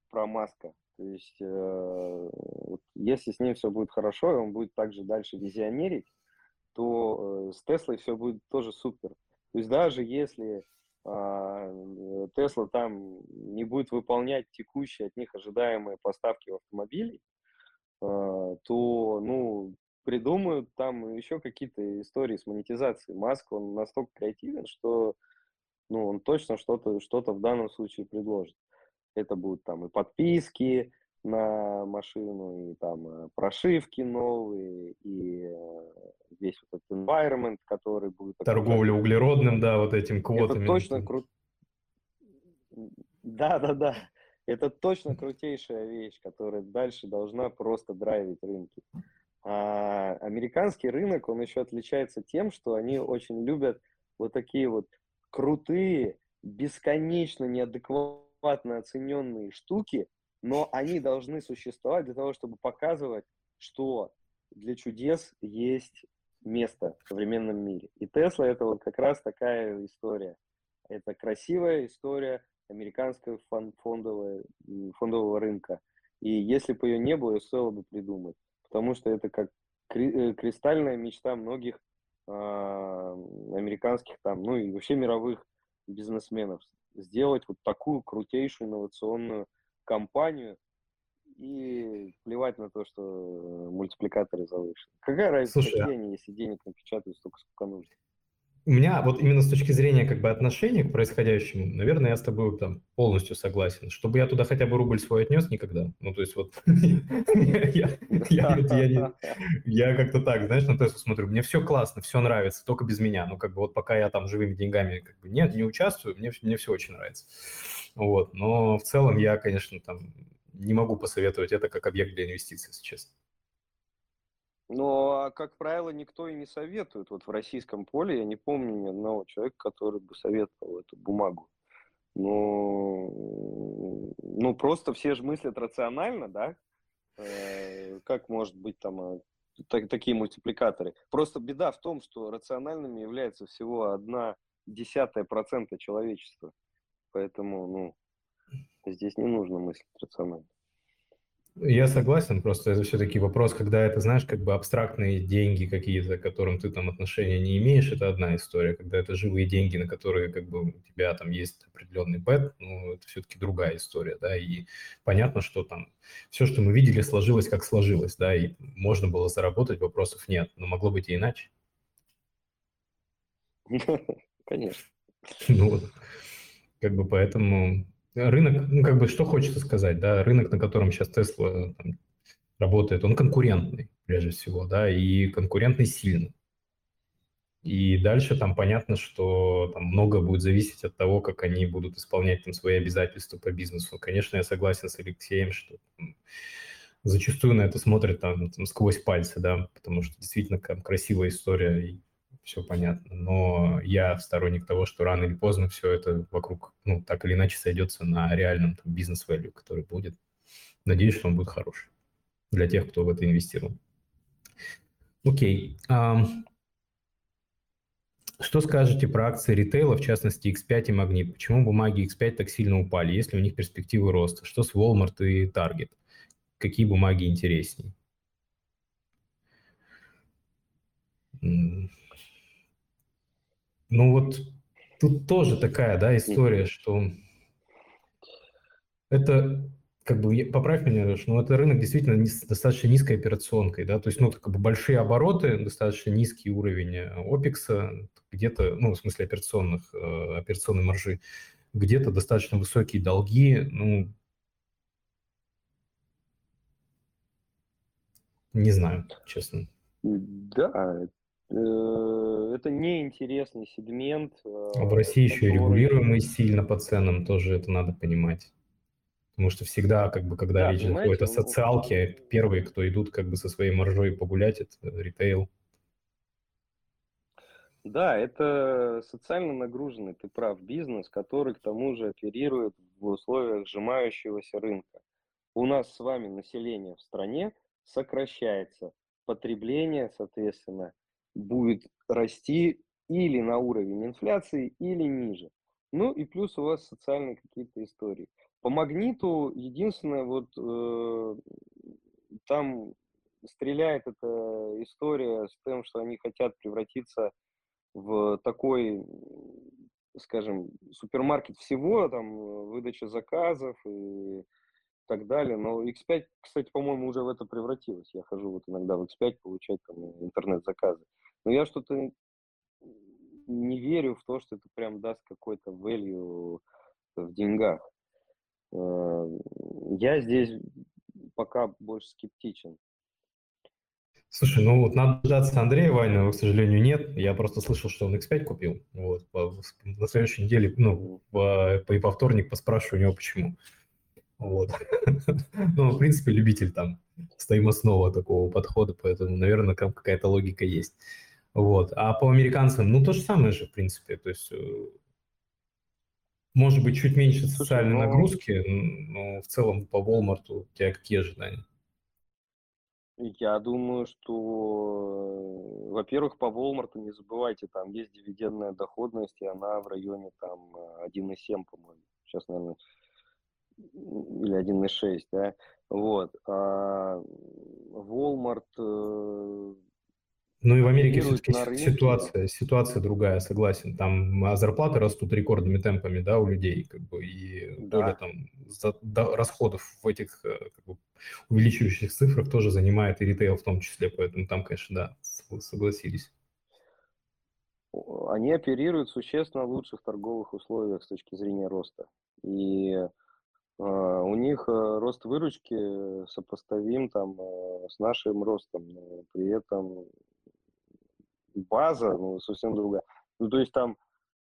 про 0.10 0.26
Маска. 0.26 0.74
То 0.98 1.04
есть, 1.04 1.40
э, 1.40 2.30
вот, 2.34 2.82
если 2.96 3.32
с 3.32 3.40
ним 3.40 3.54
все 3.54 3.70
будет 3.70 3.92
хорошо, 3.92 4.32
и 4.32 4.38
он 4.38 4.54
будет 4.54 4.74
также 4.74 5.04
дальше 5.04 5.38
визионерить, 5.38 6.12
то 6.74 7.50
э, 7.50 7.54
с 7.54 7.64
Теслой 7.64 7.98
все 7.98 8.16
будет 8.16 8.42
тоже 8.50 8.72
супер. 8.72 9.10
То 9.52 9.60
есть 9.60 9.70
даже 9.70 10.04
если 10.04 10.66
а, 11.06 11.70
Тесла 12.36 12.68
там 12.68 13.20
не 13.30 13.66
будет 13.66 13.92
выполнять 13.92 14.50
текущие 14.52 15.08
от 15.08 15.18
них 15.18 15.34
ожидаемые 15.36 15.98
поставки 16.02 16.50
автомобилей, 16.50 17.22
а, 18.02 18.56
то, 18.64 19.20
ну, 19.22 19.76
придумают 20.06 20.74
там 20.76 21.14
еще 21.14 21.40
какие-то 21.40 22.02
истории 22.02 22.38
с 22.38 22.46
монетизацией. 22.46 23.18
Маск, 23.18 23.52
он 23.52 23.74
настолько 23.76 24.12
креативен, 24.16 24.66
что, 24.66 25.16
ну, 25.90 26.08
он 26.08 26.20
точно 26.20 26.58
что-то 26.58 27.00
что 27.00 27.22
в 27.22 27.42
данном 27.42 27.70
случае 27.70 28.06
предложит. 28.06 28.56
Это 29.16 29.36
будут 29.36 29.64
там 29.64 29.86
и 29.86 29.90
подписки 29.90 30.92
на 31.24 31.86
машину, 31.86 32.72
и 32.72 32.76
там 32.76 33.08
э, 33.08 33.30
прошивки 33.36 34.02
новые, 34.02 34.94
и 35.04 35.46
э, 35.46 35.92
весь 36.40 36.62
вот 36.72 36.82
этот 36.82 36.92
environment, 36.92 37.58
который 37.66 38.10
будет... 38.10 38.38
Торговля 38.40 38.94
углеродным, 38.94 39.60
да, 39.60 39.78
вот 39.78 39.94
этим 39.94 40.22
квотами. 40.22 40.64
Это 40.64 40.66
точно 40.66 41.02
круто. 41.02 41.28
Да, 43.24 43.60
да, 43.60 43.74
да. 43.74 43.96
Это 44.46 44.70
точно 44.70 45.16
крутейшая 45.16 45.88
вещь, 45.88 46.20
которая 46.22 46.62
дальше 46.62 47.08
должна 47.08 47.50
просто 47.50 47.94
драйвить 47.94 48.44
рынки. 48.44 48.82
А 49.46 50.14
американский 50.22 50.90
рынок, 50.90 51.30
он 51.30 51.42
еще 51.42 51.62
отличается 51.62 52.22
тем, 52.22 52.52
что 52.52 52.76
они 52.76 53.00
очень 53.00 53.44
любят 53.46 53.82
вот 54.20 54.34
такие 54.34 54.70
вот 54.70 54.88
крутые, 55.30 56.18
бесконечно 56.44 57.46
неадекватно 57.46 58.78
оцененные 58.78 59.52
штуки, 59.52 60.08
но 60.44 60.70
они 60.74 61.00
должны 61.00 61.42
существовать 61.42 62.06
для 62.06 62.14
того, 62.14 62.34
чтобы 62.34 62.58
показывать, 62.58 63.26
что 63.58 64.12
для 64.52 64.76
чудес 64.76 65.34
есть 65.42 66.06
место 66.44 66.98
в 67.00 67.08
современном 67.08 67.58
мире. 67.58 67.90
И 67.96 68.08
Тесла 68.08 68.46
это 68.46 68.66
вот 68.66 68.84
как 68.84 69.00
раз 69.00 69.22
такая 69.22 69.84
история. 69.86 70.36
Это 70.90 71.14
красивая 71.14 71.86
история 71.86 72.44
американского 72.70 73.40
фондового, 73.82 74.44
фондового 74.98 75.40
рынка. 75.40 75.80
И 76.20 76.30
если 76.30 76.74
бы 76.74 76.90
ее 76.90 77.00
не 77.00 77.16
было, 77.16 77.36
ее 77.36 77.42
стоило 77.42 77.72
бы 77.72 77.84
придумать. 77.84 78.36
Потому 78.64 78.96
что 78.96 79.10
это 79.10 79.30
как 79.30 79.50
э, 79.96 80.34
кристальная 80.34 80.98
мечта 80.98 81.38
многих 81.38 81.80
э, 82.28 82.32
американских 82.32 84.18
там, 84.24 84.44
ну 84.44 84.58
и 84.58 84.72
вообще 84.72 84.96
мировых 84.96 85.46
бизнесменов. 85.88 86.62
Сделать 86.96 87.44
вот 87.48 87.58
такую 87.64 88.02
крутейшую 88.02 88.68
инновационную 88.68 89.48
компанию 89.86 90.58
и 91.38 92.14
плевать 92.24 92.58
на 92.58 92.70
то, 92.70 92.86
что 92.86 93.02
э, 93.02 93.70
мультипликаторы 93.70 94.46
завышены. 94.46 94.94
Какая 95.00 95.32
разница, 95.32 95.62
Слушай, 95.62 95.80
какие 95.80 95.96
они, 95.96 96.12
если 96.12 96.32
денег 96.32 96.66
напечатают 96.66 97.18
столько, 97.18 97.40
сколько 97.40 97.66
нужно? 97.66 97.96
У 98.66 98.72
меня 98.72 99.02
вот 99.02 99.20
именно 99.20 99.42
с 99.42 99.50
точки 99.50 99.74
зрения 99.74 100.06
как 100.06 100.22
бы 100.22 100.30
отношения 100.30 100.86
к 100.86 100.92
происходящему, 100.92 101.66
наверное, 101.66 102.12
я 102.12 102.18
с 102.18 102.22
тобой 102.22 102.58
там 102.58 102.82
полностью 102.96 103.36
согласен. 103.36 103.90
Чтобы 103.90 104.20
я 104.20 104.28
туда 104.28 104.46
хотя 104.46 104.66
бы 104.66 104.78
рубль 104.78 105.00
свой 105.00 105.24
отнес, 105.24 105.50
никогда. 105.50 105.92
Ну, 106.00 106.14
то 106.14 106.22
есть 106.22 106.36
вот 106.38 106.54
я 109.66 109.96
как-то 109.96 110.22
так, 110.22 110.46
знаешь, 110.46 110.66
на 110.66 110.78
Теслу 110.78 111.00
смотрю, 111.00 111.28
мне 111.28 111.42
все 111.42 111.62
классно, 111.62 112.02
все 112.02 112.22
нравится, 112.22 112.64
только 112.64 112.86
без 112.86 113.00
меня. 113.00 113.26
Ну, 113.26 113.38
как 113.38 113.54
бы 113.54 113.62
вот 113.62 113.74
пока 113.74 113.98
я 113.98 114.10
там 114.10 114.28
живыми 114.28 114.54
деньгами 114.54 115.00
как 115.00 115.20
бы 115.20 115.30
нет, 115.30 115.54
не 115.56 115.64
участвую, 115.64 116.16
мне, 116.18 116.32
мне 116.42 116.56
все 116.56 116.72
очень 116.72 116.94
нравится. 116.94 117.26
Вот. 117.96 118.34
Но 118.34 118.78
в 118.78 118.84
целом 118.84 119.18
я, 119.18 119.36
конечно, 119.38 119.80
там 119.82 120.14
не 120.54 120.74
могу 120.74 120.96
посоветовать 120.96 121.52
это 121.52 121.68
как 121.68 121.86
объект 121.86 122.14
для 122.14 122.26
инвестиций, 122.26 122.70
если 122.70 122.84
честно. 122.84 123.12
Ну, 124.70 125.12
а, 125.12 125.32
как 125.32 125.58
правило, 125.58 125.90
никто 125.90 126.28
и 126.28 126.34
не 126.34 126.46
советует. 126.46 127.10
Вот 127.10 127.28
в 127.28 127.30
российском 127.30 127.86
поле 127.86 128.20
я 128.20 128.26
не 128.26 128.36
помню 128.36 128.76
ни 128.76 128.88
одного 128.88 129.26
человека, 129.26 129.56
который 129.58 130.00
бы 130.00 130.16
советовал 130.16 130.80
эту 130.80 130.96
бумагу. 130.96 131.50
Ну, 132.16 134.14
ну 134.22 134.56
просто 134.56 134.94
все 134.94 135.16
же 135.16 135.24
мыслят 135.24 135.58
рационально, 135.58 136.28
да? 136.28 136.56
Э, 137.18 138.00
как 138.02 138.30
может 138.30 138.56
быть 138.56 138.80
там 138.80 139.02
а, 139.02 139.20
так, 139.68 139.90
такие 139.90 140.16
мультипликаторы? 140.16 140.94
Просто 141.10 141.40
беда 141.40 141.72
в 141.72 141.80
том, 141.80 142.02
что 142.02 142.32
рациональными 142.32 143.02
является 143.02 143.46
всего 143.46 143.92
одна 143.92 144.36
десятая 144.66 145.24
процента 145.24 145.78
человечества. 145.78 146.52
Поэтому, 147.12 147.68
ну, 147.68 147.96
здесь 148.86 149.18
не 149.18 149.28
нужно 149.28 149.60
мыслить 149.60 149.86
рационально. 150.00 150.48
Я 151.56 151.88
согласен, 151.88 152.42
просто 152.42 152.72
это 152.72 152.82
все-таки 152.82 153.20
вопрос, 153.20 153.54
когда 153.54 153.86
это, 153.86 154.00
знаешь, 154.00 154.26
как 154.26 154.44
бы 154.44 154.56
абстрактные 154.56 155.20
деньги 155.20 155.66
какие-то, 155.66 156.18
к 156.18 156.22
которым 156.22 156.58
ты 156.58 156.72
там 156.72 156.90
отношения 156.90 157.40
не 157.40 157.60
имеешь, 157.60 157.92
это 157.92 158.10
одна 158.10 158.36
история. 158.36 158.74
Когда 158.76 158.98
это 158.98 159.14
живые 159.16 159.46
деньги, 159.46 159.78
на 159.78 159.88
которые 159.88 160.34
как 160.34 160.50
бы 160.50 160.64
у 160.70 160.72
тебя 160.72 161.14
там 161.14 161.30
есть 161.30 161.64
определенный 161.66 162.18
бет, 162.18 162.56
ну, 162.58 162.94
это 162.94 163.06
все-таки 163.06 163.38
другая 163.38 163.76
история, 163.76 164.18
да, 164.20 164.36
и 164.36 164.66
понятно, 165.04 165.42
что 165.42 165.64
там 165.64 165.94
все, 166.32 166.48
что 166.48 166.62
мы 166.62 166.74
видели, 166.74 167.02
сложилось 167.02 167.48
как 167.48 167.64
сложилось, 167.64 168.16
да, 168.16 168.36
и 168.36 168.56
можно 168.60 169.08
было 169.08 169.30
заработать, 169.30 169.80
вопросов 169.80 170.28
нет, 170.28 170.52
но 170.56 170.66
могло 170.66 170.90
быть 170.90 171.08
и 171.10 171.16
иначе. 171.16 171.50
Конечно. 174.46 174.84
Ну, 175.48 175.80
как 176.82 176.96
бы 176.96 177.08
поэтому 177.08 177.86
рынок, 178.16 178.68
ну, 178.70 178.84
как 178.84 178.98
бы, 178.98 179.08
что 179.08 179.26
хочется 179.26 179.60
сказать, 179.60 180.00
да, 180.00 180.24
рынок, 180.24 180.52
на 180.52 180.60
котором 180.60 180.92
сейчас 180.92 181.10
Тесла 181.10 181.74
там, 181.74 182.00
работает, 182.60 183.04
он 183.04 183.16
конкурентный, 183.16 183.90
прежде 184.06 184.32
всего, 184.32 184.66
да, 184.66 184.90
и 184.90 185.28
конкурентный 185.28 185.86
сильный. 185.86 186.34
И 187.64 187.98
дальше 187.98 188.38
там 188.38 188.56
понятно, 188.56 188.98
что 188.98 189.72
там 189.74 189.86
много 189.86 190.20
будет 190.20 190.42
зависеть 190.42 190.84
от 190.84 190.98
того, 190.98 191.22
как 191.22 191.44
они 191.44 191.66
будут 191.66 191.98
исполнять 191.98 192.44
там 192.44 192.54
свои 192.54 192.76
обязательства 192.76 193.38
по 193.38 193.52
бизнесу. 193.52 193.98
Конечно, 193.98 194.36
я 194.36 194.44
согласен 194.44 194.90
с 194.90 195.00
Алексеем, 195.00 195.54
что 195.54 195.78
там, 195.98 196.18
зачастую 197.04 197.54
на 197.54 197.62
это 197.62 197.80
смотрят 197.80 198.20
там, 198.20 198.52
там 198.52 198.66
сквозь 198.66 198.98
пальцы, 198.98 199.40
да, 199.40 199.70
потому 199.74 200.04
что 200.04 200.14
действительно 200.18 200.60
там 200.60 200.82
красивая 200.82 201.30
история, 201.30 201.98
все 202.44 202.64
понятно. 202.64 203.16
Но 203.16 203.82
я 203.82 204.18
сторонник 204.20 204.66
того, 204.66 204.86
что 204.86 205.04
рано 205.04 205.26
или 205.26 205.34
поздно 205.34 205.70
все 205.70 205.92
это 205.92 206.26
вокруг, 206.32 206.74
ну, 206.86 207.02
так 207.02 207.26
или 207.26 207.34
иначе 207.34 207.58
сойдется 207.58 208.06
на 208.06 208.36
реальном 208.36 208.78
бизнес-вэлю, 208.84 209.52
который 209.52 209.84
будет. 209.84 210.16
Надеюсь, 210.86 211.16
что 211.16 211.30
он 211.30 211.36
будет 211.36 211.50
хороший 211.50 211.90
для 212.52 212.68
тех, 212.68 212.90
кто 212.90 213.04
в 213.04 213.10
это 213.10 213.26
инвестировал. 213.26 213.78
Окей. 215.26 215.78
Um, 215.90 216.44
что 218.42 218.60
скажете 218.60 219.08
про 219.08 219.28
акции 219.28 219.56
ритейла, 219.56 219.96
в 219.96 220.02
частности 220.02 220.50
X5 220.50 220.86
и 220.88 220.92
Магнит? 220.92 221.34
Почему 221.34 221.64
бумаги 221.64 222.06
X5 222.06 222.32
так 222.32 222.50
сильно 222.50 222.78
упали? 222.78 223.14
Есть 223.14 223.32
ли 223.32 223.40
у 223.40 223.42
них 223.42 223.56
перспективы 223.56 224.12
роста? 224.12 224.46
Что 224.46 224.64
с 224.64 224.74
Walmart 224.74 225.26
и 225.26 225.46
Target? 225.48 225.90
Какие 226.58 226.86
бумаги 226.86 227.26
интереснее? 227.26 227.94
Ну 233.96 234.12
вот 234.12 234.42
тут 235.00 235.28
тоже 235.28 235.56
такая, 235.56 236.00
да, 236.00 236.18
история, 236.18 236.66
что 236.66 237.12
это 239.12 239.70
как 240.04 240.20
бы, 240.20 240.50
поправь 240.52 240.82
меня, 240.84 241.06
Леш, 241.06 241.28
но 241.28 241.40
это 241.40 241.56
рынок 241.58 241.80
действительно 241.80 242.16
низ, 242.16 242.42
достаточно 242.42 242.88
низкой 242.88 243.18
операционкой, 243.18 243.86
да, 243.86 244.00
то 244.00 244.10
есть, 244.10 244.20
ну, 244.20 244.32
как 244.32 244.52
бы 244.52 244.58
большие 244.58 244.98
обороты, 244.98 245.60
достаточно 245.60 246.10
низкий 246.10 246.50
уровень 246.50 247.08
опикса, 247.20 247.92
где-то, 248.32 248.76
ну, 248.80 248.96
в 248.96 248.98
смысле 248.98 249.26
операционных, 249.26 249.94
э, 249.94 250.38
операционной 250.38 250.84
маржи, 250.84 251.20
где-то 251.76 252.10
достаточно 252.10 252.58
высокие 252.58 253.00
долги, 253.00 253.60
ну, 253.70 254.12
не 258.54 258.72
знаю, 258.72 259.08
честно. 259.28 259.68
Да, 260.02 260.98
э, 261.04 261.08
это 261.54 262.70
неинтересный 262.72 263.68
сегмент. 263.68 264.34
А 264.44 264.86
в 264.86 264.94
России 264.94 265.28
который... 265.28 265.36
еще 265.36 265.48
и 265.48 265.52
регулируемый 265.52 266.20
сильно 266.20 266.64
по 266.64 266.80
ценам, 266.80 267.26
тоже 267.26 267.56
это 267.56 267.72
надо 267.72 267.94
понимать. 267.94 268.52
Потому 269.36 269.50
что 269.50 269.66
всегда, 269.66 270.10
как 270.10 270.26
бы, 270.26 270.38
когда 270.38 270.66
да, 270.66 270.72
речь 270.72 270.84
заходит 270.84 271.22
о 271.22 271.28
социалке, 271.28 272.20
первые, 272.30 272.64
кто 272.64 272.88
идут 272.88 273.12
как 273.12 273.30
бы 273.30 273.36
со 273.36 273.50
своей 273.50 273.72
маржой 273.72 274.12
погулять, 274.12 274.62
это 274.62 274.78
ритейл. 274.82 275.50
Да, 277.84 278.18
это 278.18 279.02
социально 279.10 279.54
нагруженный, 279.54 280.14
ты 280.14 280.30
прав, 280.30 280.62
бизнес, 280.62 281.10
который 281.10 281.54
к 281.54 281.60
тому 281.60 281.96
же 281.96 282.10
оперирует 282.10 282.74
в 283.00 283.06
условиях 283.08 283.68
сжимающегося 283.68 284.60
рынка. 284.60 285.00
У 285.54 285.66
нас 285.66 285.94
с 285.94 286.00
вами 286.00 286.28
население 286.28 286.96
в 286.96 287.02
стране 287.02 287.54
сокращается, 287.84 288.94
потребление, 289.26 290.10
соответственно, 290.16 290.94
будет 291.36 291.88
расти 292.08 292.80
или 293.10 293.42
на 293.42 293.58
уровень 293.58 294.06
инфляции, 294.06 294.74
или 294.80 295.04
ниже. 295.04 295.50
Ну 295.92 296.12
и 296.12 296.26
плюс 296.26 296.58
у 296.58 296.64
вас 296.64 296.88
социальные 296.88 297.36
какие-то 297.36 297.84
истории. 297.84 298.28
По 298.62 298.70
магниту 298.70 299.52
единственное, 299.54 300.24
вот 300.24 300.50
э, 300.58 301.36
там 302.48 302.94
стреляет 303.46 304.08
эта 304.08 304.82
история 304.82 305.48
с 305.48 305.58
тем, 305.66 305.84
что 305.84 306.00
они 306.00 306.18
хотят 306.18 306.58
превратиться 306.60 307.32
в 307.94 308.40
такой, 308.44 309.06
скажем, 310.18 310.70
супермаркет 310.94 311.58
всего, 311.58 312.08
там, 312.10 312.36
выдача 312.70 313.08
заказов 313.08 313.78
и 313.86 314.44
так 315.08 315.28
далее. 315.28 315.58
Но 315.58 315.84
X5, 315.84 316.24
кстати, 316.42 316.70
по-моему, 316.72 317.08
уже 317.08 317.22
в 317.22 317.28
это 317.28 317.46
превратилось. 317.46 318.10
Я 318.14 318.24
хожу 318.24 318.52
вот 318.52 318.64
иногда 318.68 318.98
в 318.98 319.04
X5 319.04 319.38
получать 319.44 319.80
там 319.88 319.98
интернет-заказы. 320.24 321.04
Но 321.46 321.52
я 321.52 321.66
что-то 321.66 322.12
не 323.48 323.80
верю 323.80 324.16
в 324.16 324.24
то, 324.26 324.40
что 324.40 324.56
это 324.56 324.66
прям 324.74 325.02
даст 325.02 325.20
какой-то 325.26 325.72
value 325.72 326.60
в 327.16 327.34
деньгах. 327.34 327.82
Э, 328.72 329.40
я 330.00 330.22
здесь 330.22 330.50
пока 331.36 331.74
больше 331.80 332.10
скептичен. 332.10 332.78
Слушай, 334.30 334.64
ну 334.64 334.82
вот 334.82 334.96
надо 334.96 335.20
дождаться 335.22 335.62
Андрея 335.62 335.92
Вайна, 335.92 336.32
к 336.32 336.34
сожалению, 336.34 336.82
нет. 336.82 337.16
Я 337.16 337.36
просто 337.36 337.62
слышал, 337.62 337.90
что 337.92 338.08
он 338.08 338.16
X5 338.16 338.44
купил. 338.46 338.84
Вот. 338.94 339.28
На 339.84 340.08
следующей 340.08 340.46
неделе, 340.46 340.74
ну, 340.76 341.22
по, 341.30 341.80
по, 341.86 342.00
по 342.00 342.12
вторник 342.12 342.50
поспрашиваю 342.50 343.00
у 343.00 343.04
него, 343.04 343.14
почему. 343.14 343.56
Вот. 344.40 344.72
ну, 345.78 345.92
в 345.92 346.00
принципе, 346.00 346.32
любитель 346.32 346.72
там 346.72 347.00
стоимостного 347.38 348.12
такого 348.12 348.50
подхода, 348.50 348.96
поэтому, 349.00 349.38
наверное, 349.38 349.76
там 349.76 349.94
какая-то 349.94 350.28
логика 350.28 350.66
есть. 350.66 350.96
Вот. 351.54 351.94
А 351.96 352.14
по 352.14 352.30
американцам, 352.30 352.92
ну, 352.92 353.04
то 353.04 353.14
же 353.14 353.22
самое 353.22 353.52
же, 353.52 353.68
в 353.68 353.72
принципе. 353.72 354.18
То 354.18 354.30
есть, 354.30 354.52
э, 354.52 354.88
может 356.56 356.84
быть, 356.84 356.98
чуть 356.98 357.16
меньше 357.16 357.48
социальной 357.48 357.92
Слушай, 357.92 358.08
нагрузки, 358.08 358.64
но 359.10 359.42
в 359.42 359.48
целом 359.48 359.86
по 359.86 359.98
Walmart 359.98 360.44
у 360.50 360.66
тебя 360.74 360.94
какие 360.94 361.20
ожидания? 361.20 361.66
Я 363.18 363.60
думаю, 363.60 364.08
что, 364.08 365.88
э, 365.88 365.92
во-первых, 365.92 366.38
по 366.38 366.46
Walmart 366.46 366.92
не 366.96 367.12
забывайте, 367.12 367.68
там 367.68 367.92
есть 367.92 368.12
дивидендная 368.14 368.72
доходность, 368.72 369.40
и 369.40 369.46
она 369.46 369.80
в 369.80 369.88
районе 369.88 370.32
там 370.40 370.76
1,7, 371.02 371.64
по-моему. 371.70 372.02
Сейчас, 372.26 372.48
наверное, 372.48 372.76
или 373.94 374.56
1,6, 374.56 375.28
да. 375.32 375.54
Вот. 375.90 376.36
А 376.48 377.22
Walmart 377.92 378.66
э, 378.78 379.76
ну 380.64 380.78
и 380.78 380.82
в 380.82 380.88
Америке 380.88 381.22
все-таки 381.22 381.54
ситуация, 381.78 382.48
ситуация 382.48 383.02
другая, 383.02 383.40
согласен. 383.40 383.98
Там 383.98 384.46
а, 384.46 384.56
зарплаты 384.56 385.00
растут 385.00 385.34
рекордными 385.34 385.78
темпами, 385.78 386.20
да, 386.20 386.40
у 386.40 386.48
людей, 386.48 386.86
как 386.86 387.02
бы, 387.02 387.26
и 387.26 387.76
да. 387.78 388.00
доля 388.00 388.18
там 388.18 388.50
за, 388.68 388.96
да, 389.02 389.36
расходов 389.36 389.98
в 390.02 390.08
этих 390.08 390.40
э, 390.46 390.58
как 390.76 390.86
бы, 390.86 390.98
увеличивающих 391.50 392.12
цифрах 392.12 392.50
тоже 392.50 392.72
занимает 392.72 393.22
и 393.22 393.26
ритейл 393.26 393.58
в 393.58 393.64
том 393.64 393.82
числе, 393.82 394.10
поэтому 394.10 394.48
там, 394.48 394.64
конечно, 394.64 394.96
да, 394.96 395.18
согласились. 395.60 396.32
Они 398.30 398.52
оперируют 398.52 399.10
существенно 399.10 399.66
в 399.66 399.72
лучших 399.72 400.02
торговых 400.02 400.54
условиях 400.54 401.04
с 401.04 401.08
точки 401.08 401.36
зрения 401.36 401.68
роста. 401.68 402.06
И 402.42 402.92
э, 402.94 403.10
у 403.78 404.36
них 404.36 404.64
э, 404.68 404.72
рост 404.72 405.26
выручки 405.26 406.26
сопоставим 406.28 407.10
там 407.10 407.36
э, 407.38 407.90
с 407.90 408.00
нашим 408.00 408.44
ростом, 408.44 408.88
но 408.94 409.24
при 409.34 409.50
этом 409.50 410.06
база 411.56 412.14
ну, 412.14 412.40
совсем 412.40 412.76
другая. 412.76 413.04
Ну, 413.40 413.50
то 413.50 413.60
есть 413.60 413.72
там 413.72 413.98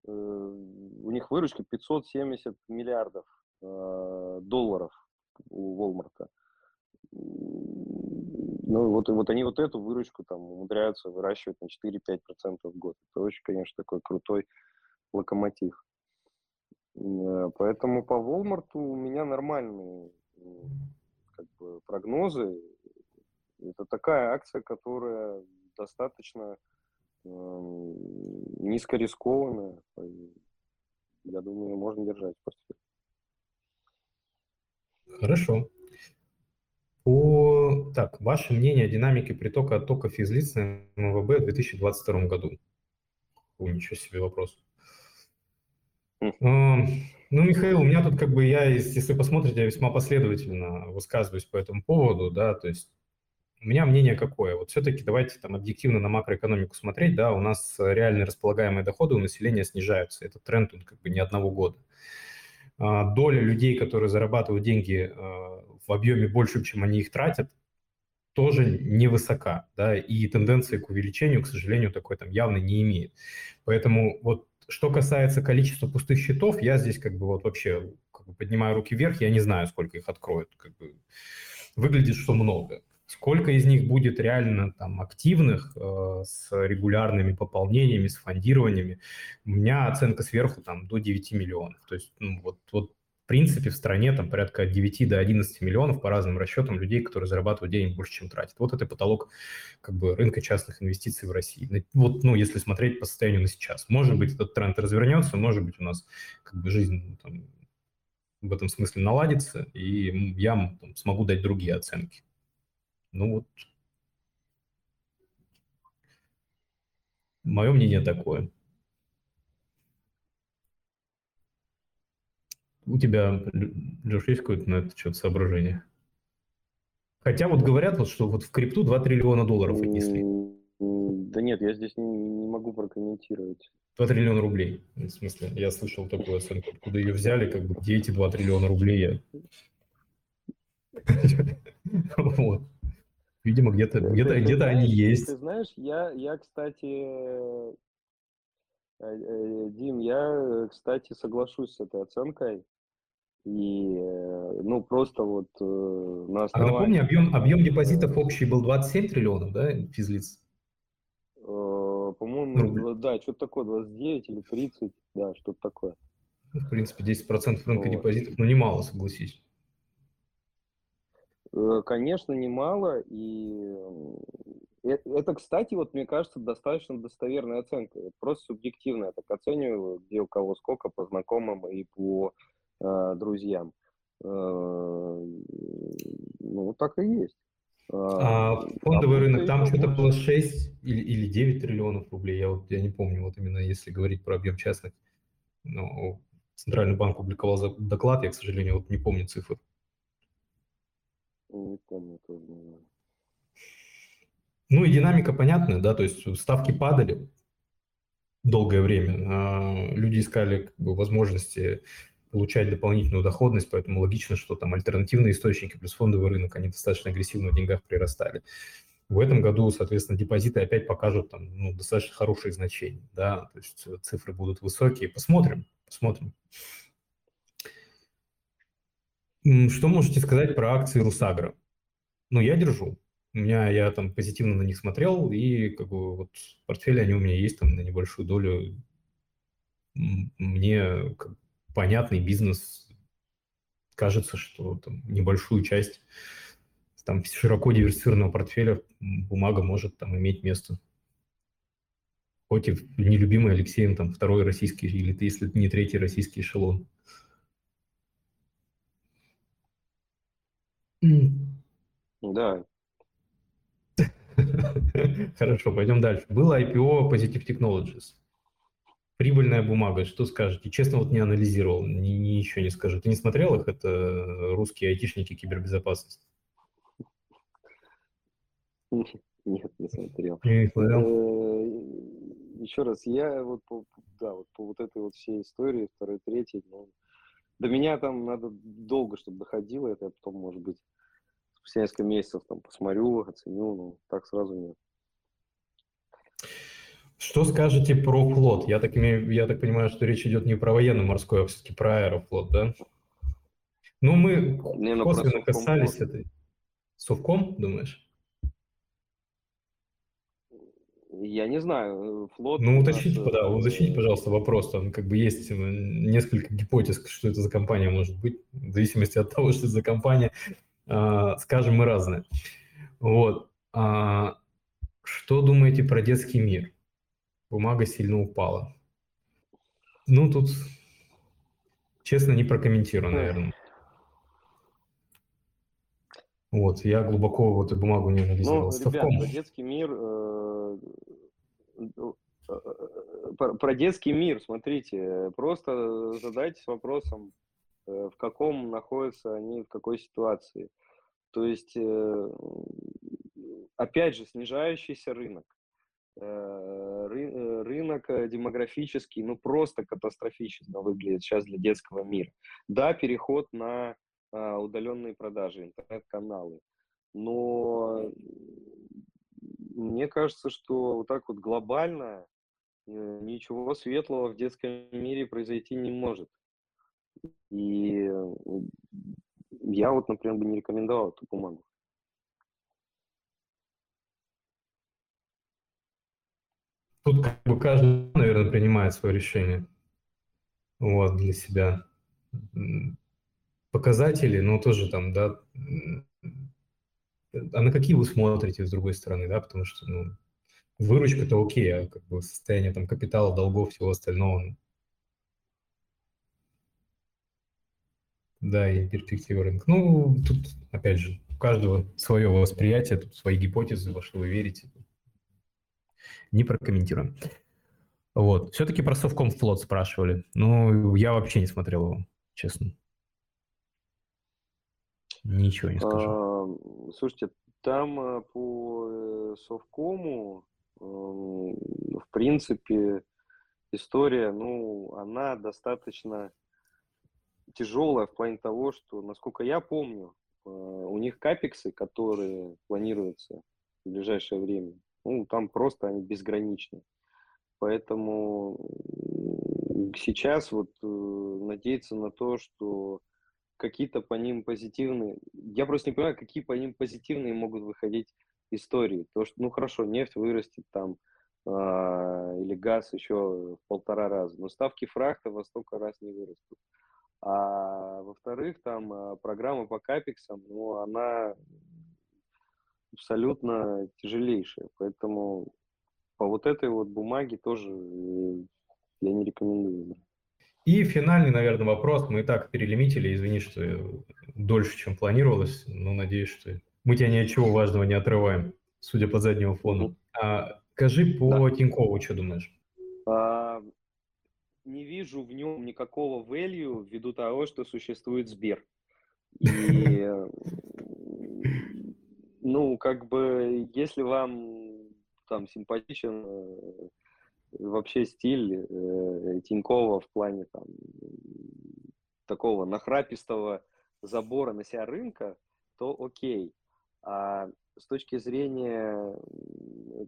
э, 0.06 0.12
у 0.12 1.10
них 1.10 1.30
выручка 1.30 1.64
570 1.64 2.56
миллиардов 2.68 3.24
э, 3.62 4.40
долларов 4.42 4.92
у 5.50 5.76
Walmart. 5.80 6.28
Ну, 7.12 8.90
вот, 8.90 9.08
вот 9.08 9.30
они 9.30 9.44
вот 9.44 9.58
эту 9.58 9.80
выручку 9.80 10.24
там 10.24 10.40
умудряются 10.40 11.10
выращивать 11.10 11.58
на 11.60 11.66
4-5% 11.66 12.58
в 12.62 12.78
год. 12.78 12.96
Это 13.10 13.20
очень, 13.20 13.42
конечно, 13.44 13.74
такой 13.76 14.00
крутой 14.02 14.46
локомотив. 15.12 15.84
Э, 16.96 17.50
поэтому 17.56 18.04
по 18.04 18.14
Walmart 18.14 18.68
у 18.74 18.94
меня 18.96 19.24
нормальные 19.24 20.10
как 21.36 21.46
бы, 21.58 21.80
прогнозы. 21.86 22.60
Это 23.60 23.84
такая 23.84 24.32
акция, 24.32 24.62
которая 24.62 25.44
достаточно 25.76 26.56
низкорискованная. 27.24 29.80
Я 31.24 31.40
думаю, 31.40 31.76
можно 31.76 32.04
держать 32.04 32.34
в 32.34 32.44
портфеле. 32.44 32.78
Хорошо. 35.20 35.68
По... 37.04 37.92
Так, 37.94 38.20
ваше 38.20 38.54
мнение 38.54 38.86
о 38.86 38.88
динамике 38.88 39.34
притока 39.34 39.76
оттока 39.76 40.08
физлиц 40.08 40.54
на 40.54 40.80
МВБ 40.96 41.40
в 41.40 41.44
2022 41.44 42.26
году? 42.26 42.58
О, 43.58 43.68
ничего 43.68 43.96
себе 43.96 44.20
вопрос. 44.20 44.56
Mm. 46.20 46.86
Ну, 47.30 47.42
Михаил, 47.42 47.80
у 47.80 47.84
меня 47.84 48.02
тут 48.02 48.18
как 48.18 48.32
бы 48.32 48.44
я, 48.44 48.64
если 48.64 49.14
посмотрите, 49.14 49.60
я 49.60 49.66
весьма 49.66 49.90
последовательно 49.90 50.90
высказываюсь 50.90 51.44
по 51.44 51.56
этому 51.56 51.82
поводу, 51.82 52.30
да, 52.30 52.54
то 52.54 52.68
есть 52.68 52.90
у 53.62 53.68
меня 53.68 53.86
мнение 53.86 54.16
какое? 54.16 54.56
Вот 54.56 54.70
все-таки 54.70 55.04
давайте 55.04 55.38
там 55.38 55.54
объективно 55.54 56.00
на 56.00 56.08
макроэкономику 56.08 56.74
смотреть, 56.74 57.14
да, 57.14 57.32
у 57.32 57.40
нас 57.40 57.76
реальные 57.78 58.24
располагаемые 58.24 58.84
доходы 58.84 59.14
у 59.14 59.18
населения 59.18 59.64
снижаются. 59.64 60.24
Это 60.24 60.38
тренд 60.40 60.74
он 60.74 60.82
как 60.82 61.00
бы 61.00 61.10
не 61.10 61.20
одного 61.20 61.50
года. 61.50 61.78
А, 62.78 63.14
доля 63.14 63.40
людей, 63.40 63.76
которые 63.78 64.08
зарабатывают 64.08 64.64
деньги 64.64 65.12
а, 65.14 65.64
в 65.86 65.92
объеме 65.92 66.26
больше, 66.26 66.64
чем 66.64 66.82
они 66.82 67.00
их 67.00 67.10
тратят, 67.10 67.50
тоже 68.32 68.64
невысока, 68.80 69.68
да, 69.76 69.96
и 69.96 70.26
тенденции 70.26 70.78
к 70.78 70.90
увеличению, 70.90 71.42
к 71.42 71.46
сожалению, 71.46 71.92
такой 71.92 72.16
там 72.16 72.30
явно 72.30 72.56
не 72.56 72.82
имеет. 72.82 73.12
Поэтому 73.64 74.18
вот 74.22 74.48
что 74.68 74.90
касается 74.90 75.42
количества 75.42 75.86
пустых 75.86 76.18
счетов, 76.18 76.60
я 76.62 76.78
здесь 76.78 76.98
как 76.98 77.18
бы 77.18 77.26
вот 77.26 77.44
вообще 77.44 77.92
как 78.10 78.26
бы 78.26 78.34
поднимаю 78.34 78.74
руки 78.74 78.94
вверх, 78.94 79.20
я 79.20 79.30
не 79.30 79.40
знаю, 79.40 79.66
сколько 79.66 79.98
их 79.98 80.08
откроют. 80.08 80.48
Как 80.56 80.76
бы 80.78 80.94
выглядит, 81.76 82.16
что 82.16 82.34
много. 82.34 82.82
Сколько 83.12 83.50
из 83.50 83.66
них 83.66 83.86
будет 83.86 84.18
реально 84.18 84.72
там 84.72 85.02
активных 85.02 85.76
э, 85.76 86.22
с 86.24 86.48
регулярными 86.50 87.34
пополнениями, 87.34 88.06
с 88.06 88.16
фондированиями? 88.16 89.00
У 89.44 89.50
меня 89.50 89.86
оценка 89.86 90.22
сверху 90.22 90.62
там 90.62 90.88
до 90.88 90.96
9 90.96 91.32
миллионов. 91.32 91.78
То 91.86 91.94
есть 91.96 92.14
ну, 92.18 92.40
вот, 92.40 92.58
вот 92.72 92.92
в 93.24 93.26
принципе 93.26 93.68
в 93.68 93.74
стране 93.74 94.14
там 94.14 94.30
порядка 94.30 94.62
от 94.62 94.72
9 94.72 95.08
до 95.10 95.18
11 95.18 95.60
миллионов 95.60 96.00
по 96.00 96.08
разным 96.08 96.38
расчетам 96.38 96.80
людей, 96.80 97.02
которые 97.02 97.28
зарабатывают 97.28 97.70
денег 97.70 97.96
больше, 97.96 98.14
чем 98.14 98.30
тратят. 98.30 98.54
Вот 98.58 98.72
это 98.72 98.86
потолок 98.86 99.28
как 99.82 99.94
бы 99.94 100.16
рынка 100.16 100.40
частных 100.40 100.82
инвестиций 100.82 101.28
в 101.28 101.32
России. 101.32 101.84
Вот, 101.92 102.24
ну, 102.24 102.34
если 102.34 102.58
смотреть 102.58 102.98
по 102.98 103.04
состоянию 103.04 103.42
на 103.42 103.48
сейчас. 103.48 103.90
Может 103.90 104.16
быть, 104.16 104.34
этот 104.34 104.54
тренд 104.54 104.78
развернется, 104.78 105.36
может 105.36 105.62
быть, 105.62 105.74
у 105.78 105.82
нас 105.84 106.06
как 106.44 106.62
бы 106.62 106.70
жизнь 106.70 107.04
ну, 107.06 107.16
там, 107.22 107.46
в 108.40 108.52
этом 108.54 108.70
смысле 108.70 109.02
наладится, 109.02 109.66
и 109.74 110.32
я 110.38 110.54
там, 110.80 110.96
смогу 110.96 111.26
дать 111.26 111.42
другие 111.42 111.74
оценки. 111.74 112.22
Ну 113.12 113.30
вот, 113.30 113.44
мое 117.44 117.72
мнение 117.72 118.00
такое. 118.00 118.48
У 122.86 122.98
тебя, 122.98 123.40
Леш, 124.04 124.26
есть 124.28 124.40
какое-то 124.40 124.68
на 124.68 124.74
это 124.76 124.98
что-то 124.98 125.16
соображение? 125.16 125.84
Хотя 127.20 127.46
вот 127.46 127.62
говорят, 127.62 127.98
вот, 127.98 128.08
что 128.08 128.26
вот 128.26 128.42
в 128.42 128.50
крипту 128.50 128.82
2 128.82 128.98
триллиона 129.00 129.46
долларов 129.46 129.80
отнесли. 129.80 130.24
Да 130.80 131.40
нет, 131.40 131.60
я 131.60 131.72
здесь 131.74 131.96
не, 131.96 132.04
не 132.04 132.48
могу 132.48 132.72
прокомментировать. 132.72 133.70
2 133.96 134.06
триллиона 134.06 134.40
рублей. 134.40 134.82
В 134.96 135.08
смысле, 135.08 135.52
я 135.54 135.70
слышал 135.70 136.08
такую 136.08 136.38
оценку, 136.38 136.70
откуда 136.72 136.98
ее 136.98 137.12
взяли, 137.12 137.48
как 137.48 137.62
бы, 137.64 137.74
где 137.80 137.96
эти 137.96 138.10
2 138.10 138.30
триллиона 138.30 138.68
рублей. 138.68 139.22
Вот. 142.16 142.71
Видимо, 143.44 143.72
где-то 143.72 144.00
где 144.00 144.22
где, 144.22 144.56
-то, 144.56 144.64
они 144.64 144.86
есть. 144.86 145.26
Ты 145.26 145.36
знаешь, 145.36 145.72
я, 145.76 146.10
я 146.12 146.36
кстати, 146.36 146.84
э, 146.84 147.72
э, 149.00 149.68
Дим, 149.70 149.98
я, 149.98 150.68
кстати, 150.70 151.12
соглашусь 151.14 151.74
с 151.74 151.80
этой 151.80 152.02
оценкой. 152.02 152.62
И, 153.44 153.96
э, 153.98 154.60
ну, 154.62 154.84
просто 154.84 155.24
вот 155.24 155.48
на 155.58 156.44
основании... 156.44 156.52
А 156.52 156.72
напомни, 156.72 156.98
объем, 156.98 157.34
объем 157.34 157.64
депозитов 157.64 158.16
общий 158.16 158.44
был 158.44 158.62
27 158.62 159.08
триллионов, 159.08 159.52
да, 159.52 159.72
физлиц? 159.88 160.40
По-моему, 161.44 162.56
ну, 162.56 162.94
да, 162.94 163.20
что-то 163.20 163.40
такое, 163.40 163.64
29 163.64 164.28
или 164.28 164.40
30, 164.42 164.92
да, 165.14 165.34
что-то 165.34 165.58
такое. 165.60 165.96
В 166.52 166.70
принципе, 166.70 167.02
10% 167.02 167.64
рынка 167.66 167.88
вот. 167.88 167.90
депозитов, 167.90 168.38
ну, 168.38 168.44
немало, 168.44 168.82
согласись. 168.82 169.42
Э, 171.54 171.82
конечно, 171.84 172.32
немало, 172.32 173.00
и 173.08 173.76
это, 174.82 175.34
кстати, 175.34 175.74
вот 175.74 175.94
мне 175.94 176.06
кажется, 176.06 176.40
достаточно 176.40 176.98
достоверная 176.98 177.60
оценка. 177.60 177.98
Это 177.98 178.10
просто 178.18 178.46
субъективно, 178.46 179.06
я 179.06 179.12
так 179.12 179.24
оцениваю, 179.28 180.00
где 180.00 180.20
у 180.20 180.26
кого 180.26 180.54
сколько 180.54 180.88
по 180.88 181.04
знакомым 181.06 181.66
и 181.68 181.84
по 181.84 182.32
э, 182.80 183.14
друзьям. 183.16 183.72
Э, 184.24 185.24
ну, 186.40 186.74
так 186.78 186.98
и 186.98 187.06
есть. 187.06 187.36
А, 187.92 188.52
а 188.52 188.66
фондовый 188.80 189.18
а 189.18 189.20
рынок, 189.20 189.46
там 189.46 189.66
что-то 189.66 189.88
было 189.88 190.12
6 190.12 190.72
или, 190.82 191.00
или 191.00 191.26
9 191.26 191.60
триллионов 191.60 192.10
рублей, 192.10 192.38
я 192.38 192.48
вот 192.48 192.70
я 192.70 192.80
не 192.80 192.88
помню, 192.88 193.22
вот 193.22 193.36
именно 193.38 193.58
если 193.58 193.90
говорить 193.90 194.24
про 194.24 194.36
объем 194.36 194.56
частных. 194.56 194.92
Ну, 195.64 196.20
Центральный 196.54 196.96
банк 196.96 197.16
публиковал 197.16 197.76
доклад, 197.76 198.24
я, 198.24 198.30
к 198.30 198.34
сожалению, 198.34 198.78
вот 198.78 198.88
не 198.88 198.96
помню 198.96 199.26
цифр. 199.26 199.58
Не 201.52 201.78
помню 201.88 202.18
тоже, 202.26 202.44
не 202.46 202.60
знаю. 202.60 202.84
Ну 204.70 204.84
и 204.84 204.90
динамика 204.90 205.32
понятная, 205.32 205.80
да, 205.80 205.94
то 205.94 206.02
есть 206.02 206.40
ставки 206.40 206.72
падали 206.72 207.28
долгое 208.42 208.80
время, 208.80 209.26
а 209.28 209.86
люди 209.94 210.20
искали 210.20 210.64
как 210.64 210.74
бы, 210.78 210.94
возможности 210.94 211.82
получать 212.30 212.70
дополнительную 212.70 213.22
доходность, 213.22 213.68
поэтому 213.70 214.00
логично, 214.00 214.36
что 214.36 214.56
там 214.56 214.72
альтернативные 214.72 215.32
источники 215.32 215.76
плюс 215.76 215.92
фондовый 215.92 216.30
рынок, 216.30 216.56
они 216.56 216.68
достаточно 216.68 217.10
агрессивно 217.10 217.50
в 217.50 217.54
деньгах 217.54 217.82
прирастали. 217.82 218.42
В 219.10 219.18
этом 219.20 219.42
году, 219.42 219.70
соответственно, 219.70 220.18
депозиты 220.18 220.60
опять 220.60 220.86
покажут 220.86 221.28
там, 221.28 221.54
ну, 221.54 221.74
достаточно 221.74 222.14
хорошие 222.14 222.52
значения, 222.52 223.06
да, 223.12 223.50
то 223.52 223.58
есть 223.58 223.86
цифры 224.00 224.32
будут 224.32 224.62
высокие. 224.62 225.10
Посмотрим, 225.10 225.66
посмотрим. 225.84 226.32
Что 229.44 229.88
можете 229.88 230.20
сказать 230.20 230.54
про 230.54 230.74
акции 230.74 231.00
Русагра? 231.00 231.54
Ну, 232.30 232.40
я 232.40 232.56
держу. 232.56 232.98
У 233.34 233.38
меня, 233.38 233.68
я 233.70 233.90
там 233.90 234.12
позитивно 234.12 234.54
на 234.54 234.62
них 234.62 234.76
смотрел, 234.76 235.32
и 235.32 235.70
как 235.70 235.88
бы 235.88 236.16
вот 236.16 236.30
в 236.36 236.66
портфеле 236.66 237.02
они 237.02 237.14
у 237.14 237.20
меня 237.20 237.38
есть 237.38 237.58
там 237.58 237.74
на 237.74 237.80
небольшую 237.80 238.26
долю. 238.26 238.80
Мне 239.94 241.14
как, 241.18 241.34
понятный 241.74 242.20
бизнес. 242.20 242.88
Кажется, 243.94 244.36
что 244.36 244.76
там 244.78 245.02
небольшую 245.06 245.62
часть 245.64 246.00
там 247.04 247.24
широко 247.24 247.72
диверсифицированного 247.72 248.30
портфеля 248.30 248.82
бумага 249.00 249.62
может 249.62 249.96
там 249.96 250.16
иметь 250.16 250.42
место. 250.42 250.78
Хоть 252.48 252.68
и 252.68 252.76
нелюбимый 252.96 253.54
Алексеем 253.54 253.96
там 253.96 254.12
второй 254.12 254.44
российский, 254.44 254.86
или 254.86 255.16
если 255.24 255.50
не 255.54 255.68
третий 255.68 255.98
российский 255.98 256.40
эшелон. 256.42 256.86
Да. 262.32 262.64
Хорошо, 265.38 265.72
пойдем 265.72 266.00
дальше. 266.00 266.24
Было 266.28 266.60
IPO 266.60 267.10
Positive 267.10 267.46
Technologies. 267.46 268.14
Прибыльная 269.18 269.62
бумага, 269.62 270.04
что 270.04 270.24
скажете? 270.24 270.70
Честно, 270.70 270.98
вот 270.98 271.10
не 271.10 271.20
анализировал, 271.20 271.86
ни, 271.86 272.08
ни 272.08 272.30
еще 272.30 272.62
не 272.62 272.70
скажу. 272.70 273.00
Ты 273.00 273.08
не 273.08 273.14
смотрел 273.14 273.54
их? 273.54 273.68
Это 273.68 274.54
русские 274.54 274.90
айтишники 274.90 275.34
кибербезопасности. 275.34 276.26
Нет, 279.44 279.72
не 279.78 279.88
смотрел. 279.88 280.40
Не 280.44 280.68
смотрел? 280.68 281.00
Э, 281.00 282.62
еще 282.62 282.82
раз, 282.82 283.06
я 283.06 283.42
вот 283.42 283.60
по, 283.66 283.84
да, 284.20 284.32
вот 284.32 284.46
по 284.54 284.66
вот 284.66 284.80
этой 284.80 285.02
вот 285.02 285.14
всей 285.14 285.42
истории, 285.42 285.88
второй, 285.96 286.20
третьей, 286.24 286.62
ну, 286.70 286.88
до 287.58 287.68
меня 287.68 287.98
там 287.98 288.24
надо 288.24 288.50
долго, 288.50 289.16
чтобы 289.16 289.38
доходило 289.38 289.88
это, 289.88 290.06
я 290.06 290.10
потом, 290.10 290.40
может 290.40 290.62
быть, 290.62 290.78
спустя 291.62 291.82
несколько 291.82 292.02
месяцев 292.02 292.42
там 292.48 292.60
посмотрю, 292.60 293.20
оценю, 293.20 293.74
ну, 293.74 293.98
так 294.08 294.26
сразу 294.26 294.54
нет. 294.54 294.74
Что 297.18 297.44
скажете 297.44 297.94
про 297.94 298.28
флот? 298.28 298.68
Я 298.68 298.80
так, 298.80 298.96
имею, 298.96 299.30
я 299.30 299.46
так 299.46 299.60
понимаю, 299.60 299.90
что 299.90 300.04
речь 300.06 300.26
идет 300.26 300.44
не 300.44 300.56
про 300.56 300.72
военно-морской, 300.72 301.44
а 301.44 301.46
все-таки 301.46 301.72
про 301.72 302.06
аэрофлот, 302.06 302.50
да? 302.50 302.74
Ну, 304.00 304.16
мы 304.16 304.60
не, 304.76 304.96
ну, 304.96 305.04
косвенно 305.04 305.40
касались 305.42 306.00
можно. 306.00 306.04
этой. 306.04 306.26
Совком, 306.96 307.54
думаешь? 307.58 308.08
Я 311.12 311.46
не 311.46 311.60
знаю, 311.60 312.28
флот... 312.34 312.60
Ну, 312.60 312.80
уточните, 312.80 313.20
нас... 313.20 313.32
да, 313.32 313.48
уточните, 313.48 313.94
пожалуйста, 313.94 314.30
вопрос. 314.30 314.72
Там 314.72 314.90
как 314.90 315.06
бы 315.06 315.16
есть 315.16 315.48
э, 315.52 315.54
несколько 315.54 316.52
гипотез, 316.52 317.06
что 317.06 317.28
это 317.28 317.40
за 317.40 317.48
компания 317.48 317.90
может 317.90 318.20
быть, 318.20 318.40
в 318.50 318.72
зависимости 318.72 319.18
от 319.18 319.30
того, 319.30 319.52
что 319.52 319.66
это 319.66 319.68
за 319.68 319.82
компания, 319.82 320.32
э, 320.48 320.54
скажем 320.86 321.76
мы 321.76 321.84
разные. 321.84 322.24
Вот. 323.00 323.50
А, 323.72 324.38
что 325.02 325.42
думаете 325.42 325.84
про 325.84 326.02
детский 326.02 326.40
мир? 326.40 326.72
бумага 327.52 327.84
сильно 327.84 328.18
упала. 328.20 328.74
Ну, 330.06 330.30
тут, 330.32 330.48
честно, 332.02 332.32
не 332.32 332.44
прокомментирую, 332.44 333.12
наверное. 333.12 333.52
Вот, 336.50 336.84
я 336.84 337.02
глубоко 337.02 337.52
в 337.52 337.64
эту 337.64 337.76
бумагу 337.76 338.10
не 338.10 338.22
анализировал. 338.22 338.72
Ну, 338.72 338.90
ребята, 338.90 339.32
детский 339.32 339.62
мир, 339.62 339.90
э, 339.92 340.78
э, 341.78 342.12
про, 343.38 343.54
про 343.54 343.74
детский 343.74 344.12
мир, 344.12 344.40
смотрите, 344.40 345.30
просто 345.36 346.14
задайтесь 346.14 346.66
вопросом, 346.66 347.32
э, 347.32 347.41
в 347.86 348.12
каком 348.16 348.70
находятся 348.70 349.34
они, 349.34 349.62
в 349.62 349.68
какой 349.68 349.98
ситуации. 349.98 350.68
То 351.32 351.44
есть, 351.44 351.76
опять 353.76 354.16
же, 354.16 354.26
снижающийся 354.26 355.14
рынок. 355.14 355.44
Э, 356.20 357.08
э, 357.10 357.62
рынок 357.62 358.10
э, 358.10 358.28
демографический, 358.28 359.22
ну, 359.22 359.36
просто 359.36 359.84
катастрофически 359.84 360.70
выглядит 360.70 361.22
сейчас 361.22 361.44
для 361.44 361.56
детского 361.56 362.04
мира. 362.04 362.30
Да, 362.68 362.92
переход 362.92 363.46
на 363.52 363.96
а, 364.30 364.58
удаленные 364.58 365.14
продажи, 365.14 365.64
интернет-каналы, 365.64 366.60
но 367.14 368.10
мне 369.74 370.06
кажется, 370.06 370.50
что 370.50 370.96
вот 370.96 371.08
так 371.08 371.28
вот 371.28 371.38
глобально 371.38 372.26
ничего 372.86 373.74
светлого 373.74 374.28
в 374.28 374.36
детском 374.36 374.88
мире 374.92 375.26
произойти 375.26 375.74
не 375.74 375.90
может. 375.90 376.28
И 377.50 378.10
я 379.60 379.92
вот, 379.92 380.08
например, 380.08 380.38
бы 380.38 380.44
не 380.44 380.56
рекомендовал 380.56 381.10
эту 381.10 381.26
бумагу. 381.30 381.64
Тут 387.04 387.24
как 387.24 387.42
бы 387.44 387.58
каждый, 387.58 388.12
наверное, 388.14 388.50
принимает 388.50 388.94
свое 388.94 389.14
решение 389.14 389.66
вот, 390.78 391.16
для 391.16 391.32
себя. 391.32 391.84
Показатели, 393.70 394.40
но 394.40 394.58
тоже 394.58 394.90
там, 394.90 395.12
да, 395.12 395.40
а 397.52 397.62
на 397.62 397.72
какие 397.72 397.94
вы 397.94 398.04
смотрите 398.04 398.66
с 398.66 398.70
другой 398.70 398.94
стороны, 398.94 399.28
да, 399.28 399.40
потому 399.40 399.64
что, 399.64 399.86
ну, 399.86 400.16
выручка-то 400.78 401.42
окей, 401.42 401.72
а 401.72 401.88
как 401.88 402.04
бы 402.04 402.20
состояние 402.20 402.72
там 402.72 402.86
капитала, 402.86 403.34
долгов, 403.34 403.70
всего 403.70 403.90
остального, 403.90 404.54
да, 408.42 408.70
и 408.70 408.86
перспективы 408.86 409.44
рынка. 409.44 409.64
Ну, 409.66 410.16
тут, 410.26 410.36
опять 410.70 410.98
же, 410.98 411.20
у 411.34 411.38
каждого 411.38 411.86
свое 411.96 412.28
восприятие, 412.28 412.98
тут 412.98 413.14
свои 413.14 413.36
гипотезы, 413.36 413.92
во 413.92 414.02
что 414.02 414.18
вы 414.18 414.28
верите 414.28 414.70
не 416.32 416.44
прокомментируем. 416.44 417.14
Вот. 418.14 418.54
Все-таки 418.54 418.82
про 418.82 418.94
Совком 418.94 419.30
флот 419.30 419.60
спрашивали. 419.60 420.24
Ну, 420.34 420.94
я 420.96 421.12
вообще 421.12 421.40
не 421.40 421.46
смотрел 421.46 421.92
его. 421.92 422.06
честно. 422.34 422.74
Ничего 425.24 425.70
не 425.70 425.78
скажу. 425.78 426.10
А, 426.10 426.92
слушайте, 426.98 427.28
там 427.60 428.00
э, 428.00 428.22
по 428.32 428.88
э, 428.90 429.36
Совкому, 429.46 430.44
в 430.80 432.04
принципе, 432.10 433.04
история, 433.70 434.32
ну, 434.32 434.96
она 434.96 435.36
достаточно 435.36 436.32
тяжелая 437.54 438.06
в 438.06 438.14
плане 438.14 438.38
того, 438.38 438.72
что, 438.72 439.02
насколько 439.02 439.44
я 439.44 439.60
помню, 439.60 440.14
э, 440.44 440.50
у 440.50 440.98
них 440.98 441.18
капексы, 441.18 441.72
которые 441.72 442.56
планируются 442.66 443.42
в 443.84 443.90
ближайшее 443.90 444.40
время, 444.40 444.74
ну, 445.04 445.26
там 445.26 445.48
просто 445.48 445.88
они 445.88 446.02
безграничны. 446.02 446.82
Поэтому 447.58 448.58
сейчас 449.96 450.50
вот 450.50 450.70
надеяться 450.82 451.94
на 451.94 452.10
то, 452.10 452.36
что 452.36 453.00
какие-то 453.56 454.00
по 454.00 454.14
ним 454.14 454.42
позитивные... 454.42 455.18
Я 455.32 455.66
просто 455.66 455.90
не 455.90 455.94
понимаю, 455.94 456.16
какие 456.16 456.42
по 456.42 456.52
ним 456.54 456.74
позитивные 456.74 457.32
могут 457.32 457.62
выходить 457.62 458.12
истории. 458.50 459.06
То, 459.14 459.24
что, 459.24 459.34
ну 459.40 459.50
хорошо, 459.50 459.84
нефть 459.84 460.16
вырастет 460.16 460.64
там, 460.72 460.96
а, 461.46 462.34
или 462.38 462.54
газ 462.54 462.92
еще 462.92 463.14
в 463.14 463.58
полтора 463.68 464.08
раза, 464.08 464.40
но 464.40 464.48
ставки 464.48 464.84
фрахта 464.84 465.30
во 465.30 465.44
столько 465.44 465.78
раз 465.78 466.00
не 466.00 466.10
вырастут. 466.10 466.58
А 467.22 468.02
во-вторых, 468.02 468.56
там 468.64 468.92
а, 468.92 469.16
программа 469.16 469.66
по 469.66 469.78
капексам, 469.78 470.42
ну, 470.48 470.78
она 470.78 471.34
абсолютно 472.92 473.88
тяжелейшая. 474.02 474.68
Поэтому 474.78 475.52
по 476.16 476.26
вот 476.26 476.46
этой 476.46 476.68
вот 476.68 476.88
бумаге 476.88 477.36
тоже 477.36 477.68
э, 477.68 478.42
я 479.00 479.12
не 479.12 479.24
рекомендую. 479.24 479.96
И 480.64 480.84
финальный, 480.84 481.30
наверное, 481.30 481.66
вопрос. 481.66 482.08
Мы 482.08 482.20
и 482.20 482.22
так 482.22 482.50
перелимитили. 482.50 483.14
Извини, 483.14 483.40
что 483.40 484.04
дольше, 484.34 484.76
чем 484.76 484.96
планировалось. 484.96 485.64
Но 485.66 485.92
надеюсь, 485.92 486.28
что 486.28 486.60
мы 486.84 486.96
тебя 486.96 487.08
ни 487.08 487.18
от 487.18 487.28
чего 487.28 487.50
важного 487.50 487.84
не 487.84 487.94
отрываем, 487.94 488.54
судя 488.80 489.08
по 489.08 489.18
заднему 489.18 489.56
фону. 489.56 489.96
А, 490.20 490.60
скажи 490.74 491.06
по 491.18 491.48
да. 491.48 491.56
Тинькову, 491.56 492.00
что 492.00 492.14
думаешь? 492.14 492.52
А, 493.06 493.41
не 494.64 494.84
вижу 494.84 495.22
в 495.22 495.32
нем 495.32 495.64
никакого 495.64 496.24
value 496.24 496.86
ввиду 496.88 497.12
того, 497.12 497.46
что 497.46 497.64
существует 497.64 498.28
Сбер. 498.28 498.64
И, 499.40 500.08
ну, 502.40 502.76
как 502.78 503.08
бы, 503.08 503.68
если 503.74 504.02
вам 504.02 504.62
там 505.28 505.48
симпатичен 505.48 506.24
э, 506.26 506.88
вообще 507.58 508.04
стиль 508.04 508.66
э, 508.68 509.40
Тинькова 509.44 510.00
в 510.00 510.08
плане 510.10 510.44
там 510.52 510.64
такого 512.26 512.64
нахрапистого 512.64 513.62
забора 514.02 514.52
на 514.52 514.64
себя 514.64 514.84
рынка, 514.84 515.36
то 515.78 515.96
окей. 515.98 516.52
А 517.02 517.48
с 517.78 517.86
точки 517.86 518.18
зрения 518.18 519.16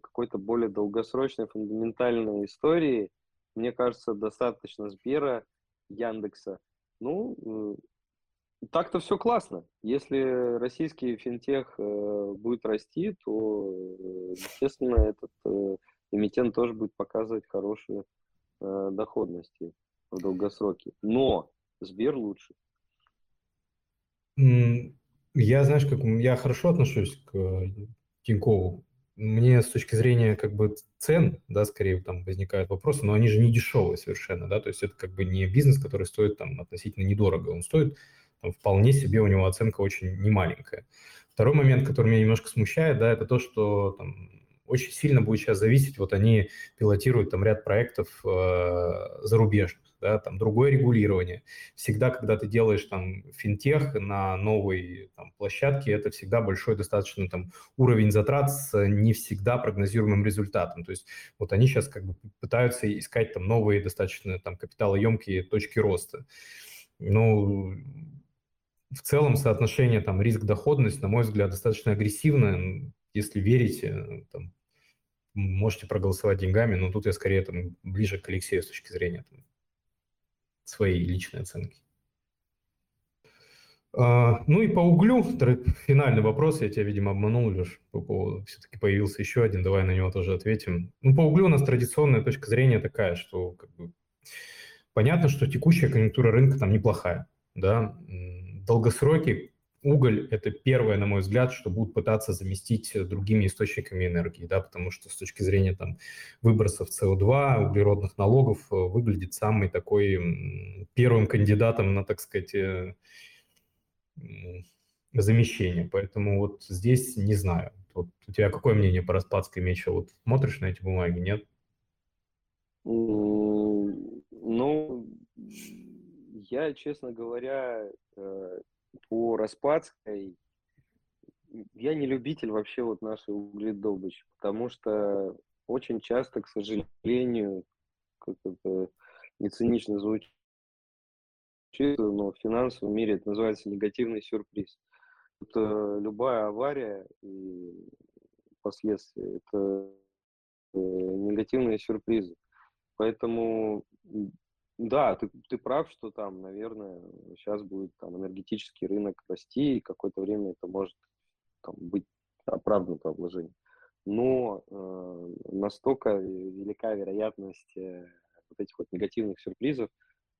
какой-то 0.02 0.38
более 0.38 0.68
долгосрочной 0.68 1.46
фундаментальной 1.46 2.44
истории, 2.44 3.10
мне 3.54 3.72
кажется, 3.72 4.14
достаточно 4.14 4.90
Сбера, 4.90 5.44
Яндекса. 5.88 6.58
Ну, 7.00 7.36
э, 8.62 8.66
так-то 8.70 8.98
все 8.98 9.18
классно. 9.18 9.66
Если 9.82 10.58
российский 10.58 11.16
финтех 11.16 11.74
э, 11.78 12.34
будет 12.36 12.64
расти, 12.64 13.16
то, 13.24 13.70
э, 13.70 14.32
естественно, 14.32 14.96
этот 14.96 15.30
эмитент 16.12 16.54
тоже 16.54 16.72
будет 16.72 16.94
показывать 16.96 17.44
хорошие 17.48 18.04
доходности 18.60 19.72
в 20.10 20.20
долгосроке. 20.20 20.92
Но 21.02 21.50
Сбер 21.80 22.16
лучше. 22.16 22.54
Я, 24.36 25.64
знаешь, 25.64 25.84
как 25.86 25.98
я 25.98 26.36
хорошо 26.36 26.70
отношусь 26.70 27.16
к 27.24 27.34
Тинькову. 28.22 28.84
Мне 29.16 29.62
с 29.62 29.68
точки 29.68 29.94
зрения 29.94 30.34
как 30.34 30.54
бы 30.56 30.74
цен, 30.98 31.40
да, 31.46 31.64
скорее 31.64 32.00
там 32.02 32.24
возникают 32.24 32.68
вопросы, 32.68 33.06
но 33.06 33.12
они 33.12 33.28
же 33.28 33.38
не 33.38 33.52
дешевые 33.52 33.96
совершенно, 33.96 34.48
да, 34.48 34.60
то 34.60 34.68
есть 34.68 34.82
это 34.82 34.94
как 34.94 35.14
бы 35.14 35.24
не 35.24 35.46
бизнес, 35.46 35.80
который 35.80 36.06
стоит 36.06 36.36
там 36.36 36.60
относительно 36.60 37.04
недорого, 37.04 37.50
он 37.50 37.62
стоит 37.62 37.96
там, 38.40 38.52
вполне 38.52 38.92
себе, 38.92 39.20
у 39.20 39.28
него 39.28 39.46
оценка 39.46 39.82
очень 39.82 40.20
немаленькая. 40.20 40.84
Второй 41.32 41.54
момент, 41.54 41.86
который 41.86 42.10
меня 42.10 42.22
немножко 42.22 42.48
смущает, 42.48 42.98
да, 42.98 43.12
это 43.12 43.24
то, 43.24 43.38
что 43.38 43.92
там 43.92 44.30
очень 44.66 44.92
сильно 44.92 45.20
будет 45.20 45.40
сейчас 45.40 45.58
зависеть, 45.58 45.98
вот 45.98 46.12
они 46.12 46.50
пилотируют 46.78 47.30
там 47.30 47.44
ряд 47.44 47.64
проектов 47.64 48.08
э, 48.24 49.26
зарубежных, 49.26 49.84
да, 50.00 50.18
там 50.18 50.38
другое 50.38 50.70
регулирование. 50.70 51.42
Всегда, 51.74 52.10
когда 52.10 52.36
ты 52.36 52.46
делаешь 52.46 52.84
там 52.84 53.24
финтех 53.32 53.94
на 53.94 54.36
новой 54.36 55.10
там, 55.16 55.32
площадке, 55.32 55.92
это 55.92 56.10
всегда 56.10 56.40
большой 56.40 56.76
достаточно 56.76 57.28
там 57.28 57.52
уровень 57.76 58.10
затрат 58.10 58.50
с 58.50 58.86
не 58.86 59.12
всегда 59.12 59.58
прогнозируемым 59.58 60.24
результатом. 60.24 60.84
То 60.84 60.92
есть 60.92 61.06
вот 61.38 61.52
они 61.52 61.66
сейчас 61.66 61.88
как 61.88 62.04
бы 62.04 62.14
пытаются 62.40 62.86
искать 62.98 63.34
там 63.34 63.46
новые 63.46 63.82
достаточно 63.82 64.38
там 64.38 64.56
капиталоемкие 64.56 65.42
точки 65.42 65.78
роста. 65.78 66.24
Ну, 66.98 67.74
в 68.90 69.02
целом 69.02 69.36
соотношение 69.36 70.00
там 70.00 70.22
риск-доходность, 70.22 71.02
на 71.02 71.08
мой 71.08 71.24
взгляд, 71.24 71.50
достаточно 71.50 71.92
агрессивное 71.92 72.92
если 73.14 73.40
верите, 73.40 74.26
там, 74.30 74.52
можете 75.34 75.86
проголосовать 75.86 76.38
деньгами, 76.38 76.74
но 76.74 76.90
тут 76.90 77.06
я 77.06 77.12
скорее 77.12 77.42
там, 77.42 77.76
ближе 77.82 78.18
к 78.18 78.28
Алексею 78.28 78.62
с 78.62 78.66
точки 78.66 78.92
зрения 78.92 79.24
там, 79.30 79.44
своей 80.64 81.04
личной 81.04 81.42
оценки. 81.42 81.80
А, 83.96 84.42
ну 84.48 84.60
и 84.60 84.68
по 84.68 84.80
углю, 84.80 85.22
финальный 85.86 86.22
вопрос, 86.22 86.60
я 86.60 86.68
тебя, 86.68 86.82
видимо, 86.82 87.12
обманул, 87.12 87.48
Леш, 87.50 87.80
по 87.92 88.00
поводу, 88.00 88.44
все-таки 88.44 88.76
появился 88.76 89.22
еще 89.22 89.44
один, 89.44 89.62
давай 89.62 89.84
на 89.84 89.94
него 89.94 90.10
тоже 90.10 90.34
ответим. 90.34 90.92
Ну, 91.00 91.14
по 91.14 91.20
углю 91.20 91.46
у 91.46 91.48
нас 91.48 91.62
традиционная 91.62 92.22
точка 92.22 92.48
зрения 92.48 92.80
такая, 92.80 93.14
что 93.14 93.52
как 93.52 93.70
бы, 93.76 93.92
понятно, 94.92 95.28
что 95.28 95.46
текущая 95.46 95.88
конъюнктура 95.88 96.32
рынка 96.32 96.58
там 96.58 96.72
неплохая, 96.72 97.28
да, 97.54 97.96
долгосроки 98.66 99.53
уголь– 99.84 100.26
это 100.30 100.50
первое, 100.50 100.96
на 100.96 101.06
мой 101.06 101.20
взгляд, 101.20 101.52
что 101.52 101.70
будут 101.70 101.94
пытаться 101.94 102.32
заместить 102.32 102.92
другими 102.94 103.46
источниками 103.46 104.06
энергии, 104.06 104.46
да, 104.46 104.60
потому 104.60 104.90
что 104.90 105.08
с 105.08 105.16
точки 105.16 105.42
зрения 105.42 105.74
там, 105.74 105.98
выбросов 106.42 106.88
СО2, 106.88 107.68
углеродных 107.68 108.18
налогов 108.18 108.58
э, 108.72 108.74
выглядит 108.74 109.34
самый 109.34 109.68
такой 109.68 110.88
первым 110.94 111.26
кандидатом 111.26 111.94
на, 111.94 112.04
так 112.04 112.20
сказать, 112.20 112.54
э, 112.54 112.94
замещение. 115.12 115.88
Поэтому 115.90 116.40
вот 116.40 116.64
здесь 116.64 117.16
не 117.16 117.34
знаю. 117.34 117.72
Вот 117.92 118.08
у 118.26 118.32
тебя 118.32 118.50
какое 118.50 118.74
мнение 118.74 119.02
по 119.02 119.12
Распадской 119.12 119.62
мече? 119.62 119.90
Вот 119.90 120.10
смотришь 120.24 120.60
на 120.60 120.66
эти 120.66 120.82
бумаги, 120.82 121.20
нет? 121.20 121.44
Ну, 122.84 125.06
я, 126.50 126.74
честно 126.74 127.12
говоря, 127.12 127.88
э, 128.16 128.60
по 129.08 129.36
Распадской 129.36 130.36
я 131.74 131.94
не 131.94 132.06
любитель 132.06 132.50
вообще 132.50 132.82
вот 132.82 133.00
нашей 133.02 133.30
угледобычи, 133.30 134.24
потому 134.36 134.68
что 134.68 135.36
очень 135.66 136.00
часто, 136.00 136.42
к 136.42 136.48
сожалению, 136.48 137.64
как 138.18 138.36
это 138.44 138.88
не 139.38 139.48
цинично 139.48 139.98
звучит, 139.98 140.32
но 141.78 142.32
в 142.32 142.38
финансовом 142.38 142.94
мире 142.94 143.14
это 143.14 143.28
называется 143.28 143.68
негативный 143.68 144.22
сюрприз. 144.22 144.78
Это 145.42 145.98
любая 146.00 146.46
авария 146.46 147.06
и 147.22 147.88
последствия, 148.62 149.36
это 149.36 149.90
э, 150.72 150.78
негативные 150.78 151.78
сюрпризы. 151.78 152.34
Поэтому 152.96 153.84
да, 154.78 155.14
ты, 155.14 155.30
ты 155.48 155.56
прав, 155.58 155.90
что 155.90 156.10
там, 156.10 156.42
наверное, 156.42 157.00
сейчас 157.36 157.62
будет 157.62 157.92
там 157.98 158.16
энергетический 158.16 158.86
рынок 158.86 159.22
расти, 159.28 159.76
и 159.76 159.80
какое-то 159.80 160.20
время 160.22 160.52
это 160.52 160.66
может 160.66 160.96
там, 161.62 161.74
быть 161.78 162.06
оправдано 162.44 162.98
по 162.98 163.12
вложению. 163.12 163.54
Но 164.04 164.64
э, 164.70 165.34
настолько 165.52 166.16
велика 166.16 166.94
вероятность 166.94 167.76
э, 167.76 168.06
вот 168.50 168.60
этих 168.60 168.78
вот 168.78 168.88
негативных 168.92 169.40
сюрпризов, 169.40 169.90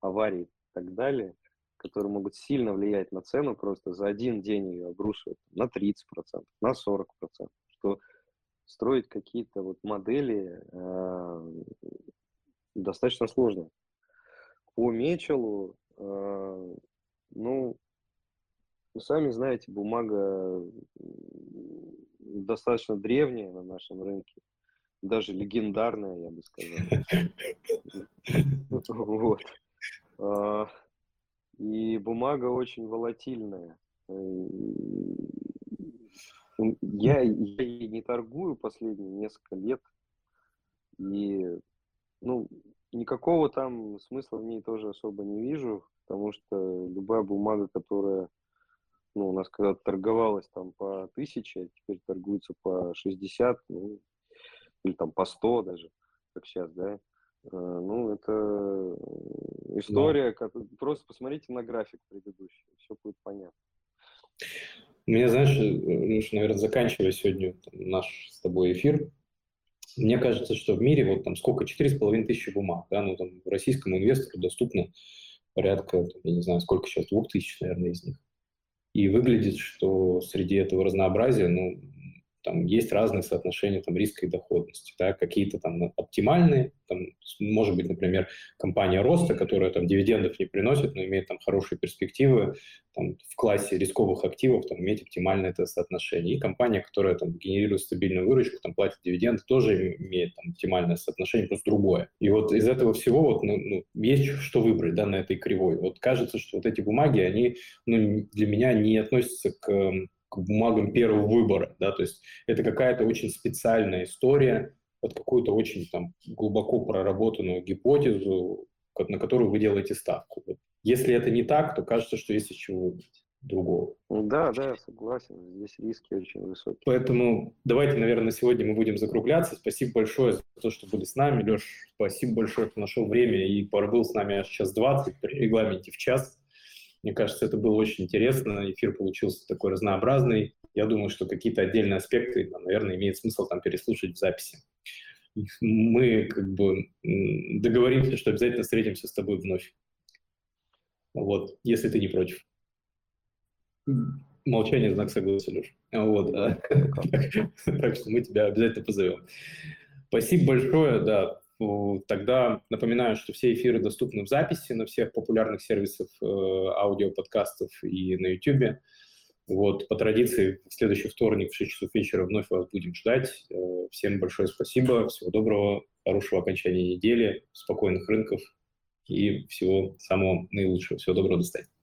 аварий 0.01 0.43
и 0.43 0.49
так 0.75 0.95
далее, 0.95 1.35
которые 1.77 2.13
могут 2.13 2.35
сильно 2.35 2.73
влиять 2.73 3.13
на 3.13 3.23
цену, 3.23 3.57
просто 3.57 3.95
за 3.95 4.07
один 4.07 4.43
день 4.43 4.73
ее 4.73 4.89
обрушивать 4.89 5.39
на 5.53 5.65
30%, 5.65 5.95
на 6.61 6.73
40%, 6.73 7.07
что 7.67 8.01
строить 8.67 9.09
какие-то 9.09 9.63
вот 9.63 9.79
модели 9.83 10.63
э, 10.73 11.63
достаточно 12.75 13.29
сложно. 13.29 13.69
По 14.75 14.91
Мечелу, 14.91 15.77
э, 15.97 16.75
ну, 17.35 17.77
сами 18.99 19.31
знаете, 19.31 19.71
бумага 19.71 20.63
достаточно 22.19 22.97
древняя 22.97 23.53
на 23.53 23.63
нашем 23.63 24.03
рынке, 24.03 24.41
даже 25.03 25.33
легендарная, 25.33 26.19
я 26.19 26.31
бы 26.31 26.43
сказал. 26.43 26.79
Вот. 28.89 29.41
А, 30.19 30.69
И 31.59 31.99
бумага 31.99 32.47
очень 32.47 32.87
волатильная. 32.89 33.79
Я, 36.81 37.21
я 37.21 37.63
ей 37.63 37.89
не 37.89 38.03
торгую 38.03 38.57
последние 38.57 39.11
несколько 39.11 39.57
лет. 39.57 39.81
И, 40.99 41.59
ну, 42.21 42.49
никакого 42.95 43.49
там 43.49 43.99
смысла 43.99 44.39
в 44.39 44.45
ней 44.45 44.63
тоже 44.63 44.91
особо 44.91 45.25
не 45.25 45.43
вижу, 45.43 45.85
потому 46.07 46.33
что 46.33 46.87
любая 46.89 47.23
бумага, 47.23 47.69
которая 47.69 48.29
ну, 49.15 49.29
у 49.29 49.33
нас 49.33 49.49
когда-то 49.49 49.81
торговалась 49.85 50.49
там 50.49 50.73
по 50.73 51.09
тысяче, 51.15 51.63
а 51.63 51.69
теперь 51.69 52.01
торгуется 52.07 52.55
по 52.63 52.95
60, 52.95 53.59
ну, 53.69 54.01
или 54.85 54.93
там 54.93 55.13
по 55.13 55.25
100 55.25 55.63
даже, 55.63 55.91
как 56.33 56.47
сейчас, 56.47 56.73
да, 56.73 56.95
э, 56.95 56.99
ну, 57.53 58.13
это 58.13 58.97
история, 59.79 60.35
да. 60.39 60.51
просто 60.79 61.05
посмотрите 61.07 61.53
на 61.53 61.63
график 61.63 62.01
предыдущий, 62.09 62.67
все 62.79 62.97
будет 63.03 63.17
понятно. 63.23 63.59
У 65.07 65.11
меня, 65.11 65.29
знаешь, 65.29 65.57
ну, 65.57 66.39
наверное, 66.39 66.59
заканчивая 66.59 67.13
сегодня 67.13 67.55
наш 67.73 68.31
с 68.33 68.41
тобой 68.41 68.73
эфир, 68.73 69.11
мне 69.97 70.19
кажется, 70.19 70.55
что 70.55 70.75
в 70.75 70.83
мире 70.83 71.05
вот 71.05 71.25
там 71.25 71.37
сколько, 71.37 71.65
4,5 71.65 72.25
тысячи 72.25 72.51
бумаг, 72.51 72.87
да, 72.91 73.03
ну 73.03 73.17
там 73.17 73.41
российскому 73.45 73.99
инвестору 73.99 74.41
доступно 74.41 74.93
порядка, 75.55 76.05
я 76.25 76.33
не 76.33 76.43
знаю, 76.43 76.61
сколько 76.61 76.89
сейчас, 76.89 77.07
двух 77.07 77.29
тысяч, 77.29 77.59
наверное, 77.61 77.91
из 77.91 78.05
них. 78.05 78.17
И 78.93 79.09
выглядит, 79.09 79.57
что 79.57 80.21
среди 80.21 80.57
этого 80.57 80.85
разнообразия, 80.85 81.49
ну, 81.49 81.81
там 82.45 82.67
есть 82.67 82.93
разные 82.93 83.23
соотношения 83.23 83.81
там, 83.81 83.97
риска 83.97 84.27
и 84.27 84.29
доходности. 84.29 84.95
Да? 84.99 85.13
Какие-то 85.13 85.59
там 85.59 85.93
оптимальные, 85.97 86.73
там, 86.87 87.07
может 87.41 87.75
быть, 87.75 87.89
например, 87.89 88.29
компания 88.59 89.01
роста, 89.01 89.35
которая 89.35 89.71
там 89.71 89.87
дивидендов 89.87 90.39
не 90.39 90.47
приносит, 90.47 90.95
но 90.95 91.05
имеет 91.05 91.27
там 91.27 91.39
хорошие 91.45 91.79
перспективы, 91.79 92.55
там, 92.95 93.17
в 93.29 93.35
классе 93.35 93.77
рисковых 93.77 94.25
активов 94.25 94.67
там, 94.67 94.79
иметь 94.79 95.03
оптимальное 95.03 95.51
это 95.51 95.67
соотношение. 95.67 96.37
И 96.37 96.39
компания, 96.39 96.81
которая 96.81 97.15
там, 97.17 97.33
генерирует 97.33 97.81
стабильную 97.81 98.29
выручку, 98.29 98.59
там, 98.63 98.75
платит 98.75 98.99
дивиденды, 99.05 99.43
тоже 99.47 99.97
имеет 99.97 100.35
там, 100.37 100.51
оптимальное 100.51 100.97
соотношение, 100.97 101.49
просто 101.49 101.71
другое. 101.71 102.11
И 102.21 102.29
вот 102.29 102.53
из 102.53 102.69
этого 102.69 102.93
всего 102.93 103.23
вот, 103.23 103.43
ну, 103.43 103.57
ну, 103.57 103.85
есть 103.95 104.27
что 104.41 104.61
выбрать 104.61 104.95
да, 104.95 105.07
на 105.07 105.17
этой 105.17 105.37
кривой. 105.37 105.77
Вот 105.77 105.99
кажется, 105.99 106.39
что 106.39 106.59
вот 106.59 106.67
эти 106.67 106.81
бумаги, 106.81 107.21
они 107.21 107.57
ну, 107.87 108.29
для 108.33 108.47
меня 108.47 108.73
не 108.75 108.99
относятся 108.99 109.53
к 109.53 109.93
бумагам 110.43 110.93
первого 110.93 111.27
выбора, 111.27 111.77
да, 111.79 111.93
то 111.93 112.03
есть 112.03 112.23
это 112.47 112.63
какая-то 112.63 113.05
очень 113.05 113.31
специальная 113.31 114.05
история 114.05 114.75
под 115.01 115.15
какую-то 115.15 115.55
очень 115.55 115.87
там 115.91 116.15
глубоко 116.27 116.85
проработанную 116.85 117.63
гипотезу, 117.63 118.67
на 118.99 119.19
которую 119.19 119.51
вы 119.51 119.59
делаете 119.59 119.95
ставку. 119.95 120.43
Если 120.83 121.15
это 121.15 121.31
не 121.31 121.43
так, 121.43 121.75
то 121.75 121.83
кажется, 121.83 122.17
что 122.17 122.33
есть 122.33 122.57
чего 122.57 122.91
выбрать 122.91 123.25
другого. 123.45 123.95
Да, 124.09 124.53
да, 124.53 124.71
я 124.71 124.77
согласен. 124.77 125.37
Здесь 125.57 125.79
риски 125.79 126.15
очень 126.15 126.41
высокие. 126.47 126.81
Поэтому 126.85 127.55
давайте, 127.65 127.99
наверное, 127.99 128.33
сегодня 128.33 128.67
мы 128.67 128.75
будем 128.75 128.97
закругляться. 128.97 129.57
Спасибо 129.57 129.93
большое 129.95 130.35
за 130.35 130.43
то, 130.61 130.71
что 130.71 130.87
были 130.87 131.05
с 131.05 131.15
нами. 131.15 131.49
Леш, 131.49 131.63
спасибо 131.95 132.37
большое, 132.37 132.69
что 132.69 132.81
нашел 132.81 133.07
время 133.07 133.47
и 133.47 133.65
пробыл 133.65 134.05
с 134.05 134.15
нами 134.15 134.37
аж 134.37 134.49
час 134.49 134.73
20 134.73 135.21
при 135.21 135.35
регламенте 135.35 135.91
в 135.91 135.97
час. 135.97 136.39
Мне 137.05 137.13
кажется, 137.13 137.45
это 137.45 137.59
было 137.59 137.75
очень 137.75 138.05
интересно, 138.05 138.73
эфир 138.73 138.95
получился 138.95 139.47
такой 139.47 139.73
разнообразный. 139.73 140.57
Я 140.73 140.87
думаю, 140.87 141.11
что 141.11 141.27
какие-то 141.27 141.61
отдельные 141.61 141.99
аспекты, 141.99 142.49
наверное, 142.49 142.97
имеет 142.97 143.19
смысл 143.19 143.47
там 143.47 143.61
переслушать 143.61 144.15
в 144.15 144.19
записи. 144.19 144.57
Мы 145.61 146.25
как 146.25 146.49
бы 146.55 146.89
договоримся, 147.03 148.17
что 148.17 148.31
обязательно 148.31 148.63
встретимся 148.63 149.07
с 149.07 149.13
тобой 149.13 149.37
вновь. 149.37 149.75
Вот, 151.13 151.59
если 151.63 151.91
ты 151.91 152.01
не 152.01 152.09
против. 152.09 152.39
Молчание– 154.47 154.91
знак 154.95 155.11
согласия, 155.11 155.53
Леш. 155.53 155.75
Вот, 155.93 156.33
так 157.67 157.97
что 157.97 158.11
мы 158.11 158.23
тебя 158.23 158.47
обязательно 158.47 158.83
позовем. 158.83 159.27
Спасибо 160.09 160.47
большое, 160.47 161.01
да, 161.01 161.39
Тогда 162.09 162.63
напоминаю, 162.69 163.17
что 163.17 163.33
все 163.33 163.53
эфиры 163.53 163.81
доступны 163.81 164.25
в 164.25 164.29
записи 164.29 164.73
на 164.73 164.87
всех 164.87 165.13
популярных 165.13 165.63
сервисах 165.63 166.09
э, 166.21 166.27
аудиоподкастов 166.27 167.71
и 167.83 168.17
на 168.17 168.29
YouTube. 168.29 168.79
Вот, 169.47 169.87
по 169.89 169.97
традиции, 169.97 170.61
в 170.69 170.73
следующий 170.73 171.09
вторник 171.09 171.53
в 171.53 171.55
6 171.55 171.71
часов 171.71 171.91
вечера 171.95 172.25
вновь 172.25 172.47
вас 172.51 172.67
будем 172.71 172.95
ждать. 172.95 173.45
Э, 173.51 173.89
всем 173.91 174.19
большое 174.19 174.49
спасибо, 174.49 175.09
всего 175.09 175.31
доброго, 175.31 175.85
хорошего 176.05 176.43
окончания 176.43 176.97
недели, 176.97 177.45
спокойных 177.53 178.09
рынков 178.09 178.41
и 179.07 179.47
всего 179.49 179.97
самого 179.99 180.49
наилучшего. 180.51 180.99
Всего 180.99 181.15
доброго, 181.15 181.39
до 181.39 181.45
свидания. 181.45 181.74